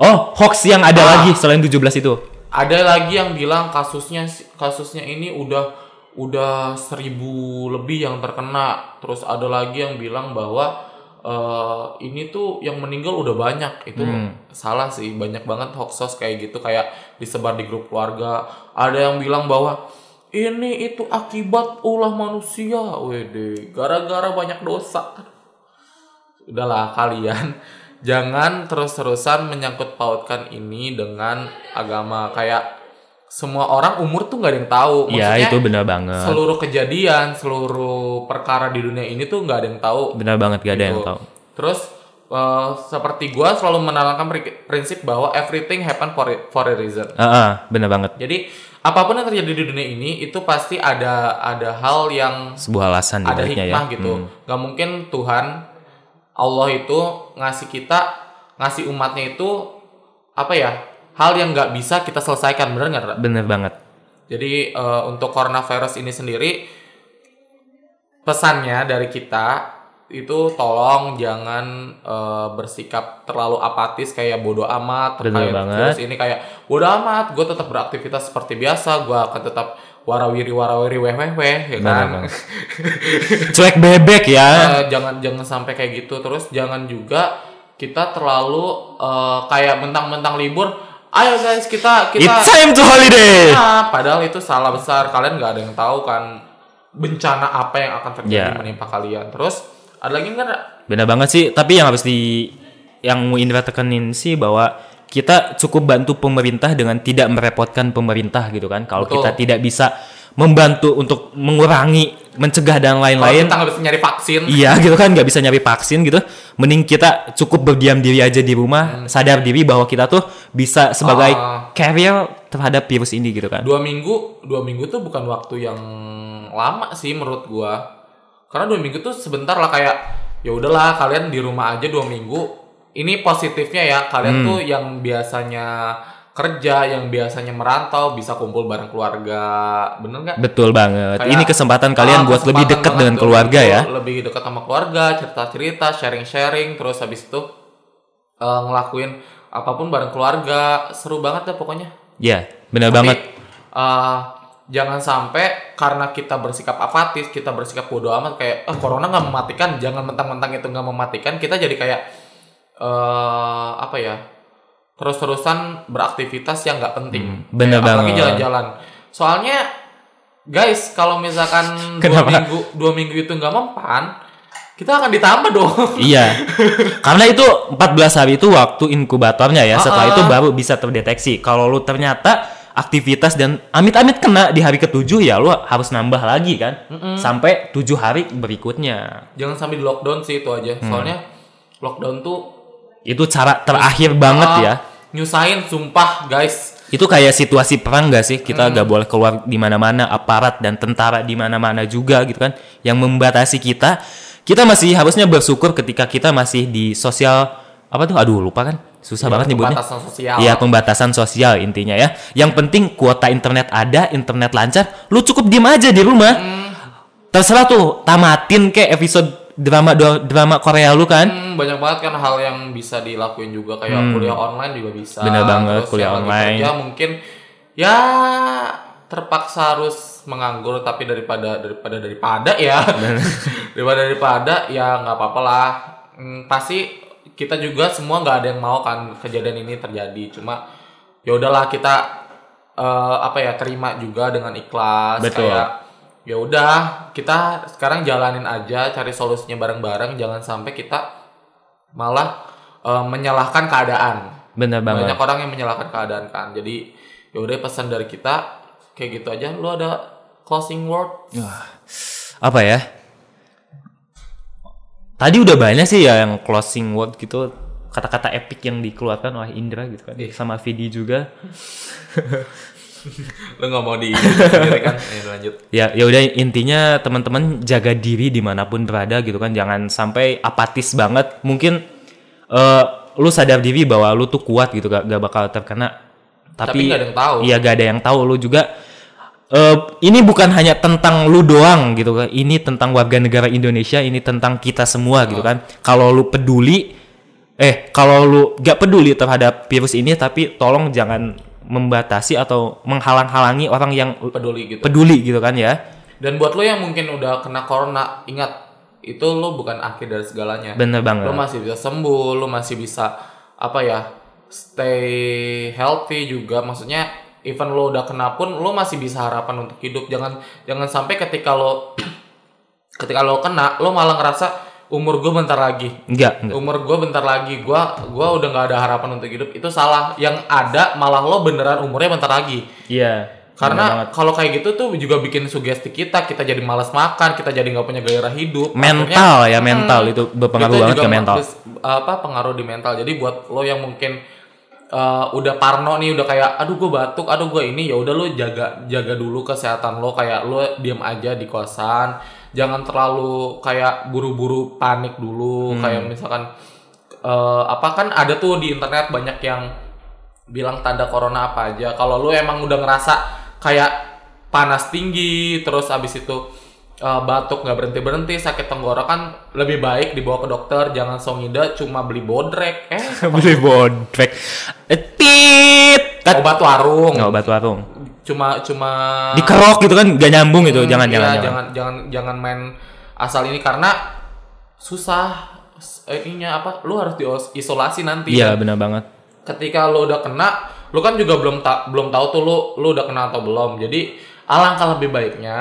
Oh, 0.00 0.32
hoax 0.36 0.64
yang 0.64 0.80
ada 0.80 1.00
Ah. 1.00 1.08
lagi 1.16 1.36
selain 1.36 1.60
17 1.60 1.96
itu. 1.96 2.12
Ada 2.50 2.82
lagi 2.82 3.14
yang 3.14 3.32
bilang 3.32 3.70
kasusnya 3.70 4.26
kasusnya 4.58 5.06
ini 5.06 5.30
udah 5.30 5.70
udah 6.18 6.74
seribu 6.74 7.68
lebih 7.70 8.02
yang 8.04 8.16
terkena. 8.18 8.98
Terus 8.98 9.22
ada 9.22 9.46
lagi 9.46 9.80
yang 9.80 9.96
bilang 9.96 10.34
bahwa 10.34 10.88
eh, 11.20 11.84
ini 12.02 12.32
tuh 12.32 12.58
yang 12.60 12.80
meninggal 12.80 13.12
udah 13.20 13.36
banyak. 13.36 13.86
Itu 13.86 14.02
salah 14.50 14.88
sih, 14.88 15.12
banyak 15.14 15.44
banget 15.44 15.76
hoax 15.76 16.00
kayak 16.16 16.48
gitu 16.48 16.58
kayak 16.58 16.90
disebar 17.20 17.54
di 17.54 17.68
grup 17.68 17.92
keluarga. 17.92 18.48
Ada 18.74 19.12
yang 19.12 19.16
bilang 19.20 19.44
bahwa 19.46 19.86
ini 20.30 20.70
itu 20.84 21.04
akibat 21.04 21.82
ulah 21.82 22.10
manusia. 22.10 22.78
Wede, 23.00 23.70
gara-gara 23.70 24.30
banyak 24.30 24.60
dosa. 24.60 25.14
Udahlah 26.42 26.90
kalian 26.90 27.54
jangan 28.00 28.64
terus-terusan 28.64 29.46
menyangkut 29.46 29.94
pautkan 29.94 30.48
ini 30.48 30.92
dengan 30.92 31.46
agama 31.70 32.30
kayak 32.30 32.80
semua 33.26 33.68
orang 33.68 34.02
umur 34.02 34.26
tuh 34.26 34.42
nggak 34.42 34.50
ada 34.50 34.58
yang 34.58 34.70
tahu 34.72 34.96
Ya, 35.06 35.14
Maksudnya, 35.30 35.46
itu 35.46 35.56
benar 35.60 35.84
banget. 35.84 36.18
seluruh 36.20 36.56
kejadian 36.58 37.26
seluruh 37.32 38.26
perkara 38.26 38.68
di 38.68 38.80
dunia 38.80 39.04
ini 39.04 39.22
tuh 39.24 39.44
nggak 39.44 39.54
ada 39.56 39.68
yang 39.68 39.78
tahu 39.78 40.02
Benar 40.16 40.34
banget 40.36 40.58
gak 40.60 40.74
ada 40.74 40.84
yang 40.84 40.98
gitu. 40.98 41.06
tahu. 41.06 41.20
terus 41.52 41.80
eh, 42.26 42.68
seperti 42.84 43.30
gua 43.30 43.54
selalu 43.54 43.78
menanamkan 43.84 44.26
pri- 44.26 44.58
prinsip 44.64 45.04
bahwa 45.04 45.30
everything 45.30 45.78
happen 45.80 46.10
for, 46.10 46.26
a- 46.26 46.42
for 46.48 46.64
a 46.64 46.74
reason 46.74 47.06
Ah, 47.14 47.22
ah, 47.22 47.50
benar 47.68 47.86
banget. 47.86 48.18
jadi 48.18 48.50
apa 48.80 49.00
pun 49.04 49.12
yang 49.12 49.28
terjadi 49.28 49.52
di 49.52 49.64
dunia 49.68 49.86
ini 49.92 50.10
itu 50.24 50.40
pasti 50.40 50.80
ada 50.80 51.36
ada 51.36 51.76
hal 51.76 52.08
yang 52.08 52.56
Sebuah 52.56 52.88
alasan 52.88 53.28
ada 53.28 53.44
ya. 53.44 53.68
hikmah 53.68 53.84
gitu. 53.92 54.24
Gak 54.48 54.60
mungkin 54.60 55.12
Tuhan 55.12 55.68
Allah 56.32 56.68
itu 56.72 57.00
ngasih 57.36 57.68
kita 57.68 58.00
ngasih 58.56 58.88
umatnya 58.88 59.36
itu 59.36 59.48
apa 60.32 60.56
ya 60.56 60.80
hal 61.16 61.36
yang 61.36 61.52
nggak 61.52 61.76
bisa 61.76 62.00
kita 62.00 62.24
selesaikan 62.24 62.72
bener 62.72 62.88
nggak? 62.88 63.20
Bener 63.20 63.44
banget. 63.44 63.76
Jadi 64.32 64.72
eh, 64.72 65.02
untuk 65.04 65.28
coronavirus 65.36 66.00
ini 66.00 66.12
sendiri 66.14 66.50
pesannya 68.24 68.88
dari 68.88 69.12
kita 69.12 69.79
itu 70.10 70.38
tolong 70.54 71.14
jangan 71.14 71.66
eh, 71.96 72.48
bersikap 72.54 73.22
terlalu 73.24 73.58
apatis 73.58 74.10
kayak 74.10 74.42
bodoh 74.42 74.66
amat 74.66 75.22
terkait 75.22 75.54
virus 75.54 75.98
ini 75.98 76.14
kayak 76.14 76.66
bodoh 76.66 76.90
amat 76.98 77.32
gue 77.32 77.46
tetap 77.46 77.66
beraktivitas 77.66 78.26
seperti 78.26 78.54
biasa 78.54 79.06
gue 79.06 79.14
akan 79.16 79.40
tetap 79.40 79.66
warawiri 80.02 80.50
warawiri 80.50 80.98
weh 80.98 81.14
weh 81.14 81.30
weh 81.36 81.58
ya 81.70 81.78
kan. 81.78 82.26
Cuek 83.54 83.76
bebek 83.78 84.24
ya. 84.26 84.82
Eh, 84.82 84.84
jangan 84.88 85.22
jangan 85.22 85.44
sampai 85.44 85.72
kayak 85.74 86.04
gitu 86.04 86.18
terus 86.18 86.50
jangan 86.50 86.84
juga 86.84 87.38
kita 87.76 88.10
terlalu 88.10 88.98
eh, 88.98 89.40
kayak 89.46 89.78
mentang-mentang 89.78 90.36
libur 90.36 90.68
ayo 91.10 91.34
guys 91.36 91.66
kita 91.66 92.10
kita 92.10 92.22
It's 92.22 92.46
time 92.46 92.70
to 92.70 92.82
holiday. 92.82 93.50
Nah, 93.50 93.90
padahal 93.90 94.22
itu 94.22 94.38
salah 94.38 94.70
besar 94.70 95.10
kalian 95.10 95.38
nggak 95.38 95.50
ada 95.54 95.60
yang 95.62 95.74
tahu 95.74 96.02
kan 96.02 96.38
bencana 96.90 97.46
apa 97.46 97.76
yang 97.78 97.92
akan 97.98 98.12
terjadi 98.18 98.50
Ya. 98.50 98.58
menimpa 98.58 98.82
kalian 98.82 99.30
terus 99.30 99.62
ada 100.00 100.12
lagi 100.12 100.28
nggak 100.32 100.46
Ra? 100.46 100.58
Benar 100.88 101.06
banget 101.06 101.28
sih, 101.28 101.44
tapi 101.52 101.76
yang 101.76 101.92
harus 101.92 102.00
di 102.00 102.50
yang 103.00 103.28
mau 103.28 103.36
Indra 103.36 103.60
tekenin 103.60 104.12
sih 104.12 104.36
bahwa 104.36 104.76
kita 105.06 105.56
cukup 105.56 105.88
bantu 105.88 106.16
pemerintah 106.16 106.72
dengan 106.72 107.00
tidak 107.00 107.26
merepotkan 107.28 107.90
pemerintah 107.90 108.48
gitu 108.48 108.66
kan. 108.66 108.84
Kalau 108.84 109.04
Betul. 109.04 109.20
kita 109.20 109.30
tidak 109.34 109.58
bisa 109.60 109.86
membantu 110.30 110.94
untuk 110.94 111.34
mengurangi, 111.34 112.14
mencegah 112.38 112.78
dan 112.78 113.02
lain-lain, 113.02 113.50
kita 113.50 113.56
nggak 113.58 113.68
bisa 113.74 113.82
nyari 113.82 113.98
vaksin 113.98 114.40
iya 114.46 114.78
gitu 114.78 114.94
kan 114.94 115.10
nggak 115.10 115.26
bisa 115.26 115.42
nyari 115.42 115.58
vaksin 115.58 116.06
gitu. 116.06 116.22
Mending 116.54 116.86
kita 116.86 117.34
cukup 117.34 117.74
berdiam 117.74 117.98
diri 117.98 118.22
aja 118.22 118.38
di 118.38 118.54
rumah, 118.54 119.10
sadar 119.10 119.42
diri 119.42 119.66
bahwa 119.66 119.84
kita 119.84 120.06
tuh 120.06 120.22
bisa 120.54 120.94
sebagai 120.94 121.34
Hmm. 121.34 121.42
Ah. 121.42 121.60
carrier 121.74 122.16
terhadap 122.46 122.86
virus 122.86 123.10
ini 123.10 123.34
gitu 123.34 123.50
kan. 123.50 123.66
dua 123.66 123.82
minggu 123.82 124.42
dua 124.46 124.62
minggu 124.62 124.86
tuh 124.86 125.02
bukan 125.02 125.26
waktu 125.26 125.66
yang 125.66 125.78
lama 126.50 126.94
sih 126.94 127.10
menurut 127.10 127.50
gua 127.50 127.99
karena 128.50 128.66
dua 128.66 128.78
minggu 128.78 128.98
tuh 128.98 129.14
sebentar 129.14 129.54
lah 129.54 129.70
kayak 129.70 129.96
ya 130.40 130.50
udahlah 130.50 130.96
kalian 130.96 131.28
di 131.28 131.38
rumah 131.38 131.72
aja 131.72 131.86
dua 131.86 132.02
minggu 132.02 132.40
ini 132.92 133.20
positifnya 133.20 133.82
ya 133.84 133.98
kalian 134.06 134.36
Hmm. 134.36 134.46
tuh 134.46 134.58
yang 134.60 134.84
biasanya 134.98 135.94
kerja 136.30 136.82
yang 136.84 137.06
biasanya 137.06 137.50
merantau 137.50 138.12
bisa 138.12 138.34
kumpul 138.34 138.64
bareng 138.64 138.88
keluarga 138.88 139.42
bener 139.98 140.18
nggak 140.24 140.36
Betul 140.40 140.70
banget. 140.70 141.18
Kayak, 141.18 141.30
ini 141.30 141.42
kesempatan 141.44 141.90
kalian 141.92 142.20
ah, 142.20 142.24
buat 142.24 142.40
lebih 142.40 142.64
kesempatan 142.64 142.70
dekat 142.72 142.82
banget 142.86 142.98
dengan 142.98 143.14
tuh, 143.14 143.22
keluarga 143.22 143.60
ya. 143.60 143.80
lebih 143.84 144.16
dekat 144.24 144.42
sama 144.42 144.60
keluarga 144.60 145.04
cerita-cerita 145.14 145.86
sharing-sharing 145.92 146.68
terus 146.74 146.98
habis 146.98 147.20
itu 147.22 147.40
eh, 148.36 148.60
ngelakuin 148.64 149.10
apa 149.50 149.70
pun 149.72 149.86
bareng 149.88 150.10
keluarga 150.10 150.60
seru 150.90 151.18
banget 151.18 151.46
deh 151.46 151.56
pokoknya 151.56 151.90
Ya, 152.16 152.44
benar 152.68 152.90
Tapi, 152.90 152.96
banget. 153.00 153.18
eh, 153.70 154.18
jangan 154.70 155.02
sampai 155.02 155.74
karena 155.74 156.14
kita 156.14 156.38
bersikap 156.38 156.78
apatis, 156.78 157.26
kita 157.28 157.50
bersikap 157.50 157.90
bodoh 157.90 158.14
amat 158.14 158.38
kayak 158.38 158.56
eh 158.64 158.76
corona 158.78 159.10
nggak 159.10 159.26
mematikan, 159.26 159.70
jangan 159.76 160.06
mentang-mentang 160.06 160.54
itu 160.54 160.66
nggak 160.70 160.86
mematikan, 160.86 161.34
kita 161.36 161.58
jadi 161.58 161.74
kayak 161.74 162.00
eh 162.78 163.70
apa 163.76 163.96
ya? 163.98 164.16
Terus-terusan 164.94 165.88
beraktivitas 165.88 166.60
yang 166.68 166.76
nggak 166.78 166.94
penting. 166.94 167.24
Hmm, 167.24 167.40
bener 167.50 167.80
Kayak 167.80 167.88
apalagi 167.88 168.12
jalan-jalan. 168.14 168.64
Soalnya 169.10 169.58
guys, 170.44 170.92
kalau 170.92 171.18
misalkan 171.18 171.66
dua 172.00 172.04
Kenapa? 172.04 172.28
minggu 172.30 172.58
dua 172.76 172.92
minggu 172.92 173.16
itu 173.16 173.32
nggak 173.32 173.48
mempan, 173.52 174.20
kita 174.76 175.00
akan 175.00 175.10
ditambah 175.12 175.50
dong. 175.52 175.72
Iya. 176.08 176.44
Karena 177.00 177.24
itu 177.28 177.44
14 177.72 177.80
hari 178.16 178.36
itu 178.36 178.48
waktu 178.52 178.92
inkubatornya 178.92 179.64
ya. 179.64 179.76
Setelah 179.80 180.08
Ah, 180.08 180.12
itu 180.12 180.22
ah. 180.24 180.28
baru 180.28 180.48
bisa 180.52 180.76
terdeteksi. 180.76 181.40
Kalau 181.40 181.68
lu 181.68 181.80
ternyata 181.84 182.59
aktivitas 182.74 183.34
dan 183.34 183.58
amit-amit 183.74 184.22
kena 184.22 184.54
di 184.54 184.62
hari 184.62 184.78
ketujuh 184.78 185.20
ya 185.20 185.36
lu 185.42 185.50
harus 185.50 185.90
nambah 185.90 186.22
lagi 186.22 186.54
kan. 186.56 186.86
Sampai 187.18 187.74
tujuh 187.74 187.98
hari 187.98 188.28
berikutnya. 188.30 189.28
Jangan 189.34 189.56
sampai 189.58 189.76
di 189.78 189.84
lockdown 189.84 190.22
sih 190.22 190.40
itu 190.42 190.50
aja. 190.50 190.78
Hmm. 190.78 190.88
Soalnya 190.88 191.16
lockdown 191.82 192.22
tuh 192.22 192.38
Itu 193.00 193.24
cara 193.24 193.64
terakhir 193.64 194.12
banget 194.12 194.50
ah, 194.50 194.60
ya. 194.60 194.74
Nyusahin 195.16 195.64
sumpah 195.64 196.28
guys. 196.28 196.76
Itu 196.92 197.08
kayak 197.08 197.32
situasi 197.32 197.80
perang 197.80 198.12
gak 198.12 198.26
sih? 198.28 198.44
Kita 198.44 198.68
Hmm. 198.68 198.76
gak 198.76 198.86
boleh 198.86 199.06
keluar 199.08 199.32
di 199.48 199.56
mana-mana, 199.56 200.04
aparat 200.10 200.60
dan 200.60 200.76
tentara 200.76 201.24
di 201.24 201.32
mana-mana 201.32 201.88
juga 201.88 202.20
gitu 202.28 202.36
kan, 202.36 202.52
yang 202.84 203.00
membatasi 203.00 203.56
kita. 203.56 204.04
Kita 204.44 204.68
masih 204.68 204.92
harusnya 204.92 205.24
bersyukur 205.24 205.72
ketika 205.72 206.04
kita 206.04 206.28
masih 206.28 206.68
di 206.68 206.92
sosial 206.92 207.56
apa 207.88 208.04
tuh? 208.04 208.20
Aduh 208.20 208.44
lupa 208.44 208.68
kan? 208.68 208.76
Susah 209.00 209.26
Ya, 209.26 209.32
banget 209.32 209.46
nyebutnya. 209.48 209.72
pembatasan 209.74 209.98
sosial. 210.02 210.36
Iya 210.38 210.52
pembatasan 210.54 211.10
sosial 211.10 211.52
intinya 211.58 211.94
ya. 211.94 212.12
Yang 212.32 212.50
penting 212.52 212.82
kuota 212.92 213.26
internet 213.26 213.66
ada, 213.68 214.08
internet 214.10 214.52
lancar. 214.52 214.84
Lu 215.08 215.20
cukup 215.20 215.48
diem 215.48 215.64
aja 215.64 215.88
di 215.88 216.00
rumah. 216.00 216.32
Hmm. 216.32 216.68
Terserah 217.30 217.64
tuh 217.64 218.02
tamatin 218.02 218.68
kayak 218.68 218.90
episode 218.92 219.28
drama 219.54 219.92
drama 220.20 220.58
Korea 220.58 220.92
lu 220.92 221.04
kan. 221.04 221.26
Hmm, 221.26 221.54
banyak 221.54 221.76
banget 221.76 221.98
kan 222.02 222.14
hal 222.14 222.36
yang 222.38 222.56
bisa 222.70 223.00
dilakuin 223.00 223.50
juga 223.50 223.76
kayak 223.76 224.12
kuliah 224.12 224.34
online 224.34 224.72
juga 224.74 224.90
bisa. 224.90 225.20
Hmm. 225.20 225.28
Bener 225.28 225.44
banget, 225.44 225.80
Terus 225.80 225.90
kuliah 225.90 226.10
online. 226.12 226.56
kerja 226.58 226.70
mungkin 226.74 227.10
ya 227.72 227.94
terpaksa 229.06 229.74
harus 229.74 229.96
menganggur 230.22 230.82
tapi 230.82 231.02
daripada 231.02 231.58
daripada 231.58 231.98
daripada 231.98 232.52
ya 232.58 232.84
daripada 233.74 234.00
daripada 234.04 234.54
ya 234.68 235.00
nggak 235.00 235.16
apa-apa 235.16 235.40
lah. 235.40 235.68
Hmm, 236.14 236.44
pasti 236.46 237.00
kita 237.40 237.56
juga 237.56 237.88
semua 237.88 238.20
nggak 238.20 238.36
ada 238.44 238.48
yang 238.52 238.60
mau 238.60 238.84
kan 238.84 239.16
kejadian 239.16 239.64
ini 239.64 239.80
terjadi. 239.80 240.36
Cuma 240.36 240.68
ya 241.24 241.32
udahlah 241.40 241.72
kita 241.72 241.94
eh, 242.76 243.16
apa 243.24 243.38
ya 243.40 243.56
terima 243.56 243.96
juga 243.96 244.28
dengan 244.28 244.52
ikhlas 244.52 245.24
Betul. 245.24 245.48
kayak 245.48 245.68
ya 246.28 246.36
udah 246.36 246.72
kita 247.16 247.64
sekarang 247.76 248.04
jalanin 248.04 248.44
aja 248.44 248.92
cari 248.92 249.08
solusinya 249.08 249.56
bareng-bareng 249.56 250.20
jangan 250.20 250.44
sampai 250.44 250.76
kita 250.76 251.16
malah 251.96 252.44
eh, 252.84 253.04
menyalahkan 253.08 253.64
keadaan 253.68 254.16
Bener 254.52 254.84
banget. 254.84 255.08
banyak 255.08 255.18
orang 255.18 255.38
yang 255.48 255.50
menyalahkan 255.52 255.88
keadaan 255.88 256.28
kan 256.28 256.52
jadi 256.52 256.92
ya 257.32 257.38
udah 257.40 257.56
pesan 257.64 257.88
dari 257.88 258.04
kita 258.04 258.60
kayak 258.92 259.22
gitu 259.22 259.28
aja 259.32 259.48
lu 259.56 259.64
ada 259.70 260.20
closing 260.44 260.84
word 260.90 261.08
Apa 262.40 262.60
ya? 262.64 262.80
Tadi 265.20 265.36
udah 265.36 265.56
banyak 265.60 265.84
sih 265.84 266.08
ya 266.08 266.24
yang 266.24 266.40
closing 266.40 266.96
word 266.96 267.20
gitu 267.20 267.52
kata-kata 267.92 268.32
epic 268.32 268.64
yang 268.64 268.80
dikeluarkan 268.80 269.36
oleh 269.36 269.52
Indra 269.52 269.84
gitu 269.90 270.08
kan 270.08 270.16
sama 270.32 270.56
Vidi 270.56 270.88
juga. 270.88 271.28
Lu 273.60 273.64
nggak 273.68 273.84
mau 273.84 273.96
di 273.96 274.12
sendiri 274.12 274.80
kan? 274.80 274.96
Ayo, 274.96 275.22
lanjut. 275.28 275.52
Ya 275.72 275.92
ya 275.92 276.04
udah 276.04 276.20
intinya 276.36 277.00
teman-teman 277.00 277.64
jaga 277.64 277.96
diri 277.96 278.28
di 278.28 278.44
mana 278.44 278.68
pun 278.68 278.84
berada 278.84 279.24
gitu 279.24 279.40
kan 279.40 279.52
jangan 279.52 279.92
sampai 279.92 280.40
apatis 280.40 280.96
banget. 280.96 281.40
Mungkin 281.44 281.84
eh 282.48 282.84
lu 283.20 283.28
sadar 283.28 283.60
diri 283.60 283.84
bahwa 283.84 284.08
lu 284.16 284.24
tuh 284.24 284.40
kuat 284.40 284.72
gitu 284.72 284.88
gak, 284.88 285.04
gak 285.04 285.20
bakal 285.20 285.44
terkena. 285.52 286.00
Tapi 286.56 286.76
tapi, 286.76 286.80
nggak 286.88 286.96
ada 286.96 287.06
yang 287.08 287.16
tahu. 287.16 287.36
iya 287.44 287.56
gak 287.56 287.74
ada 287.76 287.84
yang 287.88 288.00
tahu. 288.00 288.18
Lu 288.24 288.36
juga 288.36 288.60
eh 289.50 289.76
ini 290.06 290.22
bukan 290.22 290.54
hanya 290.54 290.78
tentang 290.78 291.26
lu 291.26 291.42
doang 291.42 291.98
gitu 291.98 292.14
kan. 292.14 292.30
Ini 292.30 292.62
tentang 292.62 292.94
warga 292.94 293.18
negara 293.18 293.50
Indonesia 293.50 293.98
ini 293.98 294.22
tentang 294.22 294.62
kita 294.62 294.86
semua 294.86 295.26
gitu 295.26 295.42
kan. 295.42 295.66
Kalau 295.82 296.14
lu 296.14 296.30
peduli 296.30 296.94
eh 297.60 297.90
kalau 297.90 298.24
lu 298.24 298.42
gak 298.62 298.80
peduli 298.80 299.12
terhadap 299.12 299.68
virus 299.68 299.92
ini 299.92 300.16
tapi 300.16 300.54
tolong 300.56 300.94
jangan 300.94 301.36
membatasi 301.70 302.34
atau 302.34 302.82
menghalang-halangi 302.82 303.70
orang 303.70 303.94
yang 303.94 304.10
peduli 304.18 304.74
gitu. 304.74 304.82
peduli 304.82 305.22
gitu 305.22 305.38
kan 305.42 305.54
ya. 305.58 305.78
Dan 306.18 306.38
buat 306.38 306.54
lo 306.54 306.62
yang 306.62 306.82
mungkin 306.82 307.10
udah 307.14 307.42
kena 307.42 307.66
corona 307.66 308.22
ingat 308.26 308.70
itu 309.00 309.24
lo 309.24 309.58
bukan 309.58 309.82
akhir 309.82 310.06
dari 310.06 310.24
segalanya. 310.26 310.72
Bener 310.78 311.02
banget. 311.02 311.26
Lo 311.26 311.34
masih 311.34 311.58
bisa 311.62 311.74
sembuh 311.74 312.38
lo 312.38 312.46
masih 312.46 312.78
bisa 312.78 313.18
apa 313.58 313.78
ya 313.82 313.98
stay 314.50 315.70
healthy 315.74 316.26
juga. 316.26 316.62
Maksudnya 316.62 317.29
even 317.46 317.72
lo 317.72 317.90
udah 317.92 318.04
kena 318.04 318.34
pun 318.34 318.52
lo 318.58 318.70
masih 318.72 318.96
bisa 318.96 319.26
harapan 319.26 319.68
untuk 319.68 319.78
hidup. 319.80 320.08
Jangan 320.08 320.40
jangan 320.64 320.86
sampai 320.86 321.14
ketika 321.16 321.56
lo 321.56 321.94
ketika 323.00 323.20
lo 323.20 323.40
kena 323.40 323.80
lo 323.80 323.92
malah 323.92 324.18
ngerasa 324.20 324.46
umur 324.90 325.22
gue 325.22 325.32
bentar 325.32 325.56
lagi. 325.56 325.88
Enggak 326.10 326.42
enggak. 326.42 326.54
Umur 326.54 326.76
gue 326.82 326.96
bentar 326.98 327.22
lagi. 327.22 327.62
Gua 327.62 327.94
gua 328.10 328.34
udah 328.34 328.48
nggak 328.50 328.66
ada 328.74 328.78
harapan 328.82 329.22
untuk 329.22 329.30
hidup. 329.30 329.54
Itu 329.54 329.70
salah. 329.70 330.18
Yang 330.18 330.42
ada 330.50 330.98
malah 330.98 331.22
lo 331.22 331.46
beneran 331.46 331.86
umurnya 331.86 332.18
bentar 332.18 332.30
lagi. 332.30 332.66
Iya 332.90 333.40
karena 333.60 334.08
kalau 334.08 334.32
kayak 334.32 334.64
gitu 334.64 334.72
tuh 334.72 334.88
juga 334.96 335.20
bikin 335.20 335.44
sugesti 335.44 335.92
kita 335.92 336.24
kita 336.24 336.48
jadi 336.48 336.64
malas 336.64 336.96
makan 336.96 337.36
kita 337.36 337.52
jadi 337.52 337.68
nggak 337.68 337.84
punya 337.84 338.00
gairah 338.00 338.32
hidup. 338.32 338.72
Mental 338.72 339.44
ya 339.52 339.60
mental. 339.60 340.08
hmm, 340.08 340.12
itu 340.16 340.22
berpengaruh 340.32 340.74
banget 340.80 340.90
juga 340.96 341.02
ke 341.04 341.10
mental. 341.12 341.36
apa 341.84 342.12
pengaruh 342.24 342.56
di 342.56 342.64
mental. 342.64 342.96
Jadi 342.96 343.20
buat 343.20 343.52
lo 343.52 343.60
yang 343.60 343.84
mungkin 343.84 344.24
eh, 344.90 345.26
udah 345.32 345.54
parno 345.56 345.96
nih 345.96 346.12
udah 346.18 346.26
kayak 346.26 346.50
aduh 346.58 346.76
gue 346.76 346.90
batuk 346.90 347.26
aduh 347.30 347.48
gue 347.48 347.70
ini. 347.70 347.88
Ya 347.88 347.96
udah 347.96 348.12
lo 348.12 348.26
jaga 348.34 348.84
jaga 348.90 349.14
dulu 349.14 349.46
kesehatan 349.46 350.02
lo 350.02 350.12
kayak 350.12 350.44
lo 350.44 350.58
diam 350.82 351.00
aja 351.00 351.38
di 351.38 351.46
kosan. 351.46 352.18
Jangan 352.50 352.82
terlalu 352.82 353.62
kayak 353.62 354.10
buru-buru 354.10 354.76
panik 354.76 355.16
dulu. 355.16 355.78
Hmm. 355.78 355.82
kayak 355.86 356.02
misalkan 356.10 356.42
eh, 357.22 357.64
apa 357.66 357.88
kan 357.94 358.08
ada 358.10 358.36
tuh 358.36 358.58
di 358.58 358.74
internet 358.74 359.08
banyak 359.14 359.38
yang 359.40 359.70
bilang 360.50 360.82
tanda 360.82 361.06
corona 361.06 361.54
apa 361.54 361.72
aja. 361.72 361.94
Kalau 361.94 362.18
lu 362.18 362.34
emang 362.34 362.60
udah 362.66 362.78
ngerasa 362.82 363.14
kayak 363.62 363.90
panas 364.50 364.90
tinggi 364.90 365.62
terus 365.62 365.86
abis 365.94 366.26
itu 366.26 366.36
eh, 367.00 367.20
batuk 367.22 367.64
nggak 367.64 367.74
berhenti 367.74 367.98
berhenti 367.98 368.34
sakit 368.36 368.66
tenggorokan 368.66 369.20
lebih 369.52 369.80
baik 369.80 370.12
dibawa 370.12 370.44
ke 370.44 370.48
dokter 370.48 370.84
jangan 370.92 371.16
songida 371.16 371.72
cuma 371.72 372.04
beli 372.04 372.20
bodrek. 372.20 372.86
Eh 372.88 373.04
beli 373.32 373.56
bodrek. 373.56 374.30
Etit 374.86 376.02
Kat- 376.20 376.38
obat 376.38 376.58
warung. 376.58 377.16
Nggak 377.16 377.28
obat 377.28 377.46
warung. 377.46 377.80
Cuma 378.20 378.60
cuma 378.60 378.90
dikerok 379.32 379.80
gitu 379.80 379.94
kan 379.94 380.06
gak 380.14 380.30
nyambung 380.30 380.62
gitu. 380.64 380.84
Jangan 380.84 381.08
Iya, 381.08 381.16
jangan 381.16 381.36
jangan 381.40 381.64
jangan. 381.72 381.94
jangan 382.12 382.36
main 382.36 382.60
asal 383.16 383.42
ini 383.44 383.58
karena 383.58 383.90
susah 384.76 385.56
eh, 386.04 386.24
ininya 386.24 386.60
apa 386.60 386.84
lu 386.84 387.00
harus 387.00 387.16
diisolasi 387.16 388.04
nanti. 388.04 388.32
Iya 388.32 388.54
benar 388.54 388.76
banget. 388.76 389.04
Ketika 389.42 389.88
lo 389.88 390.04
udah 390.04 390.20
kena 390.20 390.48
lo 390.90 391.00
kan 391.00 391.14
juga 391.14 391.38
belum 391.38 391.62
tak 391.62 391.88
belum 391.90 392.10
tahu 392.10 392.24
tuh 392.28 392.42
lo 392.44 392.56
lo 392.76 392.92
udah 392.92 393.04
kena 393.06 393.32
atau 393.32 393.40
belum. 393.40 393.80
Jadi 393.80 394.00
alangkah 394.50 394.90
lebih 394.92 395.08
baiknya 395.08 395.56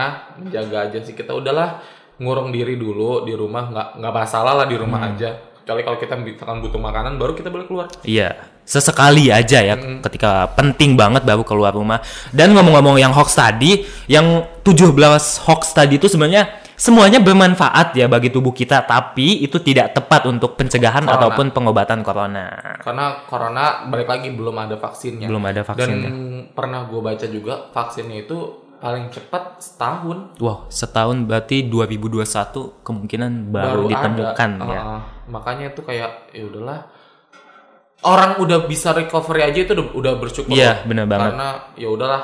jaga 0.48 0.90
aja 0.90 1.00
sih 1.00 1.14
kita 1.14 1.30
udahlah 1.32 1.78
ngurung 2.18 2.50
diri 2.50 2.74
dulu 2.74 3.22
di 3.22 3.32
rumah 3.32 3.70
nggak 3.70 3.88
nggak 3.96 4.14
masalah 4.16 4.54
lah 4.54 4.66
di 4.66 4.76
rumah 4.76 5.00
Hmm. 5.00 5.14
aja 5.14 5.30
kecuali 5.56 5.82
kalau 5.84 5.98
kita 5.98 6.14
misalkan 6.16 6.60
butuh 6.60 6.82
makanan 6.82 7.16
baru 7.16 7.32
kita 7.32 7.48
boleh 7.48 7.64
keluar 7.64 7.86
Iya, 8.02 8.34
sesekali 8.66 9.30
aja 9.30 9.62
ya 9.62 9.78
ketika 10.02 10.50
penting 10.52 10.98
banget 10.98 11.22
baru 11.22 11.46
keluar 11.46 11.72
rumah. 11.72 12.02
Dan 12.30 12.52
ngomong-ngomong 12.52 12.98
yang 12.98 13.14
hoax 13.14 13.38
tadi, 13.38 13.82
yang 14.06 14.50
17 14.66 14.98
hoax 15.46 15.70
tadi 15.72 15.96
itu 15.96 16.06
sebenarnya 16.06 16.50
semuanya 16.74 17.20
bermanfaat 17.20 17.94
ya 17.94 18.06
bagi 18.06 18.30
tubuh 18.30 18.50
kita, 18.50 18.82
tapi 18.82 19.40
itu 19.40 19.60
tidak 19.60 19.94
tepat 19.94 20.26
untuk 20.26 20.56
pencegahan 20.56 21.04
Corona. 21.04 21.18
ataupun 21.22 21.46
pengobatan 21.52 22.00
corona. 22.02 22.46
karena 22.80 23.06
corona 23.24 23.64
balik 23.86 24.08
lagi 24.08 24.32
belum 24.32 24.56
ada 24.58 24.74
vaksinnya 24.76 25.28
Belum 25.28 25.44
ada 25.44 25.62
dan 25.62 25.68
vaksinnya. 25.68 26.10
pernah 26.52 26.84
gue 26.84 26.98
baca 27.00 27.26
juga 27.28 27.70
vaksinnya 27.70 28.26
itu 28.26 28.38
paling 28.80 29.12
cepat 29.12 29.60
setahun 29.60 30.40
Wow, 30.40 30.68
setahun 30.68 31.24
berarti 31.24 31.68
2021 31.68 32.80
kemungkinan 32.82 33.32
baru, 33.48 33.86
ditemukan 33.88 34.50
ada. 34.58 34.68
ya. 34.68 34.82
Uh, 34.82 35.02
makanya 35.28 35.66
itu 35.70 35.82
kayak 35.84 36.32
ya 36.32 36.44
udahlah 36.44 36.88
orang 38.02 38.40
udah 38.40 38.64
bisa 38.64 38.90
recovery 38.92 39.44
aja 39.44 39.60
itu 39.62 39.72
udah, 39.76 39.88
udah 39.92 40.14
bersyukur 40.16 40.50
Iya, 40.50 40.80
loh. 40.82 40.88
bener 40.88 41.06
banget. 41.06 41.36
karena 41.36 41.50
ya 41.76 41.88
udahlah 41.88 42.22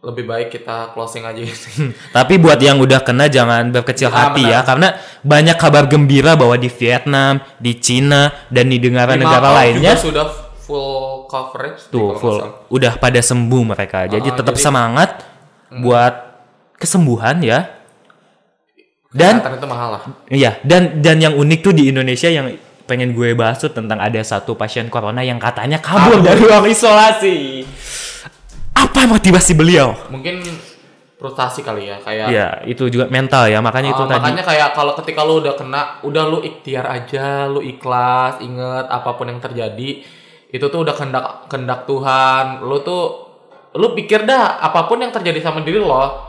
lebih 0.00 0.24
baik 0.24 0.48
kita 0.50 0.96
closing 0.96 1.28
aja. 1.28 1.44
Tapi 2.16 2.40
buat 2.40 2.56
yang 2.56 2.80
udah 2.80 3.04
kena 3.04 3.28
jangan 3.28 3.68
berkecil 3.68 4.08
hati 4.08 4.48
benar. 4.48 4.52
ya 4.56 4.60
karena 4.64 4.88
banyak 5.20 5.56
kabar 5.60 5.84
gembira 5.84 6.40
bahwa 6.40 6.56
di 6.56 6.72
Vietnam, 6.72 7.44
di 7.60 7.76
Cina 7.76 8.32
dan 8.48 8.72
di 8.72 8.80
negara-negara 8.80 9.48
lainnya 9.52 9.92
sudah 10.00 10.24
full 10.70 11.02
coverage 11.26 11.80
tuh 11.90 12.14
full 12.14 12.38
nggak 12.38 12.46
salah. 12.46 12.70
udah 12.70 12.92
pada 12.96 13.20
sembuh 13.20 13.62
mereka. 13.66 14.06
Jadi 14.06 14.28
Ah, 14.30 14.36
tetap 14.38 14.54
jadi- 14.54 14.64
semangat 14.64 15.10
buat 15.76 16.14
kesembuhan 16.76 17.42
ya. 17.42 17.82
Dan 19.10 19.42
itu 19.42 19.66
mahal 19.66 19.98
lah 19.98 20.02
iya, 20.30 20.62
dan 20.62 21.02
dan 21.02 21.18
yang 21.18 21.34
unik 21.34 21.60
tuh 21.60 21.74
di 21.74 21.90
Indonesia 21.90 22.30
yang 22.30 22.46
pengen 22.86 23.10
gue 23.10 23.34
bahas 23.34 23.58
tuh 23.58 23.70
tentang 23.70 23.98
ada 23.98 24.22
satu 24.22 24.54
pasien 24.54 24.86
corona 24.86 25.18
yang 25.20 25.38
katanya 25.38 25.82
kabur 25.82 26.22
dari 26.22 26.38
ruang 26.38 26.66
isolasi. 26.66 27.66
Apa 28.70 29.10
motivasi 29.10 29.52
beliau? 29.52 29.98
mungkin 30.08 30.38
frustasi 31.18 31.60
kali 31.60 31.84
ya 31.84 32.00
kayak 32.00 32.26
Iya, 32.30 32.48
itu 32.64 32.86
juga 32.86 33.04
mental 33.06 33.44
ya. 33.46 33.58
Makanya 33.60 33.92
itu 33.92 34.02
Ah, 34.02 34.08
tadi 34.08 34.24
makanya 34.24 34.44
kayak 34.46 34.68
kalau 34.72 34.92
ketika 34.96 35.20
lu 35.20 35.34
udah 35.38 35.52
kena, 35.52 35.82
udah 36.00 36.24
lu 36.24 36.38
ikhtiar 36.40 36.86
aja, 36.88 37.44
lu 37.44 37.60
ikhlas, 37.60 38.40
inget 38.40 38.86
apa 38.88 39.10
pun 39.12 39.28
yang 39.28 39.36
terjadi, 39.36 40.00
itu 40.50 40.66
tuh 40.66 40.82
udah 40.82 40.94
kehendak 40.94 41.46
kehendak 41.46 41.86
Tuhan. 41.86 42.62
Lu 42.62 42.82
tuh 42.82 43.02
lu 43.74 43.94
pikir 43.94 44.26
dah 44.26 44.58
apa 44.58 44.84
pun 44.84 44.98
yang 44.98 45.10
terjadi 45.10 45.38
sama 45.40 45.62
diri 45.62 45.78
lo, 45.78 46.26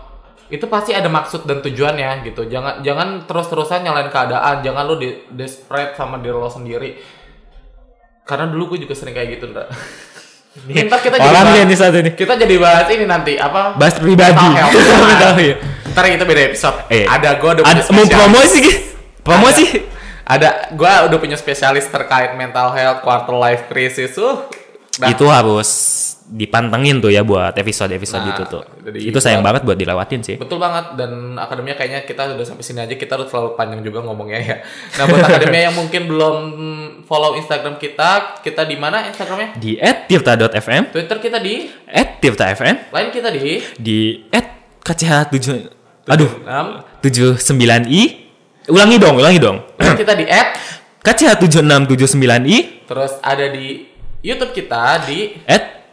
itu 0.47 0.61
pasti 0.65 0.93
ada 0.93 1.09
maksud 1.09 1.43
dan 1.43 1.59
tujuannya 1.59 2.21
gitu. 2.23 2.45
Jangan 2.45 2.81
jangan 2.81 3.25
terus-terusan 3.25 3.81
nyalain 3.81 4.07
keadaan, 4.07 4.61
jangan 4.61 4.83
lu 4.85 4.95
di 4.95 5.09
desperate 5.27 5.97
sama 5.97 6.21
diri 6.21 6.33
lo 6.33 6.47
sendiri. 6.47 7.01
Karena 8.21 8.45
dulu 8.47 8.77
gue 8.77 8.85
juga 8.85 8.93
sering 8.93 9.17
kayak 9.17 9.29
gitu, 9.35 9.49
Ndra. 9.49 9.65
Ntar 10.51 10.99
kita 10.99 11.15
jadi 11.15 11.25
Orang 11.25 11.43
bahas- 11.47 11.55
dia 11.55 11.63
nih 11.63 11.77
satu 11.79 11.97
nih. 12.03 12.13
kita 12.13 12.33
jadi 12.35 12.55
bahas 12.59 12.87
ini 12.91 13.05
nanti 13.07 13.33
apa? 13.39 13.73
Bahas 13.79 13.95
pribadi. 13.97 14.35
Mental 14.35 14.51
health. 14.51 14.75
Health. 15.23 15.57
Ntar 15.91 16.03
itu 16.07 16.25
beda 16.27 16.41
episode. 16.45 16.77
Eh, 16.91 17.03
ada 17.07 17.39
gue 17.39 17.51
Ada 17.63 17.81
mau 17.89 18.03
promosi. 18.03 18.61
Promosi. 19.23 19.65
Ada 20.31 20.71
gue 20.71 20.93
udah 21.11 21.17
punya 21.19 21.35
spesialis 21.35 21.91
terkait 21.91 22.39
mental 22.39 22.71
health, 22.71 23.03
quarter 23.03 23.35
life 23.35 23.67
crisis. 23.67 24.15
Uh, 24.15 24.47
dah. 24.95 25.11
Itu 25.11 25.27
harus 25.27 25.67
dipantengin 26.31 27.03
tuh 27.03 27.11
ya 27.11 27.27
buat 27.27 27.51
episode-episode 27.51 28.23
Nah, 28.23 28.31
itu 28.31 28.43
tuh. 28.47 28.63
jadi 28.87 29.11
Itu 29.11 29.19
sayang 29.19 29.43
banget 29.43 29.67
buat 29.67 29.75
dilewatin 29.75 30.23
sih. 30.23 30.39
Betul 30.39 30.63
banget 30.63 30.95
dan 30.95 31.35
akademia 31.35 31.75
kayaknya 31.75 32.07
kita 32.07 32.31
udah 32.31 32.47
sampai 32.47 32.63
sini 32.63 32.79
aja 32.79 32.95
kita 32.95 33.19
udah 33.19 33.27
terlalu 33.27 33.49
panjang 33.59 33.83
juga 33.83 33.99
ngomongnya 34.07 34.39
ya. 34.39 34.55
Nah 34.95 35.03
buat 35.11 35.19
akademia 35.27 35.67
yang 35.67 35.75
mungkin 35.75 36.07
belum 36.07 36.35
follow 37.03 37.35
Instagram 37.35 37.75
kita, 37.75 38.39
kita 38.39 38.63
di 38.63 38.79
mana 38.79 39.11
Instagramnya? 39.11 39.59
Di 39.59 39.75
@tirta.fm, 39.83 40.95
Twitter 40.95 41.17
kita 41.19 41.37
di, 41.43 41.67
@tirta.fm, 42.23 42.75
lain 42.95 43.09
kita 43.11 43.27
di 43.27 43.59
di 43.75 43.99
@kch7 44.87 45.81
Aduh, 46.09 46.31
6, 46.43 47.05
79i. 47.05 48.20
Ulangi 48.69 49.01
dong, 49.01 49.17
ulangi 49.17 49.39
dong. 49.41 49.57
kita 49.97 50.13
di 50.13 50.25
at, 50.29 50.53
KCH7679i 51.01 52.85
terus 52.85 53.17
ada 53.25 53.49
di 53.49 53.89
YouTube 54.21 54.53
kita 54.53 55.01
di 55.09 55.33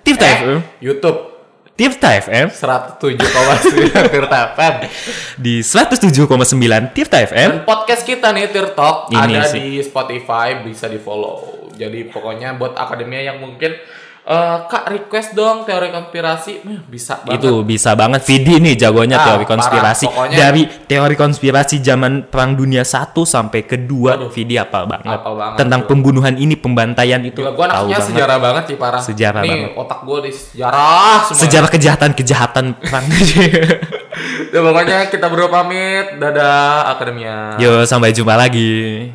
@tirta.fm. 0.04 0.48
eh, 0.52 0.60
YouTube 0.84 1.18
Tirta 1.72 2.10
FM 2.10 2.50
107,9 2.50 4.10
Tirta 4.10 4.38
FM. 4.52 4.74
di 5.38 5.62
107,9 5.62 6.90
Tirta 6.90 7.22
FM. 7.22 7.48
Dan 7.54 7.62
podcast 7.62 8.02
kita 8.02 8.34
nih 8.34 8.50
Tirtalk 8.50 9.08
Ini 9.08 9.38
ada 9.38 9.46
sih. 9.46 9.56
di 9.56 9.66
Spotify 9.80 10.58
bisa 10.60 10.90
di 10.90 10.98
follow. 10.98 11.70
Jadi 11.72 12.10
pokoknya 12.10 12.58
buat 12.58 12.74
akademia 12.74 13.22
yang 13.22 13.38
mungkin 13.38 13.78
eh, 14.28 14.58
kak 14.62 14.84
request 14.86 15.32
dong 15.32 15.64
teori 15.64 15.88
konspirasi 15.88 16.60
bisa 16.84 17.18
banget. 17.18 17.40
Itu 17.40 17.64
bisa 17.64 17.90
banget 17.92 18.20
Vidi 18.22 18.60
nih 18.60 18.76
jagonya 18.76 19.16
Ah, 19.16 19.24
teori 19.26 19.44
konspirasi. 19.44 20.04
parah. 20.04 20.16
Pokoknya- 20.28 20.38
Dari 20.38 20.62
teori 20.84 21.16
konspirasi 21.16 21.80
zaman 21.80 22.12
Perang 22.24 22.52
Dunia 22.52 22.84
1 22.84 23.24
sampai 23.24 23.64
kedua 23.64 24.20
Vidi 24.28 24.54
apa 24.54 24.84
banget. 24.84 25.16
Hafal 25.16 25.34
banget 25.34 25.56
Tentang 25.58 25.80
pembunuhan 25.84 26.34
ini, 26.34 26.54
pembantaian 26.54 27.18
itu. 27.20 27.40
Gila, 27.40 27.50
gue 27.50 27.66
tahu 27.66 27.66
anaknya 27.66 27.88
banget. 27.94 28.04
sejarah 28.06 28.38
banget 28.38 28.62
sih 28.64 28.76
parah. 28.76 29.00
Sejarah 29.00 29.40
Nih, 29.40 29.50
banget. 29.50 29.70
otak 29.74 30.00
gue 30.04 30.18
di 30.20 30.30
sejarah 30.30 31.16
semua. 31.24 31.40
Sejarah 31.40 31.70
kejahatan-kejahatan 31.70 32.64
perang. 32.78 33.04
Ya, 34.48 34.58
pokoknya 34.58 35.06
kita 35.06 35.28
berdua 35.28 35.46
pamit. 35.48 36.18
Dadah 36.18 36.90
akademia. 36.90 37.54
Yo, 37.56 37.84
sampai 37.84 38.10
jumpa 38.10 38.34
lagi. 38.34 39.12